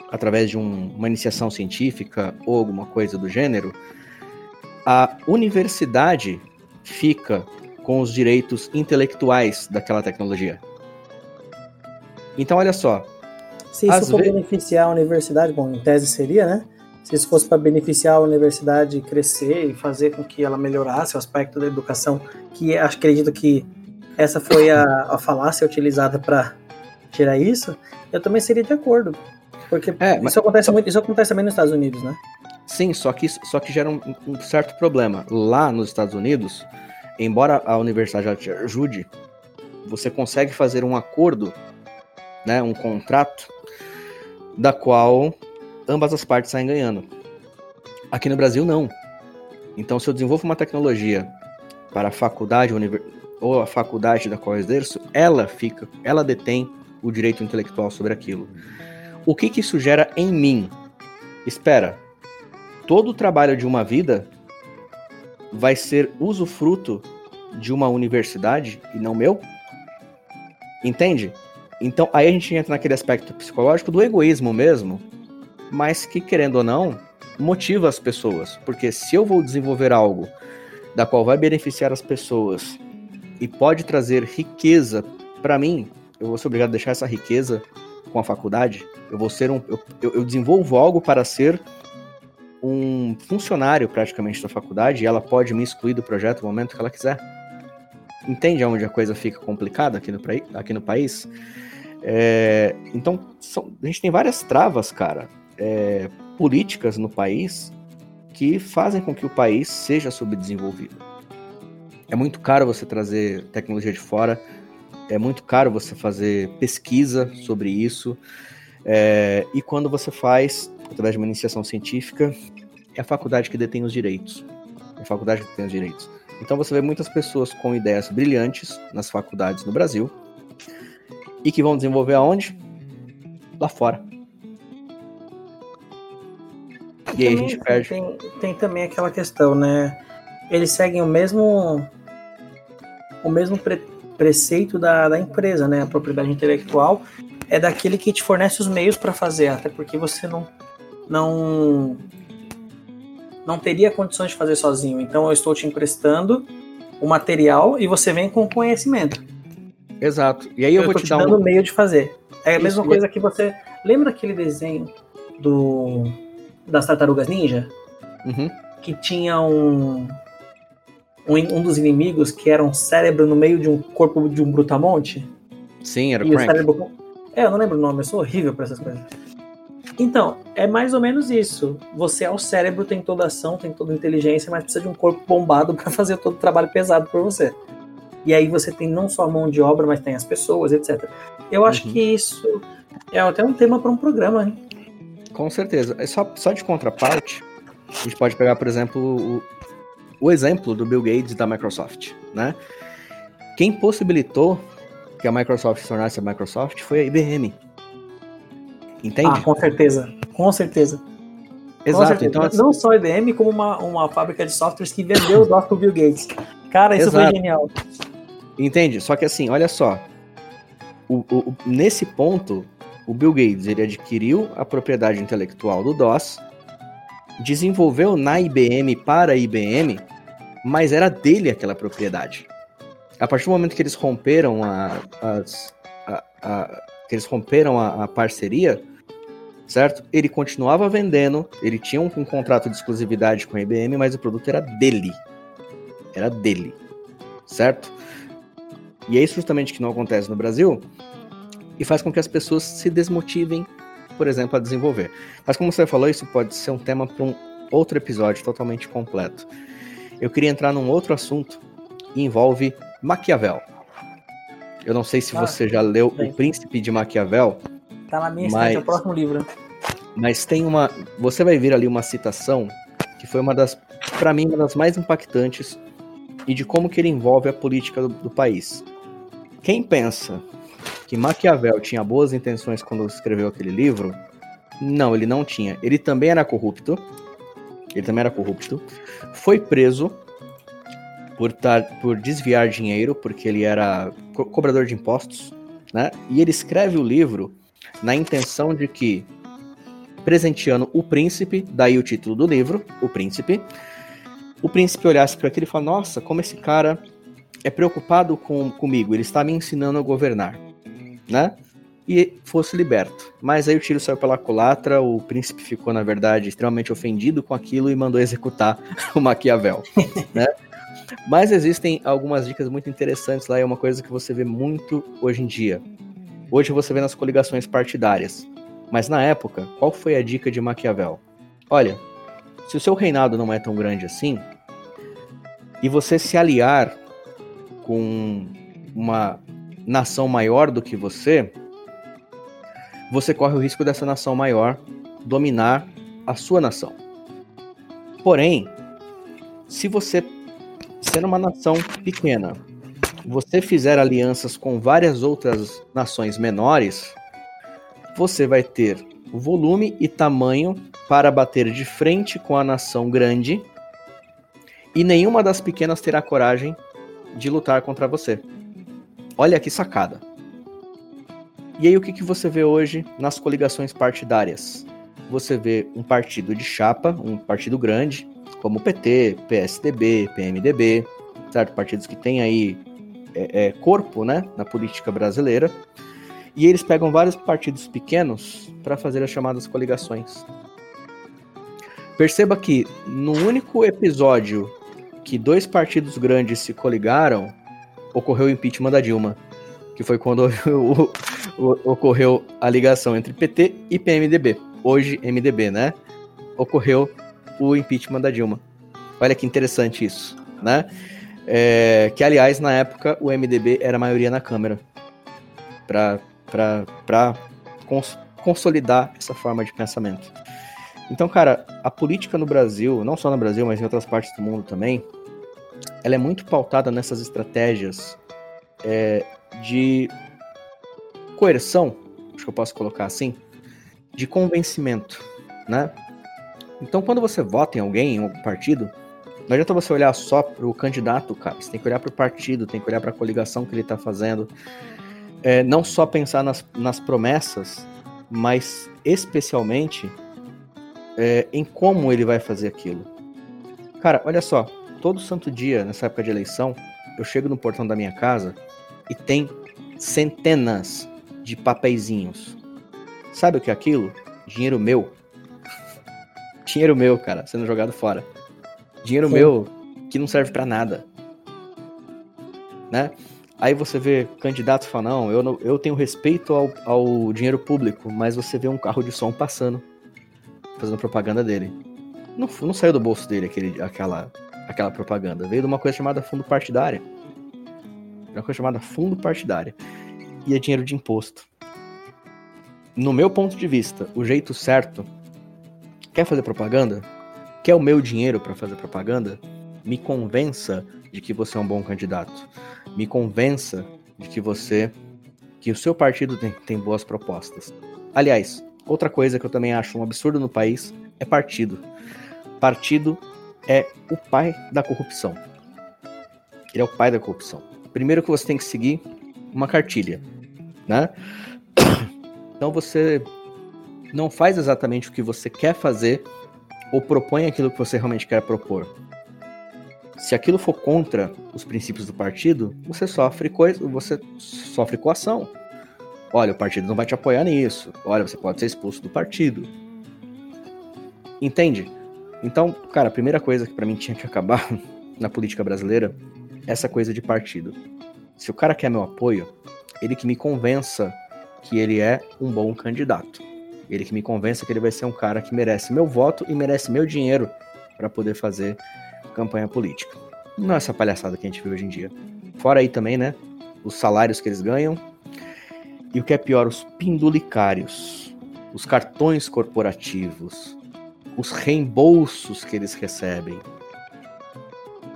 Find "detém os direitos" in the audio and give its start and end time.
123.57-124.45, 125.49-126.09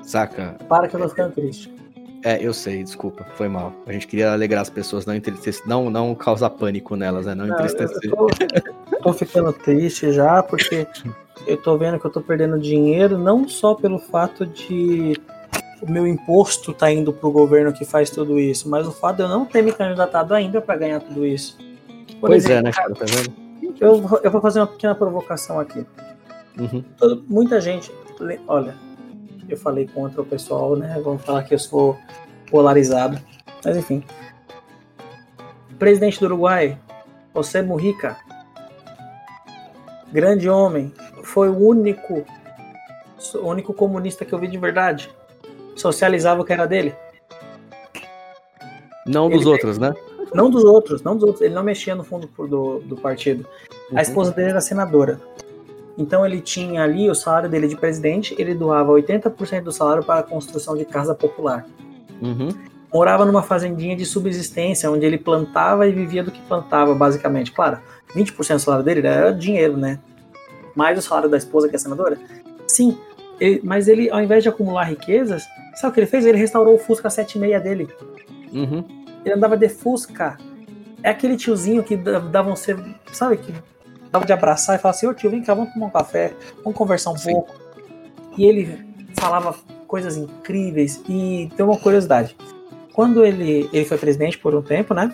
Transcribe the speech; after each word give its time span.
Saca? 0.02 0.56
Para 0.68 0.88
que 0.88 0.96
eu 0.96 1.02
tô 1.02 1.10
ficando 1.10 1.34
triste. 1.34 1.78
É, 2.24 2.44
eu 2.44 2.54
sei, 2.54 2.84
desculpa, 2.84 3.26
foi 3.36 3.48
mal. 3.48 3.74
A 3.86 3.92
gente 3.92 4.08
queria 4.08 4.32
alegrar 4.32 4.62
as 4.62 4.70
pessoas, 4.70 5.06
não 5.06 5.16
entristecer, 5.16 5.68
não, 5.68 5.90
não 5.90 6.16
causar 6.16 6.50
pânico 6.50 6.96
nelas, 6.96 7.26
né? 7.26 7.36
Não, 7.36 7.46
não 7.46 7.54
entristecer. 7.56 8.10
Tô, 8.10 8.28
tô 9.04 9.14
ficando 9.14 9.54
triste 9.54 10.12
já, 10.12 10.42
porque 10.42 10.88
eu 11.46 11.58
tô 11.58 11.78
vendo 11.78 12.00
que 12.00 12.06
eu 12.06 12.12
tô 12.12 12.22
perdendo 12.22 12.60
dinheiro, 12.60 13.18
não 13.18 13.48
só 13.48 13.76
pelo 13.76 14.00
fato 14.00 14.46
de 14.46 15.14
o 15.82 15.90
meu 15.90 16.08
imposto 16.08 16.72
está 16.72 16.92
indo 16.92 17.14
para 17.14 17.30
o 17.30 17.32
governo 17.32 17.72
que 17.72 17.86
faz 17.86 18.10
tudo 18.10 18.40
isso, 18.40 18.68
mas 18.68 18.88
o 18.88 18.92
fato 18.92 19.18
de 19.18 19.22
eu 19.24 19.28
não 19.28 19.46
ter 19.46 19.62
me 19.62 19.72
candidatado 19.72 20.34
ainda 20.34 20.60
para 20.60 20.76
ganhar 20.76 21.00
tudo 21.00 21.26
isso. 21.26 21.58
Por 22.20 22.30
pois 22.30 22.46
exemplo, 22.46 22.60
é, 22.60 22.64
né, 22.64 22.72
cara? 22.72 22.96
Tá 22.96 23.06
vendo? 23.06 23.48
Eu, 23.80 24.20
eu 24.24 24.32
vou 24.32 24.42
fazer 24.42 24.60
uma 24.60 24.68
pequena 24.68 24.96
provocação 24.96 25.60
aqui. 25.60 25.86
Uhum. 26.60 26.84
Muita 27.28 27.62
gente, 27.62 27.92
olha, 28.48 28.76
eu 29.48 29.58
falei 29.58 29.88
contra 29.88 30.22
o 30.22 30.26
pessoal, 30.26 30.76
né? 30.76 31.00
Vamos 31.04 31.24
falar 31.24 31.44
que 31.44 31.54
eu 31.54 31.60
sou 31.60 31.98
polarizado, 32.50 33.20
mas 33.64 33.78
enfim. 33.78 34.04
Presidente 35.78 36.20
do 36.20 36.26
Uruguai, 36.26 36.78
José 37.36 37.62
Mujica, 37.62 38.18
grande 40.12 40.50
homem, 40.50 40.92
foi 41.24 41.50
o 41.50 41.58
único, 41.58 42.26
o 43.36 43.48
único 43.48 43.74
comunista 43.74 44.26
que 44.26 44.34
eu 44.34 44.40
vi 44.40 44.48
de 44.48 44.58
verdade 44.58 45.10
socializava 45.76 46.42
o 46.42 46.46
que 46.46 46.54
era 46.54 46.66
dele. 46.66 46.96
Não 49.06 49.30
dos 49.30 49.42
ele, 49.42 49.52
outros, 49.52 49.78
né? 49.78 49.94
Não 50.34 50.50
dos 50.50 50.64
outros, 50.64 51.02
não 51.04 51.16
dos 51.16 51.24
outros. 51.24 51.42
Ele 51.42 51.54
não 51.54 51.64
mexia 51.64 51.96
no 51.96 52.04
fundo 52.04 52.28
do, 52.28 52.80
do 52.80 52.98
partido. 52.98 53.46
Uhum. 53.92 53.98
A 53.98 54.02
esposa 54.02 54.32
dele 54.32 54.50
era 54.50 54.62
senadora. 54.62 55.22
Então 55.98 56.26
ele 56.26 56.40
tinha 56.40 56.84
ali 56.84 57.10
o 57.10 57.16
salário 57.16 57.50
dele 57.50 57.68
de 57.68 57.76
presidente, 57.76 58.36
ele 58.38 58.54
doava 58.54 58.92
80% 58.92 59.64
do 59.64 59.72
salário 59.72 60.04
para 60.04 60.20
a 60.20 60.24
construção 60.24 60.78
de 60.78 60.86
casa 60.86 61.16
popular. 61.16 61.66
Uhum. 62.22 62.50
Morava 62.94 63.26
numa 63.26 63.42
fazendinha 63.42 63.96
de 63.96 64.06
subsistência, 64.06 64.90
onde 64.92 65.06
ele 65.06 65.18
plantava 65.18 65.88
e 65.88 65.92
vivia 65.92 66.24
do 66.24 66.32
que 66.32 66.42
plantava, 66.42 66.94
basicamente. 66.94 67.52
Claro, 67.52 67.80
20% 68.16 68.54
do 68.54 68.60
salário 68.60 68.86
dele 68.86 69.06
era 69.06 69.32
dinheiro, 69.32 69.76
né? 69.76 70.00
Mais 70.76 70.98
o 70.98 71.02
salário 71.02 71.30
da 71.30 71.38
esposa, 71.38 71.68
que 71.68 71.76
é 71.76 71.80
senadora. 71.80 72.18
Sim, 72.68 72.98
ele, 73.40 73.62
mas 73.64 73.88
ele, 73.88 74.10
ao 74.10 74.22
invés 74.22 74.44
de 74.44 74.50
acumular 74.50 74.84
riquezas, 74.84 75.44
sabe 75.76 75.92
o 75.92 75.94
que 75.94 76.00
ele 76.02 76.08
fez? 76.08 76.26
Ele 76.26 76.38
restaurou 76.38 76.76
o 76.76 76.78
Fusca 76.78 77.10
76 77.10 77.64
dele. 77.64 77.88
Uhum. 78.54 78.84
Ele 79.26 79.34
andava 79.34 79.58
de 79.58 79.68
Fusca. 79.68 80.38
É 81.04 81.10
aquele 81.10 81.36
tiozinho 81.38 81.84
que 81.84 81.96
dava 81.98 82.50
um. 82.50 82.56
Sabe? 82.56 83.38
Que 83.38 83.54
dava 84.18 84.26
de 84.26 84.34
abraçar 84.34 84.76
e 84.76 84.80
falar 84.80 84.92
assim: 84.92 85.08
Ô 85.08 85.14
tio, 85.14 85.30
vem 85.30 85.42
cá, 85.42 85.54
vamos 85.54 85.74
tomar 85.74 85.88
um 85.88 85.92
café, 85.92 86.34
vamos 86.64 86.78
conversar 86.78 87.12
um 87.12 87.18
Sim. 87.18 87.32
pouco. 87.32 87.56
E 88.38 88.46
ele 88.46 88.86
falava 89.16 89.56
coisas 89.88 90.18
incríveis. 90.18 91.02
E 91.08 91.50
tem 91.56 91.66
uma 91.66 91.78
curiosidade: 91.78 92.36
quando 92.94 93.24
ele, 93.24 93.70
ele 93.72 93.86
foi 93.86 93.98
presidente 93.98 94.38
por 94.38 94.54
um 94.56 94.62
tempo, 94.62 94.94
né? 94.94 95.12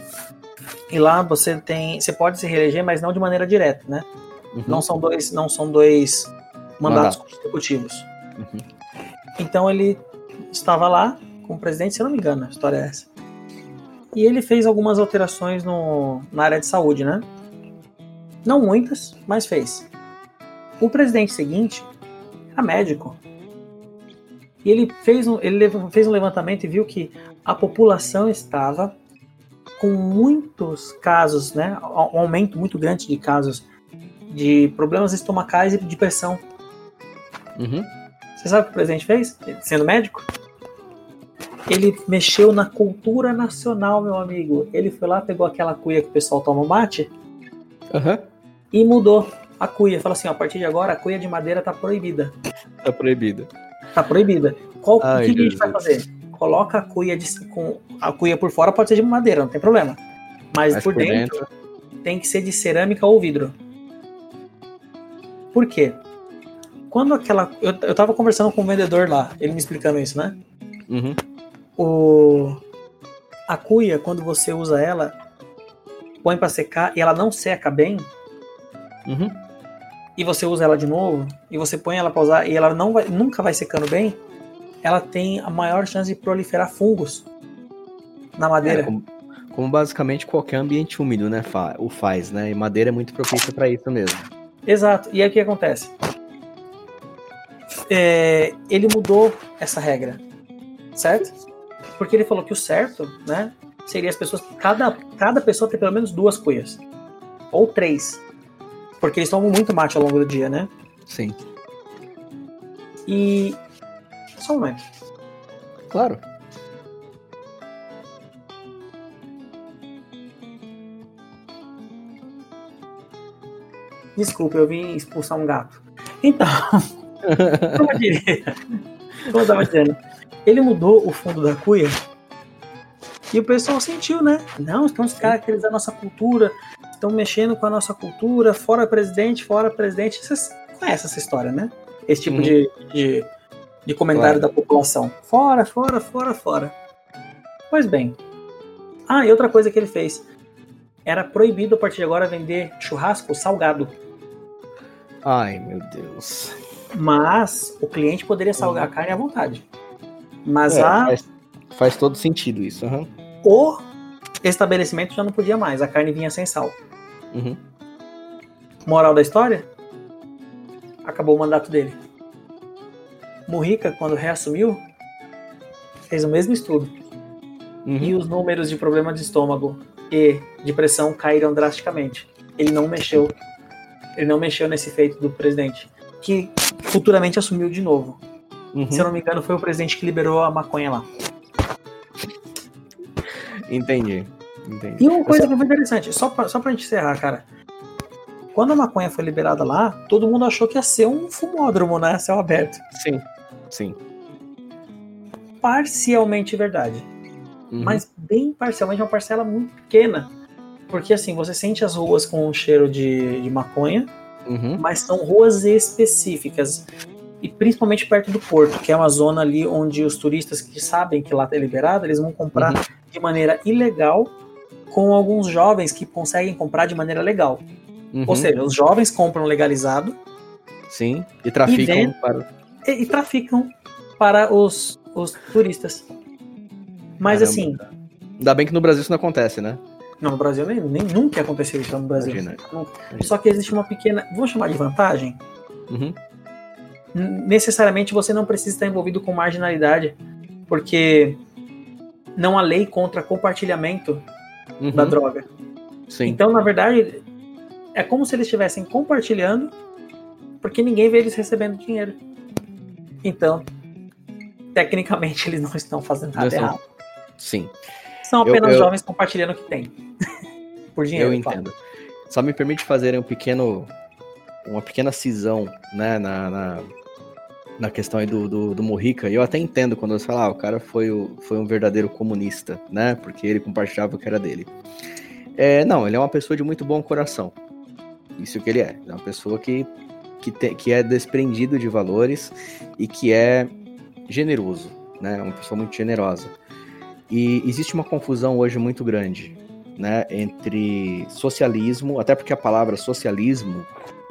E 0.89 0.99
lá 0.99 1.21
você 1.21 1.57
tem. 1.57 1.99
Você 1.99 2.13
pode 2.13 2.39
se 2.39 2.47
reeleger, 2.47 2.83
mas 2.83 3.01
não 3.01 3.11
de 3.13 3.19
maneira 3.19 3.45
direta, 3.45 3.83
né? 3.87 4.03
Uhum. 4.55 4.63
Não 4.67 4.81
são 4.81 4.99
dois, 4.99 5.31
não 5.31 5.49
são 5.49 5.71
dois 5.71 6.25
mandatos 6.79 7.17
Mandato. 7.17 7.37
consecutivos. 7.37 7.93
Uhum. 8.37 8.59
Então 9.39 9.69
ele 9.69 9.97
estava 10.51 10.87
lá 10.87 11.17
com 11.47 11.55
o 11.55 11.59
presidente, 11.59 11.95
se 11.95 12.01
eu 12.01 12.05
não 12.05 12.11
me 12.11 12.17
engano, 12.17 12.45
a 12.45 12.49
história 12.49 12.77
é 12.77 12.87
essa. 12.87 13.05
e 14.15 14.23
ele 14.23 14.41
fez 14.41 14.65
algumas 14.65 14.99
alterações 14.99 15.63
no, 15.63 16.21
na 16.31 16.43
área 16.43 16.59
de 16.59 16.65
saúde, 16.65 17.03
né? 17.03 17.19
Não 18.45 18.61
muitas, 18.61 19.15
mas 19.27 19.45
fez. 19.45 19.89
O 20.79 20.89
presidente 20.89 21.31
seguinte 21.31 21.83
era 22.51 22.61
médico. 22.61 23.15
E 24.65 24.71
ele 24.71 24.91
fez 25.03 25.27
um, 25.27 25.39
ele 25.41 25.69
fez 25.91 26.07
um 26.07 26.11
levantamento 26.11 26.63
e 26.63 26.67
viu 26.67 26.85
que 26.85 27.11
a 27.43 27.53
população 27.53 28.29
estava 28.29 28.95
com 29.79 29.91
muitos 29.91 30.93
casos, 30.93 31.53
né? 31.53 31.77
Um 31.81 32.19
aumento 32.19 32.57
muito 32.57 32.77
grande 32.77 33.07
de 33.07 33.17
casos 33.17 33.65
de 34.31 34.69
problemas 34.75 35.13
estomacais 35.13 35.73
e 35.73 35.77
de 35.77 35.95
pressão. 35.95 36.39
Uhum. 37.59 37.83
Você 38.37 38.49
sabe 38.49 38.61
o 38.61 38.65
que 38.65 38.71
o 38.71 38.73
presidente 38.73 39.05
fez, 39.05 39.37
sendo 39.61 39.85
médico? 39.85 40.23
Ele 41.69 41.97
mexeu 42.07 42.51
na 42.51 42.65
cultura 42.65 43.31
nacional, 43.31 44.01
meu 44.01 44.15
amigo. 44.15 44.67
Ele 44.73 44.91
foi 44.91 45.07
lá, 45.07 45.21
pegou 45.21 45.45
aquela 45.45 45.73
cuia 45.73 46.01
que 46.01 46.09
o 46.09 46.11
pessoal 46.11 46.41
toma 46.41 46.65
mate 46.65 47.09
Aham. 47.93 48.19
E 48.73 48.83
mudou 48.83 49.31
a 49.59 49.67
cuia. 49.67 50.01
Falou 50.01 50.13
assim: 50.13 50.27
ó, 50.27 50.31
a 50.31 50.33
partir 50.33 50.57
de 50.57 50.65
agora 50.65 50.93
a 50.93 50.95
cuia 50.95 51.19
de 51.19 51.27
madeira 51.27 51.61
tá 51.61 51.71
proibida. 51.71 52.33
Tá 52.83 52.91
proibido. 52.91 53.47
Tá 53.93 54.03
proibida. 54.03 54.55
Qual, 54.81 54.99
Ai, 55.03 55.29
o 55.29 55.33
que, 55.33 55.39
a 55.39 55.43
gente 55.43 55.57
vai 55.57 55.71
fazer? 55.71 56.03
Coloca 56.31 56.79
a 56.79 56.81
cuia 56.81 57.15
de, 57.15 57.47
com 57.47 57.79
a 58.01 58.11
cuia 58.11 58.35
por 58.35 58.51
fora 58.51 58.71
pode 58.71 58.89
ser 58.89 58.95
de 58.95 59.01
madeira, 59.03 59.41
não 59.41 59.47
tem 59.47 59.61
problema. 59.61 59.95
Mas, 60.57 60.73
Mas 60.73 60.83
por, 60.83 60.93
por 60.93 61.03
dentro, 61.03 61.47
tem 62.03 62.19
que 62.19 62.27
ser 62.27 62.41
de 62.41 62.51
cerâmica 62.51 63.05
ou 63.05 63.19
vidro. 63.19 63.53
Por 65.53 65.67
quê? 65.67 65.93
Quando 66.89 67.13
aquela. 67.13 67.51
Eu, 67.61 67.73
eu 67.83 67.95
tava 67.95 68.13
conversando 68.13 68.51
com 68.51 68.61
um 68.61 68.65
vendedor 68.65 69.07
lá, 69.07 69.31
ele 69.39 69.53
me 69.53 69.59
explicando 69.59 69.99
isso, 69.99 70.17
né? 70.17 70.35
Uhum. 70.89 71.15
o 71.77 72.57
a 73.47 73.55
cuia 73.55 73.97
quando 73.97 74.21
você 74.21 74.51
usa 74.51 74.81
ela 74.81 75.13
põe 76.21 76.37
para 76.37 76.49
secar 76.49 76.91
e 76.95 77.01
ela 77.01 77.13
não 77.13 77.31
seca 77.31 77.71
bem 77.71 77.97
Uhum. 79.07 79.29
e 80.17 80.23
você 80.23 80.45
usa 80.45 80.63
ela 80.63 80.77
de 80.77 80.87
novo 80.87 81.27
e 81.51 81.57
você 81.57 81.77
põe 81.77 81.97
ela 81.97 82.09
para 82.09 82.21
usar 82.21 82.47
e 82.47 82.55
ela 82.55 82.73
não 82.73 82.93
vai, 82.93 83.05
nunca 83.05 83.41
vai 83.43 83.53
secando 83.53 83.89
bem 83.89 84.15
ela 84.81 84.99
tem 85.01 85.39
a 85.39 85.49
maior 85.49 85.85
chance 85.87 86.13
de 86.13 86.19
proliferar 86.19 86.69
fungos 86.71 87.25
na 88.37 88.47
madeira 88.49 88.81
É, 88.81 88.83
como, 88.83 89.03
como 89.55 89.69
basicamente 89.69 90.25
qualquer 90.25 90.57
ambiente 90.57 91.01
úmido, 91.01 91.29
né, 91.29 91.41
fa- 91.43 91.75
o 91.79 91.89
faz, 91.89 92.31
né? 92.31 92.49
E 92.51 92.55
madeira 92.55 92.89
é 92.89 92.91
muito 92.91 93.13
propícia 93.13 93.51
para 93.53 93.69
isso 93.69 93.89
mesmo. 93.91 94.17
exato 94.65 95.09
e 95.13 95.21
aí 95.21 95.29
o 95.29 95.31
que 95.31 95.39
acontece 95.39 95.89
É, 97.89 98.53
ele 98.69 98.87
mudou 98.93 99.33
essa 99.59 99.79
regra 99.79 100.19
certo 100.95 101.31
porque 101.97 102.15
ele 102.15 102.23
falou 102.23 102.43
que 102.43 102.53
o 102.53 102.55
certo 102.55 103.09
né 103.27 103.51
seria 103.85 104.09
as 104.09 104.15
pessoas 104.15 104.41
cada 104.59 104.91
cada 105.17 105.41
pessoa 105.41 105.69
ter 105.69 105.77
pelo 105.77 105.91
menos 105.91 106.11
duas 106.11 106.37
cuias 106.37 106.77
ou 107.51 107.67
três 107.67 108.21
porque 109.03 109.19
eles 109.19 109.29
tomam 109.29 109.49
muito 109.49 109.75
mate 109.75 109.97
ao 109.97 110.03
longo 110.03 110.17
do 110.19 110.25
dia 110.25 110.47
né 110.47 110.69
Sim. 111.05 111.35
E. 113.05 113.53
Só 114.37 114.53
um 114.53 114.59
momento. 114.59 114.81
Claro. 115.89 116.17
Desculpa, 124.15 124.57
eu 124.57 124.67
vim 124.67 124.95
expulsar 124.95 125.37
um 125.37 125.45
gato. 125.45 125.81
Então, 126.21 126.47
como 127.77 127.91
eu 127.91 127.99
diria, 127.99 128.55
como 129.25 129.39
eu 129.39 129.47
tava 129.47 129.65
dizendo, 129.65 129.97
ele 130.45 130.61
mudou 130.61 131.05
o 131.05 131.11
fundo 131.11 131.43
da 131.43 131.55
cuia 131.55 131.89
e 133.33 133.39
o 133.39 133.43
pessoal 133.43 133.81
sentiu, 133.81 134.21
né? 134.21 134.39
Não, 134.59 134.85
estão 134.85 135.03
descaracterizando 135.03 135.67
a 135.67 135.71
nossa 135.71 135.91
cultura, 135.91 136.51
estão 137.03 137.11
mexendo 137.11 137.55
com 137.55 137.65
a 137.65 137.69
nossa 137.69 137.93
cultura, 137.93 138.53
fora 138.53 138.87
presidente, 138.87 139.43
fora 139.43 139.69
presidente. 139.69 140.23
Vocês 140.25 140.49
conhecem 140.79 141.05
essa 141.09 141.19
história, 141.19 141.51
né? 141.51 141.69
Esse 142.07 142.23
tipo 142.23 142.37
Uhum. 142.37 142.41
de, 142.43 142.69
de, 142.93 143.25
de 143.85 143.93
comentário 143.93 144.39
Claro. 144.39 144.53
da 144.55 144.61
população. 144.61 145.11
Fora, 145.23 145.65
fora, 145.65 145.99
fora, 145.99 146.33
fora. 146.33 146.73
Pois 147.69 147.85
bem. 147.85 148.15
Ah, 149.07 149.25
e 149.25 149.31
outra 149.31 149.49
coisa 149.49 149.69
que 149.69 149.77
ele 149.77 149.85
fez. 149.87 150.25
Era 151.05 151.23
proibido 151.23 151.75
a 151.75 151.77
partir 151.77 151.97
de 151.97 152.03
agora 152.05 152.25
vender 152.27 152.71
churrasco 152.79 153.35
salgado. 153.35 153.87
Ai, 155.23 155.59
meu 155.59 155.79
Deus. 155.91 156.53
Mas 156.95 157.77
o 157.81 157.87
cliente 157.87 158.25
poderia 158.25 158.53
salgar 158.53 158.85
a 158.85 158.87
carne 158.87 159.11
à 159.11 159.15
vontade. 159.15 159.65
Mas 160.45 160.77
É, 160.77 160.81
a, 160.81 161.05
faz, 161.05 161.29
faz 161.71 161.97
todo 161.97 162.15
sentido 162.17 162.61
isso. 162.61 162.85
aham. 162.85 163.05
o 163.43 163.77
estabelecimento 164.43 165.13
já 165.13 165.23
não 165.23 165.31
podia 165.31 165.57
mais. 165.57 165.81
A 165.81 165.87
carne 165.87 166.11
vinha 166.13 166.29
sem 166.29 166.45
sal. 166.45 166.71
Uhum. 167.33 167.57
Moral 168.85 169.13
da 169.13 169.21
história? 169.21 169.65
Acabou 171.05 171.35
o 171.35 171.39
mandato 171.39 171.71
dele. 171.71 171.93
Murrica, 173.47 173.91
quando 173.97 174.15
reassumiu, 174.15 174.77
fez 176.07 176.23
o 176.23 176.27
mesmo 176.27 176.53
estudo. 176.53 176.89
Uhum. 177.85 177.97
E 177.97 178.15
os 178.15 178.27
números 178.27 178.69
de 178.69 178.77
problema 178.77 179.13
de 179.13 179.21
estômago 179.21 179.77
e 180.11 180.39
de 180.63 180.71
pressão 180.73 181.13
caíram 181.13 181.53
drasticamente. 181.53 182.29
Ele 182.57 182.71
não 182.71 182.87
mexeu. 182.87 183.29
Ele 184.15 184.27
não 184.27 184.39
mexeu 184.39 184.67
nesse 184.67 184.91
feito 184.91 185.19
do 185.19 185.29
presidente. 185.29 185.89
Que 186.21 186.49
futuramente 186.83 187.39
assumiu 187.39 187.69
de 187.69 187.81
novo. 187.81 188.19
Uhum. 188.73 188.91
Se 188.91 188.99
eu 188.99 189.05
não 189.05 189.11
me 189.11 189.19
engano, 189.19 189.41
foi 189.41 189.55
o 189.55 189.59
presidente 189.59 189.97
que 189.97 190.05
liberou 190.05 190.41
a 190.41 190.51
maconha 190.51 190.91
lá. 190.91 191.05
Entendi. 193.69 194.25
Entendi. 194.67 195.03
E 195.03 195.07
uma 195.07 195.23
coisa 195.25 195.47
que 195.47 195.55
foi 195.55 195.65
interessante, 195.65 196.13
só 196.13 196.29
pra, 196.29 196.47
só 196.47 196.59
pra 196.59 196.71
gente 196.71 196.85
encerrar, 196.85 197.19
cara. 197.19 197.45
Quando 198.53 198.71
a 198.73 198.75
maconha 198.75 199.09
foi 199.09 199.23
liberada 199.25 199.63
lá, 199.63 199.91
todo 200.07 200.27
mundo 200.27 200.45
achou 200.45 200.67
que 200.67 200.77
ia 200.77 200.81
ser 200.83 201.07
um 201.07 201.29
fumódromo, 201.29 201.97
né? 201.99 202.17
Céu 202.19 202.37
aberto. 202.39 202.77
Sim. 203.01 203.19
Sim. 203.69 203.95
Parcialmente 205.61 206.55
verdade. 206.55 207.03
Uhum. 207.71 207.83
Mas 207.83 208.11
bem 208.15 208.53
parcialmente, 208.53 209.01
uma 209.01 209.07
parcela 209.07 209.43
muito 209.43 209.73
pequena. 209.73 210.29
Porque 210.87 211.13
assim, 211.13 211.33
você 211.35 211.53
sente 211.53 211.83
as 211.83 211.95
ruas 211.95 212.25
com 212.25 212.47
um 212.47 212.53
cheiro 212.53 212.87
de, 212.89 213.41
de 213.41 213.49
maconha, 213.49 214.05
Uhum. 214.45 214.77
mas 214.77 214.99
são 214.99 215.17
ruas 215.17 215.63
específicas. 215.63 216.85
E 217.41 217.47
principalmente 217.49 218.05
perto 218.05 218.29
do 218.29 218.39
porto, 218.39 218.77
que 218.79 218.91
é 218.91 218.95
uma 218.95 219.07
zona 219.09 219.41
ali 219.41 219.65
onde 219.65 220.03
os 220.03 220.17
turistas 220.17 220.61
que 220.61 220.79
sabem 220.81 221.21
que 221.23 221.33
lá 221.33 221.47
é 221.51 221.57
liberado, 221.57 222.05
eles 222.05 222.19
vão 222.19 222.31
comprar 222.31 222.73
Uhum. 222.75 222.81
de 223.09 223.19
maneira 223.19 223.59
ilegal 223.65 224.27
com 224.93 225.13
alguns 225.13 225.47
jovens 225.47 225.91
que 225.91 226.05
conseguem 226.05 226.53
comprar 226.53 226.85
de 226.85 226.93
maneira 226.95 227.21
legal. 227.21 227.59
Uhum. 228.13 228.25
Ou 228.27 228.35
seja, 228.35 228.61
os 228.63 228.73
jovens 228.73 229.09
compram 229.09 229.43
legalizado 229.45 230.15
Sim. 230.89 231.25
E 231.43 231.49
traficam 231.49 231.95
dentro- 231.95 232.21
para. 232.21 232.49
e, 232.87 232.91
e 233.01 233.05
traficam 233.07 233.69
para 234.19 234.53
os, 234.53 234.99
os 235.15 235.31
turistas. 235.51 236.05
Mas 237.19 237.39
Caramba. 237.39 237.43
assim, 237.43 237.77
Ainda 238.37 238.53
bem 238.53 238.65
que 238.67 238.73
no 238.73 238.81
Brasil 238.81 239.01
isso 239.01 239.11
não 239.11 239.15
acontece, 239.15 239.61
né? 239.61 239.77
não, 240.21 240.31
no 240.31 240.37
Brasil 240.37 240.65
nem, 240.65 240.79
nem 240.79 241.01
nunca 241.03 241.41
aconteceu 241.41 241.81
isso 241.81 241.97
no 241.97 242.07
Brasil. 242.07 242.31
Imagina. 242.33 242.55
Só 243.21 243.37
que 243.37 243.49
existe 243.49 243.73
uma 243.73 243.83
pequena, 243.83 244.25
vamos 244.35 244.51
chamar 244.51 244.69
de 244.69 244.77
vantagem. 244.77 245.37
Uhum. 245.89 246.13
Necessariamente 247.13 248.13
você 248.13 248.33
não 248.33 248.45
precisa 248.45 248.75
estar 248.75 248.85
envolvido 248.87 249.19
com 249.21 249.33
marginalidade, 249.33 250.15
porque 250.67 251.37
não 252.37 252.57
há 252.57 252.61
lei 252.61 252.85
contra 252.85 253.21
compartilhamento 253.21 254.21
Uhum. 254.79 254.91
da 254.91 255.05
droga. 255.05 255.45
Sim. 256.09 256.25
Então, 256.27 256.51
na 256.51 256.61
verdade, 256.61 257.23
é 257.93 258.03
como 258.03 258.25
se 258.25 258.35
eles 258.35 258.47
estivessem 258.47 258.83
compartilhando, 258.85 259.69
porque 260.61 260.81
ninguém 260.81 261.09
vê 261.09 261.19
eles 261.19 261.35
recebendo 261.35 261.77
dinheiro. 261.77 262.13
Então, 263.23 263.63
tecnicamente, 264.73 265.49
eles 265.49 265.61
não 265.61 265.71
estão 265.75 266.01
fazendo 266.01 266.35
nada 266.35 266.47
estão- 266.47 266.63
errado. 266.63 266.79
Sim. 267.37 267.69
São 268.23 268.45
Eu- 268.45 268.53
apenas 268.53 268.73
eu- 268.73 268.77
jovens 268.79 269.01
compartilhando 269.01 269.51
o 269.51 269.55
que 269.55 269.63
tem. 269.63 269.91
Por 270.95 271.05
dinheiro. 271.05 271.33
Eu 271.33 271.41
claro. 271.41 271.59
entendo. 271.61 271.73
Só 272.29 272.41
me 272.41 272.53
permite 272.53 272.83
fazer 272.83 273.17
um 273.17 273.23
pequeno, 273.23 273.85
uma 274.67 274.81
pequena 274.81 275.11
cisão, 275.11 275.65
né, 275.93 276.17
na, 276.17 276.49
na, 276.49 276.79
na 277.79 277.89
questão 277.89 278.19
aí 278.19 278.25
do, 278.25 278.47
do, 278.47 278.75
do 278.75 278.83
Morrica. 278.83 279.29
E 279.29 279.35
eu 279.35 279.41
até 279.41 279.57
entendo 279.57 279.95
quando 279.95 280.17
você 280.17 280.25
fala, 280.25 280.45
ah, 280.45 280.49
o 280.49 280.55
cara 280.55 280.79
foi, 280.79 281.09
o, 281.09 281.35
foi 281.41 281.57
um 281.57 281.65
verdadeiro 281.65 282.09
comunista, 282.09 282.79
né, 282.91 283.15
porque 283.15 283.47
ele 283.47 283.59
compartilhava 283.59 284.15
o 284.15 284.19
que 284.19 284.27
era 284.27 284.39
dele. 284.39 284.65
É, 285.57 285.85
não, 285.85 286.07
ele 286.07 286.15
é 286.15 286.19
uma 286.19 286.29
pessoa 286.29 286.57
de 286.57 286.63
muito 286.63 286.83
bom 286.83 287.01
coração. 287.01 287.51
Isso 288.39 288.59
que 288.59 288.69
ele 288.69 288.79
é. 288.79 288.95
É 289.07 289.11
uma 289.11 289.19
pessoa 289.19 289.59
que, 289.59 289.85
que, 290.39 290.51
te, 290.51 290.73
que 290.75 290.91
é 290.91 291.03
desprendido 291.03 291.77
de 291.77 291.87
valores 291.87 292.51
e 292.97 293.07
que 293.07 293.31
é 293.31 293.67
generoso, 294.29 294.91
né, 295.21 295.41
uma 295.41 295.53
pessoa 295.53 295.77
muito 295.77 295.95
generosa. 295.95 296.47
E 297.29 297.63
existe 297.67 297.93
uma 297.93 298.03
confusão 298.03 298.57
hoje 298.57 298.77
muito 298.77 299.03
grande 299.03 299.55
né, 299.97 300.25
entre 300.29 301.25
socialismo, 301.29 302.19
até 302.19 302.35
porque 302.35 302.53
a 302.53 302.57
palavra 302.57 302.97
socialismo 302.97 303.85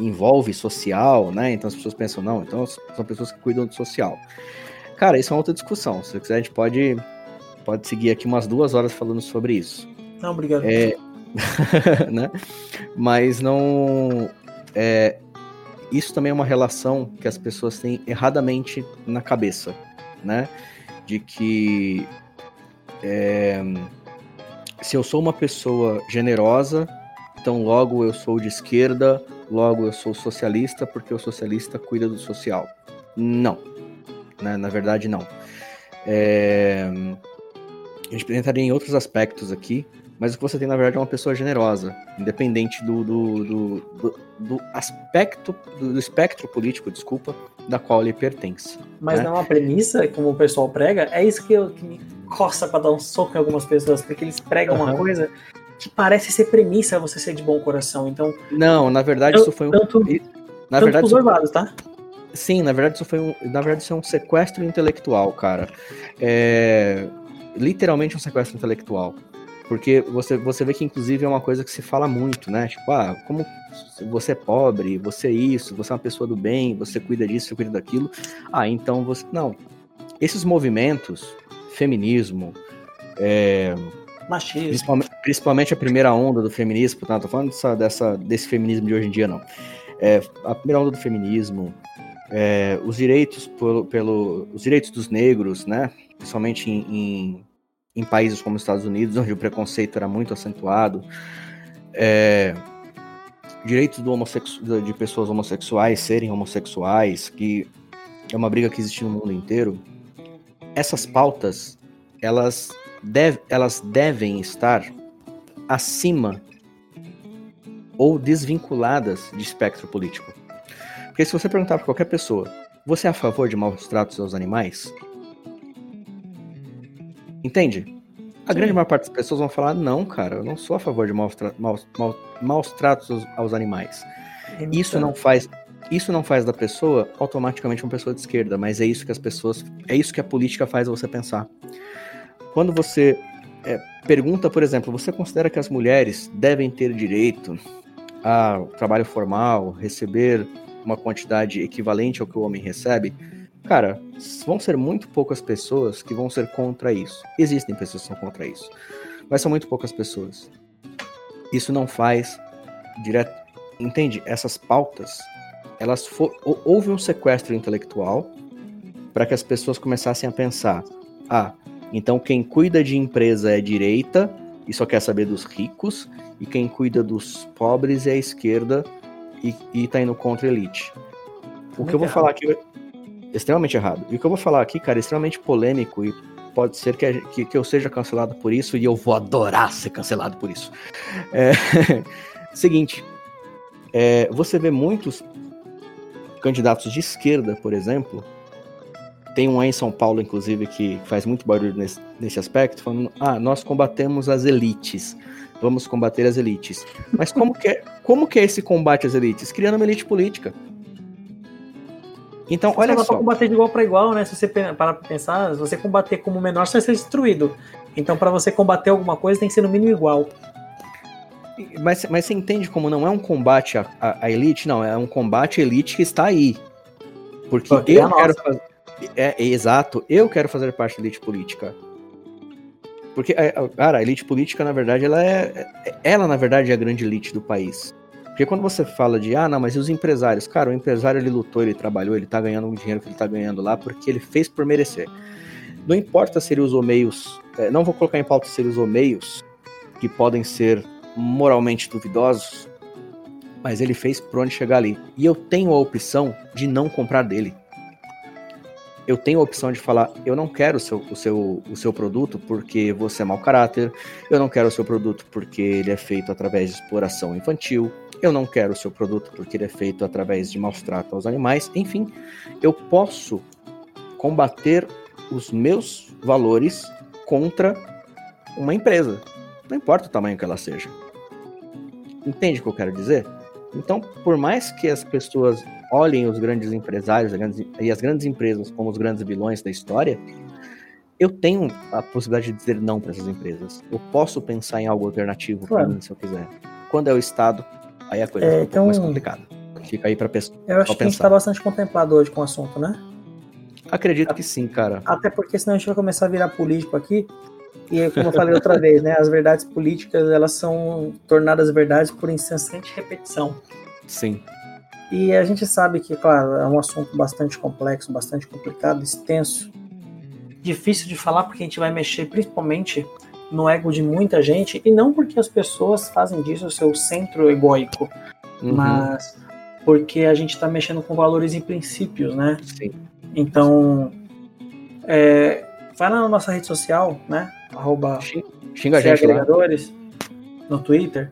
envolve 0.06 0.52
social, 0.52 1.30
né? 1.30 1.52
Então 1.52 1.68
as 1.68 1.74
pessoas 1.74 1.94
pensam, 1.94 2.22
não, 2.22 2.42
então 2.42 2.66
são 2.66 3.04
pessoas 3.04 3.32
que 3.32 3.38
cuidam 3.40 3.66
do 3.66 3.74
social. 3.74 4.18
Cara, 4.96 5.18
isso 5.18 5.32
é 5.32 5.34
uma 5.34 5.38
outra 5.38 5.54
discussão. 5.54 6.02
Se 6.02 6.12
você 6.12 6.20
quiser, 6.20 6.34
a 6.34 6.36
gente 6.38 6.50
pode 6.50 6.96
pode 7.64 7.86
seguir 7.86 8.10
aqui 8.10 8.26
umas 8.26 8.46
duas 8.46 8.74
horas 8.74 8.92
falando 8.92 9.20
sobre 9.20 9.54
isso. 9.54 9.88
Não, 10.20 10.32
obrigado. 10.32 10.64
É, 10.64 10.96
né? 12.10 12.30
Mas 12.96 13.40
não. 13.40 14.30
É, 14.74 15.18
isso 15.90 16.14
também 16.14 16.30
é 16.30 16.32
uma 16.32 16.44
relação 16.44 17.10
que 17.20 17.28
as 17.28 17.36
pessoas 17.36 17.78
têm 17.78 18.00
erradamente 18.06 18.84
na 19.06 19.20
cabeça, 19.20 19.74
né? 20.24 20.48
De 21.06 21.18
que 21.18 22.06
é, 23.02 23.62
se 24.80 24.96
eu 24.96 25.02
sou 25.02 25.20
uma 25.20 25.32
pessoa 25.32 26.00
generosa, 26.08 26.88
então 27.40 27.62
logo 27.62 28.04
eu 28.04 28.14
sou 28.14 28.38
de 28.38 28.48
esquerda, 28.48 29.22
logo 29.52 29.84
eu 29.84 29.92
sou 29.92 30.14
socialista, 30.14 30.86
porque 30.86 31.12
o 31.12 31.18
socialista 31.18 31.78
cuida 31.78 32.08
do 32.08 32.18
social. 32.18 32.66
Não. 33.14 33.58
Né? 34.40 34.56
Na 34.56 34.68
verdade, 34.68 35.06
não. 35.08 35.26
É, 36.06 36.90
a 38.08 38.12
gente 38.12 38.32
entraria 38.32 38.64
em 38.64 38.72
outros 38.72 38.94
aspectos 38.94 39.52
aqui, 39.52 39.86
mas 40.18 40.34
o 40.34 40.38
que 40.38 40.42
você 40.42 40.58
tem, 40.58 40.66
na 40.66 40.76
verdade, 40.76 40.96
é 40.96 41.00
uma 41.00 41.06
pessoa 41.06 41.34
generosa, 41.34 41.94
independente 42.18 42.82
do, 42.84 43.04
do, 43.04 43.44
do, 43.44 43.80
do, 43.80 44.20
do 44.38 44.60
aspecto, 44.72 45.54
do, 45.78 45.92
do, 45.92 45.98
espectro 45.98 46.48
político, 46.48 46.90
desculpa, 46.90 47.34
da 47.68 47.78
qual 47.78 48.00
ele 48.02 48.12
pertence. 48.12 48.78
Mas 49.00 49.18
né? 49.18 49.24
não 49.24 49.32
é 49.32 49.34
uma 49.40 49.44
premissa, 49.44 50.08
como 50.08 50.30
o 50.30 50.34
pessoal 50.34 50.68
prega, 50.68 51.08
é 51.12 51.24
isso 51.24 51.46
que, 51.46 51.52
eu, 51.52 51.70
que 51.70 51.84
me 51.84 52.00
coça 52.26 52.66
para 52.68 52.80
dar 52.80 52.92
um 52.92 52.98
soco 52.98 53.34
em 53.34 53.38
algumas 53.38 53.66
pessoas, 53.66 54.00
porque 54.00 54.24
eles 54.24 54.40
pregam 54.40 54.76
uhum. 54.76 54.84
uma 54.84 54.96
coisa 54.96 55.28
que 55.82 55.88
parece 55.88 56.30
ser 56.30 56.46
premissa 56.46 56.98
você 56.98 57.18
ser 57.18 57.34
de 57.34 57.42
bom 57.42 57.58
coração, 57.60 58.08
então... 58.08 58.32
Não, 58.50 58.90
na 58.90 59.02
verdade, 59.02 59.38
isso 59.38 59.52
foi 59.52 59.68
um... 59.68 59.70
Tanto, 59.70 60.00
na 60.00 60.78
tanto 60.78 60.84
verdade, 60.84 61.04
os 61.04 61.10
dois 61.10 61.24
lados, 61.24 61.50
tá? 61.50 61.74
Sim, 62.32 62.62
na 62.62 62.72
verdade 62.72 62.94
isso 62.94 63.04
foi 63.04 63.18
um, 63.18 63.34
na 63.42 63.60
verdade 63.60 63.82
isso 63.82 63.92
é 63.92 63.96
um 63.96 64.02
sequestro 64.02 64.64
intelectual, 64.64 65.32
cara. 65.32 65.68
É 66.18 67.06
literalmente 67.56 68.16
um 68.16 68.18
sequestro 68.18 68.56
intelectual. 68.56 69.14
Porque 69.68 70.00
você, 70.02 70.36
você 70.36 70.64
vê 70.64 70.74
que, 70.74 70.84
inclusive, 70.84 71.24
é 71.24 71.28
uma 71.28 71.40
coisa 71.40 71.64
que 71.64 71.70
se 71.70 71.80
fala 71.80 72.06
muito, 72.06 72.50
né? 72.50 72.68
Tipo, 72.68 72.90
ah, 72.92 73.16
como 73.26 73.46
você 74.10 74.32
é 74.32 74.34
pobre, 74.34 74.98
você 74.98 75.28
é 75.28 75.30
isso, 75.30 75.74
você 75.74 75.92
é 75.92 75.94
uma 75.94 75.98
pessoa 75.98 76.26
do 76.26 76.36
bem, 76.36 76.76
você 76.76 77.00
cuida 77.00 77.26
disso, 77.26 77.48
você 77.48 77.54
cuida 77.54 77.70
daquilo. 77.70 78.10
Ah, 78.52 78.68
então 78.68 79.04
você. 79.04 79.24
Não. 79.32 79.56
Esses 80.20 80.44
movimentos, 80.44 81.34
feminismo, 81.72 82.52
é, 83.16 83.74
Machismo. 84.28 84.68
Principalmente, 84.68 85.10
principalmente, 85.22 85.74
a 85.74 85.76
primeira 85.76 86.12
onda 86.12 86.42
do 86.42 86.50
feminismo, 86.50 87.00
não 87.08 87.20
tô 87.20 87.28
falando 87.28 87.48
dessa, 87.48 87.74
dessa, 87.74 88.16
desse 88.16 88.48
feminismo 88.48 88.86
de 88.86 88.94
hoje 88.94 89.08
em 89.08 89.10
dia, 89.10 89.28
não. 89.28 89.40
É, 90.00 90.20
a 90.44 90.54
primeira 90.54 90.80
onda 90.80 90.90
do 90.90 90.96
feminismo, 90.96 91.72
é, 92.30 92.80
os 92.84 92.96
direitos 92.96 93.46
pelo, 93.46 93.84
pelo, 93.84 94.48
os 94.52 94.62
direitos 94.62 94.90
dos 94.90 95.08
negros, 95.08 95.66
né? 95.66 95.90
Principalmente 96.16 96.70
em, 96.70 96.80
em, 96.88 97.46
em, 97.94 98.04
países 98.04 98.40
como 98.40 98.56
os 98.56 98.62
Estados 98.62 98.84
Unidos, 98.84 99.16
onde 99.16 99.32
o 99.32 99.36
preconceito 99.36 99.96
era 99.96 100.08
muito 100.08 100.32
acentuado. 100.32 101.04
É, 101.92 102.54
direitos 103.64 104.00
do 104.00 104.80
de 104.80 104.94
pessoas 104.94 105.28
homossexuais 105.28 106.00
serem 106.00 106.30
homossexuais, 106.30 107.28
que 107.28 107.68
é 108.32 108.36
uma 108.36 108.48
briga 108.48 108.68
que 108.68 108.80
existe 108.80 109.04
no 109.04 109.10
mundo 109.10 109.30
inteiro. 109.30 109.78
Essas 110.74 111.04
pautas, 111.04 111.78
elas, 112.22 112.70
deve, 113.02 113.40
elas 113.48 113.80
devem 113.80 114.40
estar 114.40 114.84
acima 115.68 116.40
ou 117.98 118.18
desvinculadas 118.18 119.30
de 119.32 119.42
espectro 119.42 119.86
político. 119.86 120.32
Porque 121.08 121.24
se 121.24 121.32
você 121.32 121.48
perguntar 121.48 121.76
para 121.76 121.84
qualquer 121.84 122.06
pessoa, 122.06 122.50
você 122.86 123.06
é 123.06 123.10
a 123.10 123.14
favor 123.14 123.48
de 123.48 123.56
maus 123.56 123.86
tratos 123.86 124.18
aos 124.18 124.34
animais? 124.34 124.92
Entende? 127.44 128.02
A 128.46 128.52
grande 128.52 128.72
maior 128.72 128.86
parte 128.86 129.02
das 129.02 129.16
pessoas 129.16 129.40
vão 129.40 129.48
falar: 129.48 129.74
não, 129.74 130.04
cara, 130.04 130.36
eu 130.36 130.44
não 130.44 130.56
sou 130.56 130.76
a 130.76 130.80
favor 130.80 131.06
de 131.06 131.12
maus, 131.12 131.34
tra 131.34 131.54
maus, 131.58 131.86
maus, 131.98 132.16
maus 132.40 132.72
tratos 132.72 133.10
aos, 133.10 133.26
aos 133.36 133.54
animais. 133.54 134.04
Isso 134.72 134.98
não 134.98 135.14
faz. 135.14 135.48
Isso 135.90 136.12
não 136.12 136.22
faz 136.22 136.44
da 136.44 136.52
pessoa 136.52 137.08
automaticamente 137.18 137.84
uma 137.84 137.90
pessoa 137.90 138.14
de 138.14 138.20
esquerda, 138.20 138.56
mas 138.56 138.80
é 138.80 138.86
isso 138.86 139.04
que 139.04 139.12
as 139.12 139.18
pessoas. 139.18 139.64
É 139.86 139.94
isso 139.94 140.12
que 140.12 140.20
a 140.20 140.24
política 140.24 140.66
faz 140.66 140.88
você 140.88 141.06
pensar. 141.06 141.46
Quando 142.52 142.72
você 142.72 143.18
é, 143.64 143.78
pergunta, 144.06 144.50
por 144.50 144.62
exemplo, 144.62 144.92
você 144.92 145.10
considera 145.10 145.48
que 145.48 145.58
as 145.58 145.68
mulheres 145.68 146.30
devem 146.34 146.70
ter 146.70 146.92
direito 146.92 147.58
a 148.22 148.60
trabalho 148.76 149.04
formal, 149.04 149.70
receber 149.70 150.46
uma 150.84 150.96
quantidade 150.96 151.60
equivalente 151.60 152.20
ao 152.20 152.26
que 152.26 152.38
o 152.38 152.42
homem 152.42 152.60
recebe, 152.60 153.12
cara, 153.64 154.00
vão 154.46 154.58
ser 154.58 154.76
muito 154.76 155.08
poucas 155.08 155.40
pessoas 155.40 156.02
que 156.02 156.12
vão 156.12 156.28
ser 156.28 156.50
contra 156.52 156.92
isso. 156.92 157.22
Existem 157.38 157.74
pessoas 157.74 158.02
que 158.02 158.08
são 158.08 158.16
contra 158.16 158.46
isso, 158.46 158.68
mas 159.30 159.40
são 159.40 159.50
muito 159.50 159.68
poucas 159.68 159.92
pessoas. 159.92 160.50
Isso 161.52 161.72
não 161.72 161.86
faz 161.86 162.38
direto. 163.02 163.42
Entende? 163.80 164.22
Essas 164.26 164.56
pautas, 164.56 165.18
elas 165.78 166.06
for... 166.06 166.32
houve 166.44 166.90
um 166.90 166.98
sequestro 166.98 167.54
intelectual 167.54 168.30
para 169.12 169.26
que 169.26 169.34
as 169.34 169.42
pessoas 169.42 169.78
começassem 169.78 170.28
a 170.28 170.32
pensar: 170.32 170.84
ah, 171.28 171.52
então 171.92 172.18
quem 172.18 172.42
cuida 172.42 172.82
de 172.82 172.96
empresa 172.96 173.50
é 173.50 173.60
direita 173.60 174.30
e 174.66 174.72
só 174.72 174.86
quer 174.86 175.00
saber 175.00 175.26
dos 175.26 175.44
ricos, 175.44 176.08
e 176.40 176.46
quem 176.46 176.68
cuida 176.68 177.02
dos 177.02 177.44
pobres 177.54 178.06
é 178.06 178.12
a 178.12 178.16
esquerda 178.16 178.84
e, 179.42 179.54
e 179.74 179.86
tá 179.88 180.00
indo 180.00 180.14
contra 180.14 180.48
a 180.48 180.52
elite. 180.52 180.92
O 181.76 181.84
que 181.84 181.94
eu 181.94 181.98
vou 181.98 182.08
falar 182.08 182.30
aqui 182.30 182.50
é 182.50 182.56
extremamente 183.32 183.76
errado. 183.76 184.04
E 184.10 184.16
o 184.16 184.18
que 184.18 184.24
eu 184.24 184.30
vou 184.30 184.36
falar 184.36 184.60
aqui, 184.60 184.78
cara, 184.78 184.98
é 184.98 185.00
extremamente 185.00 185.38
polêmico 185.38 186.04
e 186.04 186.14
pode 186.54 186.76
ser 186.76 186.96
que, 186.96 187.20
que, 187.32 187.44
que 187.44 187.56
eu 187.56 187.64
seja 187.64 187.88
cancelado 187.88 188.34
por 188.36 188.52
isso 188.52 188.76
e 188.76 188.84
eu 188.84 188.94
vou 188.94 189.14
adorar 189.14 189.72
ser 189.72 189.90
cancelado 189.90 190.36
por 190.36 190.50
isso. 190.50 190.70
É, 191.32 191.52
seguinte, 192.54 193.04
é, 193.92 194.28
você 194.30 194.58
vê 194.58 194.70
muitos 194.70 195.22
candidatos 196.40 196.92
de 196.92 197.00
esquerda, 197.00 197.56
por 197.56 197.72
exemplo, 197.72 198.24
tem 199.34 199.48
um 199.48 199.60
aí 199.60 199.68
em 199.68 199.72
São 199.72 199.90
Paulo, 199.90 200.20
inclusive, 200.20 200.66
que 200.66 201.00
faz 201.04 201.26
muito 201.26 201.46
barulho 201.46 201.74
nesse, 201.74 202.00
nesse 202.20 202.38
aspecto, 202.38 202.82
falando: 202.82 203.10
ah, 203.20 203.38
nós 203.38 203.64
combatemos 203.64 204.28
as 204.28 204.44
elites 204.44 205.16
vamos 205.62 205.86
combater 205.86 206.26
as 206.26 206.36
elites. 206.36 206.84
Mas 207.12 207.30
como 207.30 207.54
que 207.54 207.68
é, 207.68 207.84
como 208.02 208.26
que 208.26 208.38
é 208.38 208.44
esse 208.44 208.60
combate 208.60 209.06
às 209.06 209.14
elites? 209.14 209.52
Criando 209.52 209.76
uma 209.76 209.84
elite 209.84 210.04
política. 210.04 210.52
Então, 212.50 212.74
olha 212.76 212.94
só. 212.98 213.04
Você 213.04 213.16
combater 213.16 213.48
de 213.48 213.54
igual 213.54 213.68
para 213.68 213.84
igual, 213.84 214.12
né? 214.12 214.24
Se 214.24 214.34
você 214.34 214.48
parar 214.48 214.74
para 214.94 215.08
pensar, 215.08 215.54
se 215.54 215.60
você 215.60 215.76
combater 215.76 216.18
como 216.18 216.40
menor, 216.40 216.66
você 216.66 216.72
vai 216.72 216.80
ser 216.82 216.92
destruído. 216.92 217.56
Então, 217.96 218.16
para 218.16 218.30
você 218.30 218.50
combater 218.50 218.90
alguma 218.90 219.16
coisa, 219.16 219.38
tem 219.38 219.48
que 219.48 219.54
ser 219.54 219.62
no 219.62 219.68
mínimo 219.68 219.92
igual. 219.92 220.28
Mas, 221.80 222.04
mas 222.10 222.24
você 222.24 222.34
entende 222.34 222.68
como 222.68 222.90
não 222.90 223.06
é 223.06 223.10
um 223.10 223.18
combate 223.18 223.78
à, 223.78 223.86
à, 224.00 224.30
elite? 224.30 224.66
Não, 224.66 224.82
é 224.82 224.96
um 224.96 225.06
combate 225.06 225.60
à 225.60 225.64
elite 225.64 225.96
que 225.96 226.02
está 226.02 226.24
aí. 226.24 226.56
Porque 227.48 227.68
Pô, 227.68 227.82
eu 227.86 228.08
é 228.08 228.12
quero 228.12 228.34
fazer. 228.34 228.71
É, 229.16 229.34
é, 229.38 229.44
exato, 229.44 230.04
eu 230.08 230.28
quero 230.28 230.48
fazer 230.48 230.72
parte 230.72 230.96
da 230.96 231.02
elite 231.02 231.20
política. 231.20 231.74
Porque, 233.14 233.34
é, 233.36 233.52
cara, 233.76 233.98
a 233.98 234.02
elite 234.02 234.24
política, 234.24 234.64
na 234.64 234.72
verdade, 234.72 235.04
ela 235.04 235.22
é. 235.24 235.66
Ela, 236.02 236.26
na 236.26 236.36
verdade, 236.36 236.70
é 236.70 236.74
a 236.74 236.76
grande 236.76 237.04
elite 237.04 237.32
do 237.32 237.40
país. 237.40 237.94
Porque 238.24 238.46
quando 238.46 238.62
você 238.62 238.82
fala 238.84 239.20
de, 239.20 239.36
ah, 239.36 239.46
não, 239.46 239.60
mas 239.60 239.74
e 239.76 239.78
os 239.78 239.90
empresários? 239.90 240.46
Cara, 240.46 240.70
o 240.70 240.72
empresário 240.72 241.20
ele 241.20 241.28
lutou, 241.28 241.62
ele 241.62 241.74
trabalhou, 241.74 242.16
ele 242.16 242.24
tá 242.24 242.40
ganhando 242.40 242.66
o 242.66 242.74
dinheiro 242.74 242.98
que 242.98 243.08
ele 243.08 243.14
tá 243.14 243.26
ganhando 243.26 243.60
lá 243.60 243.76
porque 243.76 244.08
ele 244.08 244.20
fez 244.20 244.48
por 244.48 244.64
merecer. 244.64 245.06
Não 245.86 245.94
importa 245.94 246.40
se 246.40 246.54
ele 246.54 246.62
usou 246.62 246.82
meios, 246.82 247.38
é, 247.58 247.70
não 247.70 247.84
vou 247.84 247.92
colocar 247.92 248.18
em 248.18 248.24
pauta 248.24 248.48
se 248.48 248.62
ele 248.62 248.70
usou 248.70 248.86
meios 248.86 249.44
que 250.00 250.08
podem 250.08 250.42
ser 250.42 250.82
moralmente 251.14 251.90
duvidosos, 251.90 252.66
mas 253.62 253.82
ele 253.82 253.92
fez 253.92 254.18
por 254.18 254.40
onde 254.40 254.54
chegar 254.54 254.78
ali. 254.78 254.98
E 255.16 255.26
eu 255.26 255.34
tenho 255.34 255.70
a 255.70 255.78
opção 255.78 256.34
de 256.54 256.66
não 256.66 256.88
comprar 256.88 257.22
dele 257.22 257.54
eu 259.06 259.16
tenho 259.16 259.40
a 259.40 259.42
opção 259.42 259.72
de 259.72 259.80
falar, 259.80 260.10
eu 260.24 260.36
não 260.36 260.46
quero 260.46 260.76
o 260.76 260.80
seu, 260.80 260.98
o 260.98 261.16
seu, 261.16 261.62
o 261.70 261.76
seu 261.76 261.92
produto 261.92 262.38
porque 262.38 262.92
você 262.92 263.22
é 263.22 263.24
mau 263.24 263.38
caráter, 263.38 263.92
eu 264.30 264.38
não 264.38 264.48
quero 264.48 264.68
o 264.68 264.70
seu 264.70 264.84
produto 264.84 265.26
porque 265.30 265.60
ele 265.60 265.90
é 265.90 265.96
feito 265.96 266.30
através 266.30 266.70
de 266.70 266.80
exploração 266.80 267.36
infantil, 267.36 267.90
eu 268.20 268.32
não 268.32 268.46
quero 268.46 268.72
o 268.72 268.76
seu 268.76 268.90
produto 268.90 269.32
porque 269.34 269.56
ele 269.56 269.64
é 269.64 269.68
feito 269.68 270.04
através 270.04 270.50
de 270.50 270.58
maus 270.58 270.82
tratos 270.82 271.12
aos 271.12 271.26
animais, 271.26 271.70
enfim, 271.74 272.12
eu 272.62 272.72
posso 272.72 273.42
combater 274.16 274.86
os 275.30 275.50
meus 275.50 276.14
valores 276.22 276.84
contra 277.26 277.74
uma 278.56 278.74
empresa, 278.74 279.20
não 279.68 279.76
importa 279.76 280.06
o 280.06 280.10
tamanho 280.10 280.38
que 280.38 280.44
ela 280.44 280.56
seja. 280.56 280.88
Entende 282.24 282.60
o 282.60 282.62
que 282.62 282.68
eu 282.68 282.74
quero 282.74 282.92
dizer? 282.92 283.26
Então, 283.74 284.00
por 284.00 284.36
mais 284.36 284.70
que 284.72 284.88
as 284.88 285.02
pessoas 285.02 285.64
olhem 285.92 286.26
os 286.26 286.38
grandes 286.38 286.72
empresários 286.72 287.34
e 287.78 287.90
as 287.90 288.00
grandes 288.00 288.26
empresas 288.26 288.70
como 288.70 288.90
os 288.90 288.96
grandes 288.96 289.22
vilões 289.22 289.62
da 289.62 289.70
história, 289.70 290.18
eu 291.20 291.28
tenho 291.28 291.68
a 291.92 292.02
possibilidade 292.02 292.50
de 292.50 292.58
dizer 292.58 292.80
não 292.80 292.98
para 292.98 293.10
essas 293.10 293.28
empresas. 293.28 293.84
Eu 293.92 294.00
posso 294.10 294.40
pensar 294.40 294.80
em 294.80 294.86
algo 294.86 295.04
alternativo 295.04 295.66
claro. 295.66 295.84
para 295.84 295.94
mim, 295.94 296.00
se 296.00 296.10
eu 296.10 296.16
quiser. 296.16 296.48
Quando 296.90 297.08
é 297.08 297.12
o 297.12 297.18
Estado, 297.18 297.64
aí 298.10 298.22
a 298.22 298.26
coisa 298.26 298.46
é, 298.46 298.62
então, 298.62 298.84
um 298.84 298.86
mais 298.86 298.98
complicada. 298.98 299.42
Fica 299.84 300.08
aí 300.08 300.16
para 300.16 300.28
pessoa. 300.28 300.58
Eu 300.66 300.78
acho 300.78 300.86
que 300.86 300.92
pensar. 300.92 301.04
a 301.04 301.08
gente 301.08 301.14
está 301.14 301.28
bastante 301.28 301.60
contemplado 301.60 302.14
hoje 302.14 302.30
com 302.30 302.40
o 302.40 302.44
assunto, 302.44 302.80
né? 302.80 302.98
Acredito 303.90 304.32
que 304.34 304.42
sim, 304.42 304.66
cara. 304.66 305.02
Até 305.04 305.28
porque 305.28 305.58
senão 305.58 305.74
a 305.74 305.78
gente 305.78 305.86
vai 305.86 305.94
começar 305.94 306.26
a 306.26 306.28
virar 306.28 306.48
político 306.48 306.96
aqui. 306.96 307.26
E 307.90 308.10
como 308.10 308.28
eu 308.28 308.32
falei 308.32 308.54
outra 308.54 308.80
vez, 308.80 309.02
né, 309.02 309.14
as 309.18 309.28
verdades 309.28 309.66
políticas 309.66 310.30
elas 310.30 310.52
são 310.52 311.12
tornadas 311.26 311.70
verdades 311.70 312.10
por 312.10 312.30
incessante 312.30 312.90
repetição. 312.96 313.54
Sim. 314.06 314.42
E 315.12 315.36
a 315.36 315.44
gente 315.44 315.66
sabe 315.66 316.00
que, 316.00 316.16
claro, 316.16 316.54
é 316.54 316.66
um 316.66 316.78
assunto 316.78 317.14
bastante 317.14 317.58
complexo, 317.58 318.10
bastante 318.10 318.46
complicado, 318.46 319.02
extenso, 319.02 319.70
difícil 320.62 321.06
de 321.06 321.14
falar 321.16 321.42
porque 321.42 321.62
a 321.62 321.66
gente 321.66 321.78
vai 321.78 321.92
mexer 321.92 322.24
principalmente 322.24 323.06
no 323.50 323.68
ego 323.68 323.92
de 323.92 324.02
muita 324.02 324.40
gente 324.40 324.80
e 324.82 324.90
não 324.90 325.12
porque 325.12 325.38
as 325.38 325.48
pessoas 325.48 326.08
fazem 326.08 326.40
disso 326.40 326.64
o 326.64 326.70
seu 326.70 326.94
centro 326.94 327.50
egóico, 327.50 328.08
uhum. 328.62 328.74
mas 328.74 329.36
porque 329.84 330.20
a 330.20 330.32
gente 330.32 330.54
está 330.54 330.66
mexendo 330.66 331.02
com 331.02 331.14
valores 331.14 331.52
e 331.52 331.60
princípios, 331.60 332.34
né? 332.34 332.56
Sim. 332.62 332.92
Então, 333.34 334.10
é, 335.04 335.62
vai 335.98 336.08
lá 336.08 336.22
na 336.22 336.28
nossa 336.28 336.52
rede 336.52 336.66
social, 336.66 337.20
né? 337.28 337.52
Arroba 337.74 338.18
Xinga 338.74 338.96
a 338.96 339.00
gente 339.02 339.24
agregadores, 339.24 339.90
lá. 339.90 339.96
no 340.70 340.78
Twitter. 340.78 341.30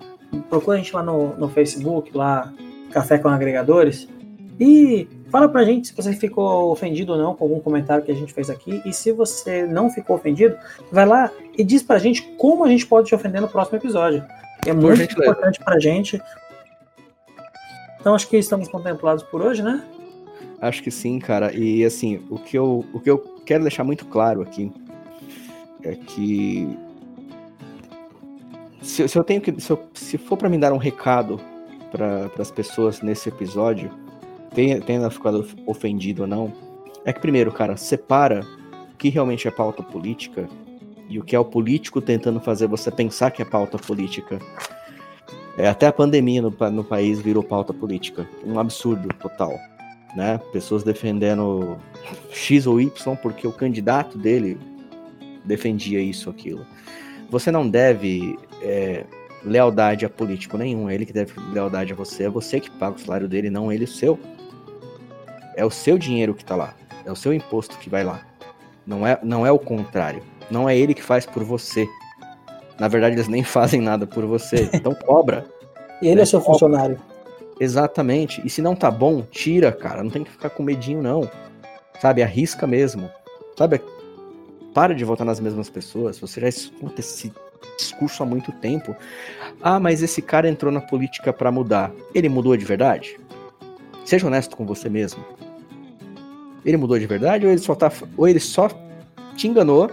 Procura 0.51 0.77
a 0.77 0.81
gente 0.81 0.95
lá 0.95 1.03
no, 1.03 1.35
no 1.37 1.49
Facebook, 1.49 2.15
lá, 2.15 2.53
Café 2.91 3.19
com 3.19 3.29
Agregadores. 3.29 4.09
E 4.59 5.09
fala 5.31 5.49
pra 5.49 5.65
gente 5.65 5.89
se 5.89 5.95
você 5.95 6.13
ficou 6.13 6.71
ofendido 6.71 7.13
ou 7.13 7.19
não 7.19 7.35
com 7.35 7.45
algum 7.45 7.61
comentário 7.61 8.05
que 8.05 8.13
a 8.13 8.15
gente 8.15 8.33
fez 8.33 8.51
aqui. 8.51 8.83
E 8.85 8.93
se 8.93 9.11
você 9.11 9.65
não 9.65 9.89
ficou 9.89 10.17
ofendido, 10.17 10.57
vai 10.93 11.07
lá 11.07 11.31
e 11.57 11.65
diz 11.65 11.83
pra 11.83 11.99
gente 11.99 12.23
como 12.37 12.65
a 12.65 12.69
gente 12.69 12.87
pode 12.87 13.09
te 13.09 13.15
ofender 13.15 13.41
no 13.41 13.49
próximo 13.49 13.79
episódio. 13.79 14.25
É 14.67 14.73
muito 14.73 14.97
gente 14.97 15.13
importante 15.15 15.59
pra 15.61 15.79
gente. 15.79 16.21
Então 17.99 18.15
acho 18.15 18.29
que 18.29 18.37
estamos 18.37 18.69
contemplados 18.69 19.23
por 19.25 19.41
hoje, 19.41 19.63
né? 19.63 19.83
Acho 20.61 20.83
que 20.83 20.91
sim, 20.91 21.19
cara. 21.19 21.55
E 21.57 21.85
assim, 21.85 22.23
o 22.29 22.39
que 22.39 22.59
eu, 22.59 22.85
o 22.93 23.01
que 23.01 23.11
eu 23.11 23.19
quero 23.47 23.63
deixar 23.63 23.85
muito 23.85 24.05
claro 24.05 24.43
aqui 24.43 24.71
é 25.83 25.95
que 25.95 26.69
se, 28.83 29.09
se 29.09 29.19
eu 29.19 29.25
tenho 29.25 29.41
que 29.41 29.59
se, 29.59 29.71
eu, 29.71 29.83
se 29.95 30.19
for 30.19 30.37
para 30.37 30.49
me 30.49 30.59
dar 30.59 30.73
um 30.73 30.77
recado 30.77 31.41
para 31.91 32.31
as 32.39 32.51
pessoas 32.51 33.01
nesse 33.03 33.29
episódio, 33.29 33.91
tenha, 34.55 34.81
tenha 34.81 35.11
ficado 35.11 35.47
ofendido 35.67 36.23
ou 36.23 36.29
não, 36.29 36.53
é 37.05 37.13
que 37.13 37.21
primeiro, 37.21 37.53
cara, 37.53 37.77
separa 37.77 38.47
o 38.93 38.97
que 38.97 39.09
realmente 39.09 39.49
é 39.49 39.51
pauta 39.51 39.83
política 39.83 40.49
e 41.09 41.19
o 41.19 41.25
que 41.25 41.35
é 41.35 41.39
o 41.39 41.45
político 41.45 42.01
tentando 42.01 42.41
fazer 42.41 42.67
você 42.67 42.91
pensar 42.91 43.31
que 43.31 43.43
é 43.43 43.45
pauta 43.45 43.79
política. 43.79 44.39
É, 45.59 45.69
até 45.69 45.87
a 45.87 45.93
pandemia 45.93 46.41
no, 46.41 46.55
no 46.71 46.85
país 46.85 47.21
virou 47.21 47.43
pauta 47.43 47.75
política. 47.75 48.27
Um 48.45 48.59
absurdo 48.59 49.09
total 49.15 49.59
né? 50.15 50.39
Pessoas 50.53 50.83
defendendo 50.83 51.77
X 52.31 52.67
ou 52.67 52.81
Y 52.81 53.17
porque 53.17 53.47
o 53.47 53.53
candidato 53.53 54.19
dele 54.19 54.59
defendia 55.45 56.01
isso 56.01 56.29
ou 56.29 56.35
aquilo. 56.35 56.67
Você 57.29 57.51
não 57.51 57.69
deve 57.69 58.37
é, 58.63 59.05
lealdade 59.45 60.05
a 60.05 60.11
político 60.11 60.57
nenhum, 60.59 60.89
é 60.89 60.95
ele 60.95 61.07
que 61.07 61.13
deve 61.13 61.33
lealdade 61.53 61.93
a 61.93 61.97
você, 61.97 62.25
é 62.25 62.29
você 62.29 62.61
que 62.61 62.71
paga 62.71 62.97
o 62.97 62.99
salário 62.99 63.29
dele, 63.29 63.51
não 63.51 63.73
ele 63.73 63.85
o 63.85 63.89
seu. 63.89 64.19
É 65.57 65.65
o 65.65 65.71
seu 65.71 65.99
dinheiro 65.99 66.35
que 66.35 66.45
tá 66.45 66.57
lá, 66.57 66.75
é 67.05 67.11
o 67.11 67.17
seu 67.17 67.33
imposto 67.33 67.79
que 67.79 67.91
vai 67.91 68.05
lá. 68.05 68.23
Não 68.87 69.07
é, 69.07 69.19
não 69.23 69.47
é 69.47 69.53
o 69.53 69.59
contrário. 69.59 70.23
Não 70.51 70.69
é 70.69 70.77
ele 70.77 70.95
que 70.95 71.03
faz 71.03 71.25
por 71.25 71.45
você. 71.45 71.87
Na 72.79 72.89
verdade, 72.89 73.15
eles 73.15 73.29
nem 73.29 73.43
fazem 73.45 73.81
nada 73.81 74.07
por 74.07 74.25
você. 74.25 74.69
Então 74.73 74.95
cobra. 74.95 75.47
e 76.03 76.09
ele 76.09 76.21
é 76.21 76.25
seu 76.25 76.41
cobra. 76.41 76.53
funcionário. 76.55 77.01
Exatamente. 77.61 78.41
E 78.45 78.51
se 78.51 78.63
não 78.63 78.75
tá 78.75 78.91
bom, 78.91 79.23
tira, 79.23 79.71
cara. 79.71 80.03
Não 80.03 80.11
tem 80.11 80.25
que 80.25 80.31
ficar 80.31 80.51
com 80.51 80.63
medinho, 80.63 81.03
não. 81.03 81.31
Sabe? 82.01 82.23
Arrisca 82.23 82.67
mesmo. 82.67 83.11
Sabe? 83.57 83.81
Para 84.75 84.95
de 84.95 85.05
votar 85.05 85.27
nas 85.27 85.39
mesmas 85.39 85.69
pessoas. 85.69 86.19
Você 86.19 86.41
já 86.41 86.49
escuta 86.49 87.01
esse 87.01 87.31
discurso 87.81 88.23
há 88.23 88.27
muito 88.27 88.53
tempo. 88.53 88.95
Ah, 89.61 89.81
mas 89.81 90.03
esse 90.03 90.23
cara 90.23 90.49
entrou 90.49 90.73
na 90.73 90.81
política 90.81 91.33
para 91.33 91.51
mudar. 91.51 91.91
Ele 92.15 92.29
mudou 92.29 92.57
de 92.57 92.65
verdade? 92.65 93.19
Seja 94.05 94.27
honesto 94.27 94.57
com 94.57 94.65
você 94.67 94.89
mesmo. 94.89 95.25
Ele 96.65 96.77
mudou 96.77 96.99
de 96.99 97.07
verdade 97.07 97.47
ou 97.47 97.53
ele 97.53 97.61
só 97.61 97.75
tá 97.75 97.91
ou 98.17 98.29
ele 98.29 98.41
só 98.41 98.69
te 99.37 99.49
enganou 99.49 99.91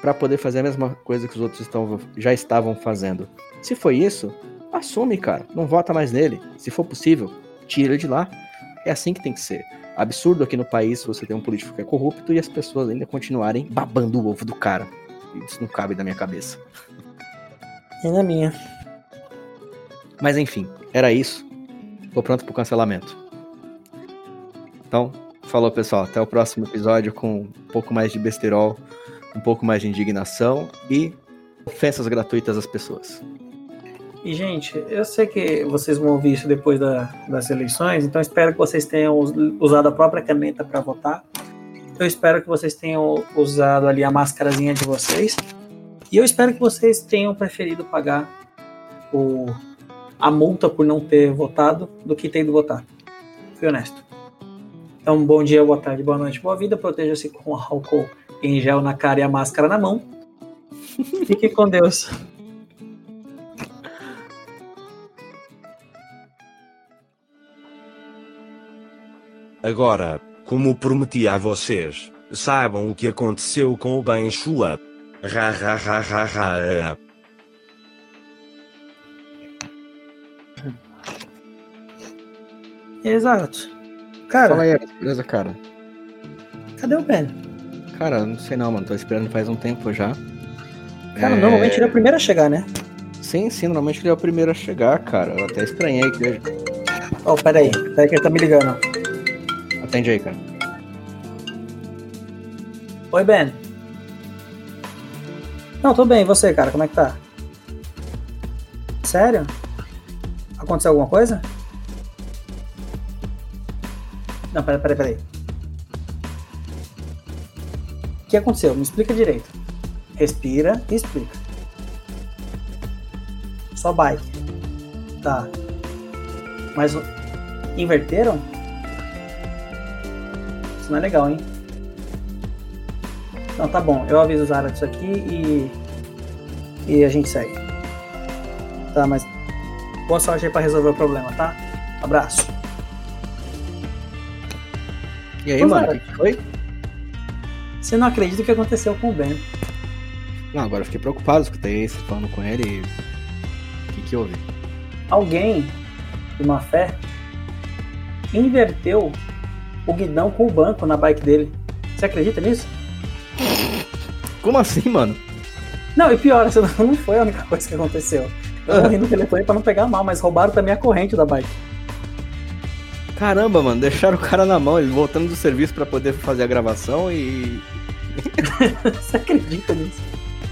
para 0.00 0.12
poder 0.12 0.36
fazer 0.36 0.58
a 0.58 0.62
mesma 0.64 0.90
coisa 1.04 1.28
que 1.28 1.36
os 1.36 1.40
outros 1.40 1.60
estão, 1.60 2.00
já 2.16 2.32
estavam 2.32 2.74
fazendo? 2.74 3.28
Se 3.62 3.74
foi 3.74 3.96
isso, 3.96 4.34
assume, 4.72 5.16
cara. 5.16 5.46
Não 5.54 5.66
vota 5.66 5.94
mais 5.94 6.10
nele. 6.10 6.40
Se 6.58 6.70
for 6.70 6.84
possível, 6.84 7.30
tira 7.66 7.96
de 7.96 8.08
lá. 8.08 8.28
É 8.84 8.90
assim 8.90 9.14
que 9.14 9.22
tem 9.22 9.32
que 9.32 9.40
ser. 9.40 9.64
Absurdo 9.96 10.42
aqui 10.42 10.56
no 10.56 10.64
país 10.64 11.04
você 11.04 11.24
ter 11.24 11.34
um 11.34 11.40
político 11.40 11.74
que 11.74 11.82
é 11.82 11.84
corrupto 11.84 12.32
e 12.32 12.38
as 12.38 12.48
pessoas 12.48 12.88
ainda 12.88 13.06
continuarem 13.06 13.68
babando 13.70 14.20
o 14.20 14.26
ovo 14.26 14.44
do 14.44 14.54
cara. 14.54 14.86
Isso 15.34 15.60
não 15.60 15.68
cabe 15.68 15.94
na 15.94 16.04
minha 16.04 16.16
cabeça. 16.16 16.58
E 18.04 18.08
na 18.08 18.22
minha. 18.22 18.52
Mas 20.20 20.36
enfim, 20.36 20.68
era 20.92 21.12
isso. 21.12 21.46
Tô 22.12 22.22
pronto 22.22 22.44
pro 22.44 22.54
cancelamento. 22.54 23.16
Então, 24.86 25.10
falou 25.42 25.70
pessoal. 25.70 26.04
Até 26.04 26.20
o 26.20 26.26
próximo 26.26 26.66
episódio 26.66 27.12
com 27.12 27.40
um 27.40 27.68
pouco 27.72 27.94
mais 27.94 28.12
de 28.12 28.18
besterol, 28.18 28.78
um 29.34 29.40
pouco 29.40 29.64
mais 29.64 29.80
de 29.80 29.88
indignação 29.88 30.68
e 30.90 31.12
ofensas 31.64 32.06
gratuitas 32.08 32.56
às 32.56 32.66
pessoas. 32.66 33.22
E, 34.24 34.34
gente, 34.34 34.78
eu 34.88 35.04
sei 35.04 35.26
que 35.26 35.64
vocês 35.64 35.98
vão 35.98 36.12
ouvir 36.12 36.34
isso 36.34 36.46
depois 36.46 36.78
da, 36.78 37.12
das 37.28 37.50
eleições, 37.50 38.04
então 38.04 38.20
espero 38.20 38.52
que 38.52 38.58
vocês 38.58 38.86
tenham 38.86 39.18
usado 39.58 39.88
a 39.88 39.92
própria 39.92 40.22
caneta 40.22 40.64
para 40.64 40.80
votar. 40.80 41.24
Eu 41.98 42.06
espero 42.06 42.40
que 42.42 42.48
vocês 42.48 42.74
tenham 42.74 43.22
usado 43.36 43.86
ali 43.86 44.02
a 44.02 44.10
máscarazinha 44.10 44.74
de 44.74 44.84
vocês. 44.84 45.36
E 46.10 46.16
eu 46.16 46.24
espero 46.24 46.52
que 46.52 46.60
vocês 46.60 47.00
tenham 47.00 47.34
preferido 47.34 47.84
pagar 47.84 48.28
o, 49.12 49.46
a 50.18 50.30
multa 50.30 50.68
por 50.68 50.84
não 50.84 51.00
ter 51.00 51.32
votado 51.32 51.88
do 52.04 52.16
que 52.16 52.28
ter 52.28 52.40
ido 52.40 52.52
votar. 52.52 52.84
Fui 53.56 53.68
honesto. 53.68 54.04
Então, 55.00 55.24
bom 55.24 55.42
dia, 55.42 55.64
boa 55.64 55.80
tarde, 55.80 56.02
boa 56.02 56.18
noite, 56.18 56.40
boa 56.40 56.56
vida. 56.56 56.76
Proteja-se 56.76 57.28
com 57.28 57.54
álcool 57.54 58.08
em 58.42 58.60
gel 58.60 58.80
na 58.80 58.94
cara 58.94 59.20
e 59.20 59.22
a 59.22 59.28
máscara 59.28 59.68
na 59.68 59.78
mão. 59.78 60.02
Fique 61.26 61.48
com 61.48 61.68
Deus. 61.68 62.10
Agora, 69.62 70.20
como 70.52 70.74
prometi 70.74 71.26
a 71.26 71.38
vocês, 71.38 72.12
saibam 72.30 72.90
o 72.90 72.94
que 72.94 73.08
aconteceu 73.08 73.74
com 73.74 73.98
o 73.98 74.02
Ben 74.02 74.30
Shua. 74.30 74.78
Ra 75.22 75.48
ra 75.48 75.76
ra 75.76 76.00
ra 76.00 76.24
ra. 76.24 76.98
Exato. 83.02 83.70
Cara. 84.28 84.50
Fala 84.50 84.64
aí, 84.64 84.78
beleza, 85.00 85.24
cara? 85.24 85.56
Cadê 86.78 86.96
o 86.96 87.02
Ben? 87.02 87.28
Cara, 87.96 88.26
não 88.26 88.38
sei 88.38 88.58
não, 88.58 88.72
mano. 88.72 88.84
Tô 88.84 88.94
esperando 88.94 89.30
faz 89.30 89.48
um 89.48 89.56
tempo 89.56 89.90
já. 89.90 90.12
Cara, 91.18 91.34
é... 91.34 91.40
normalmente 91.40 91.76
ele 91.76 91.84
é 91.84 91.88
o 91.88 91.92
primeiro 91.92 92.16
a 92.18 92.20
chegar, 92.20 92.50
né? 92.50 92.62
Sim, 93.22 93.48
sim, 93.48 93.68
normalmente 93.68 94.00
ele 94.00 94.10
é 94.10 94.12
o 94.12 94.18
primeiro 94.18 94.50
a 94.50 94.54
chegar, 94.54 94.98
cara. 94.98 95.32
Eu 95.32 95.46
até 95.46 95.64
estranhei 95.64 96.10
que. 96.10 96.38
Oh, 97.24 97.36
peraí, 97.36 97.70
peraí 97.70 98.06
que 98.06 98.16
ele 98.16 98.22
tá 98.22 98.28
me 98.28 98.38
ligando. 98.38 98.91
Atende 99.92 100.10
aí, 100.10 100.18
cara. 100.18 100.34
Oi, 103.12 103.24
Ben. 103.24 103.52
Não, 105.82 105.92
tô 105.92 106.06
bem. 106.06 106.22
E 106.22 106.24
você, 106.24 106.54
cara? 106.54 106.70
Como 106.70 106.82
é 106.82 106.88
que 106.88 106.94
tá? 106.94 107.14
Sério? 109.04 109.46
Aconteceu 110.56 110.92
alguma 110.92 111.06
coisa? 111.06 111.42
Não, 114.54 114.62
peraí, 114.62 114.80
peraí, 114.80 114.96
peraí. 114.96 115.18
O 118.22 118.28
que 118.30 118.36
aconteceu? 118.38 118.74
Me 118.74 118.80
explica 118.80 119.12
direito. 119.12 119.50
Respira 120.16 120.82
e 120.90 120.94
explica. 120.94 121.36
Só 123.74 123.92
bike. 123.92 124.24
Tá. 125.22 125.46
Mas 126.74 126.94
inverteram? 127.76 128.40
Não 130.92 130.98
é 130.98 131.00
legal, 131.00 131.30
hein? 131.30 131.38
Então 133.54 133.68
tá 133.68 133.80
bom, 133.80 134.06
eu 134.08 134.20
aviso 134.20 134.42
o 134.42 134.46
Zara 134.46 134.70
disso 134.70 134.84
aqui 134.84 135.06
e. 135.06 135.70
E 136.86 137.04
a 137.04 137.08
gente 137.08 137.28
segue. 137.28 137.54
Tá, 138.92 139.06
mas. 139.06 139.26
Boa 140.06 140.20
sorte 140.20 140.46
aí 140.46 140.52
pra 140.52 140.60
resolver 140.60 140.90
o 140.90 140.94
problema, 140.94 141.32
tá? 141.32 141.56
Abraço. 142.02 142.46
E 145.46 145.52
aí, 145.52 145.64
Ô, 145.64 145.68
mano, 145.68 145.92
o 145.92 145.98
que 145.98 146.14
foi? 146.14 146.38
Você 147.80 147.96
não 147.96 148.08
acredita 148.08 148.42
o 148.42 148.44
que 148.44 148.50
aconteceu 148.50 148.94
com 148.96 149.10
o 149.10 149.12
Ben? 149.12 149.40
Não, 150.52 150.62
agora 150.62 150.82
eu 150.82 150.84
fiquei 150.84 151.00
preocupado, 151.00 151.42
escutei 151.42 151.88
você 151.88 151.98
falando 152.00 152.28
com 152.32 152.42
ele 152.42 152.62
e. 152.68 152.80
O 152.80 153.94
que, 153.94 154.02
que 154.02 154.16
houve? 154.16 154.34
Alguém 155.08 155.66
de 156.38 156.46
má 156.46 156.60
fé 156.60 156.94
inverteu 158.34 159.12
o 159.86 159.92
guidão 159.92 160.30
com 160.30 160.46
o 160.46 160.50
banco 160.50 160.86
na 160.86 160.96
bike 160.96 161.22
dele. 161.22 161.52
Você 161.96 162.06
acredita 162.06 162.40
nisso? 162.40 162.66
Como 164.40 164.58
assim, 164.58 164.88
mano? 164.88 165.16
Não, 165.96 166.12
e 166.12 166.16
pior, 166.16 166.46
isso 166.46 166.60
não 166.78 166.94
foi 166.94 167.18
a 167.18 167.22
única 167.22 167.42
coisa 167.44 167.68
que 167.68 167.74
aconteceu. 167.74 168.28
Eu 168.66 168.82
morri 168.82 168.98
no 168.98 169.08
telefone 169.08 169.44
pra 169.44 169.54
não 169.54 169.62
pegar 169.62 169.86
mal, 169.86 170.04
mas 170.04 170.20
roubaram 170.20 170.52
também 170.52 170.72
a 170.74 170.76
corrente 170.76 171.16
da 171.16 171.24
bike. 171.24 171.48
Caramba, 173.16 173.62
mano, 173.62 173.80
deixaram 173.80 174.16
o 174.16 174.20
cara 174.20 174.44
na 174.44 174.58
mão, 174.58 174.78
ele 174.78 174.90
voltando 174.90 175.28
do 175.28 175.36
serviço 175.36 175.74
pra 175.74 175.86
poder 175.86 176.12
fazer 176.12 176.42
a 176.42 176.46
gravação 176.46 177.10
e. 177.10 177.60
Você 179.00 179.16
acredita 179.16 179.74
nisso? 179.74 180.00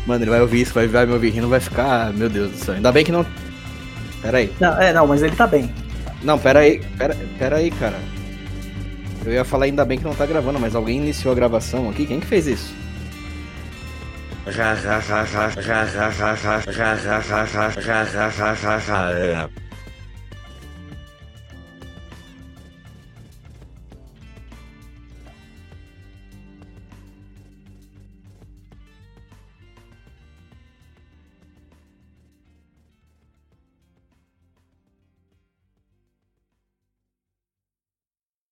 Mano, 0.06 0.24
ele 0.24 0.30
vai 0.30 0.40
ouvir 0.40 0.62
isso, 0.62 0.72
vai, 0.72 0.86
vai 0.86 1.06
me 1.06 1.12
ouvir 1.12 1.30
rindo, 1.30 1.48
vai 1.48 1.60
ficar. 1.60 2.12
Meu 2.12 2.28
Deus 2.28 2.50
do 2.50 2.56
céu. 2.56 2.74
Ainda 2.74 2.92
bem 2.92 3.04
que 3.04 3.12
não. 3.12 3.26
Pera 4.22 4.38
aí. 4.38 4.52
Não, 4.60 4.80
é, 4.80 4.92
não, 4.92 5.06
mas 5.06 5.22
ele 5.22 5.34
tá 5.34 5.46
bem. 5.46 5.72
Não, 6.22 6.38
pera 6.38 6.60
aí, 6.60 6.80
pera, 6.96 7.16
pera 7.38 7.56
aí, 7.56 7.70
cara. 7.70 7.96
Eu 9.24 9.32
ia 9.32 9.44
falar 9.44 9.66
ainda 9.66 9.84
bem 9.84 9.98
que 9.98 10.04
não 10.04 10.14
tá 10.14 10.24
gravando, 10.24 10.58
mas 10.58 10.74
alguém 10.74 10.98
iniciou 10.98 11.32
a 11.32 11.34
gravação 11.34 11.90
aqui? 11.90 12.06
Quem 12.06 12.20
que 12.20 12.26
fez 12.26 12.46
isso? 12.46 12.74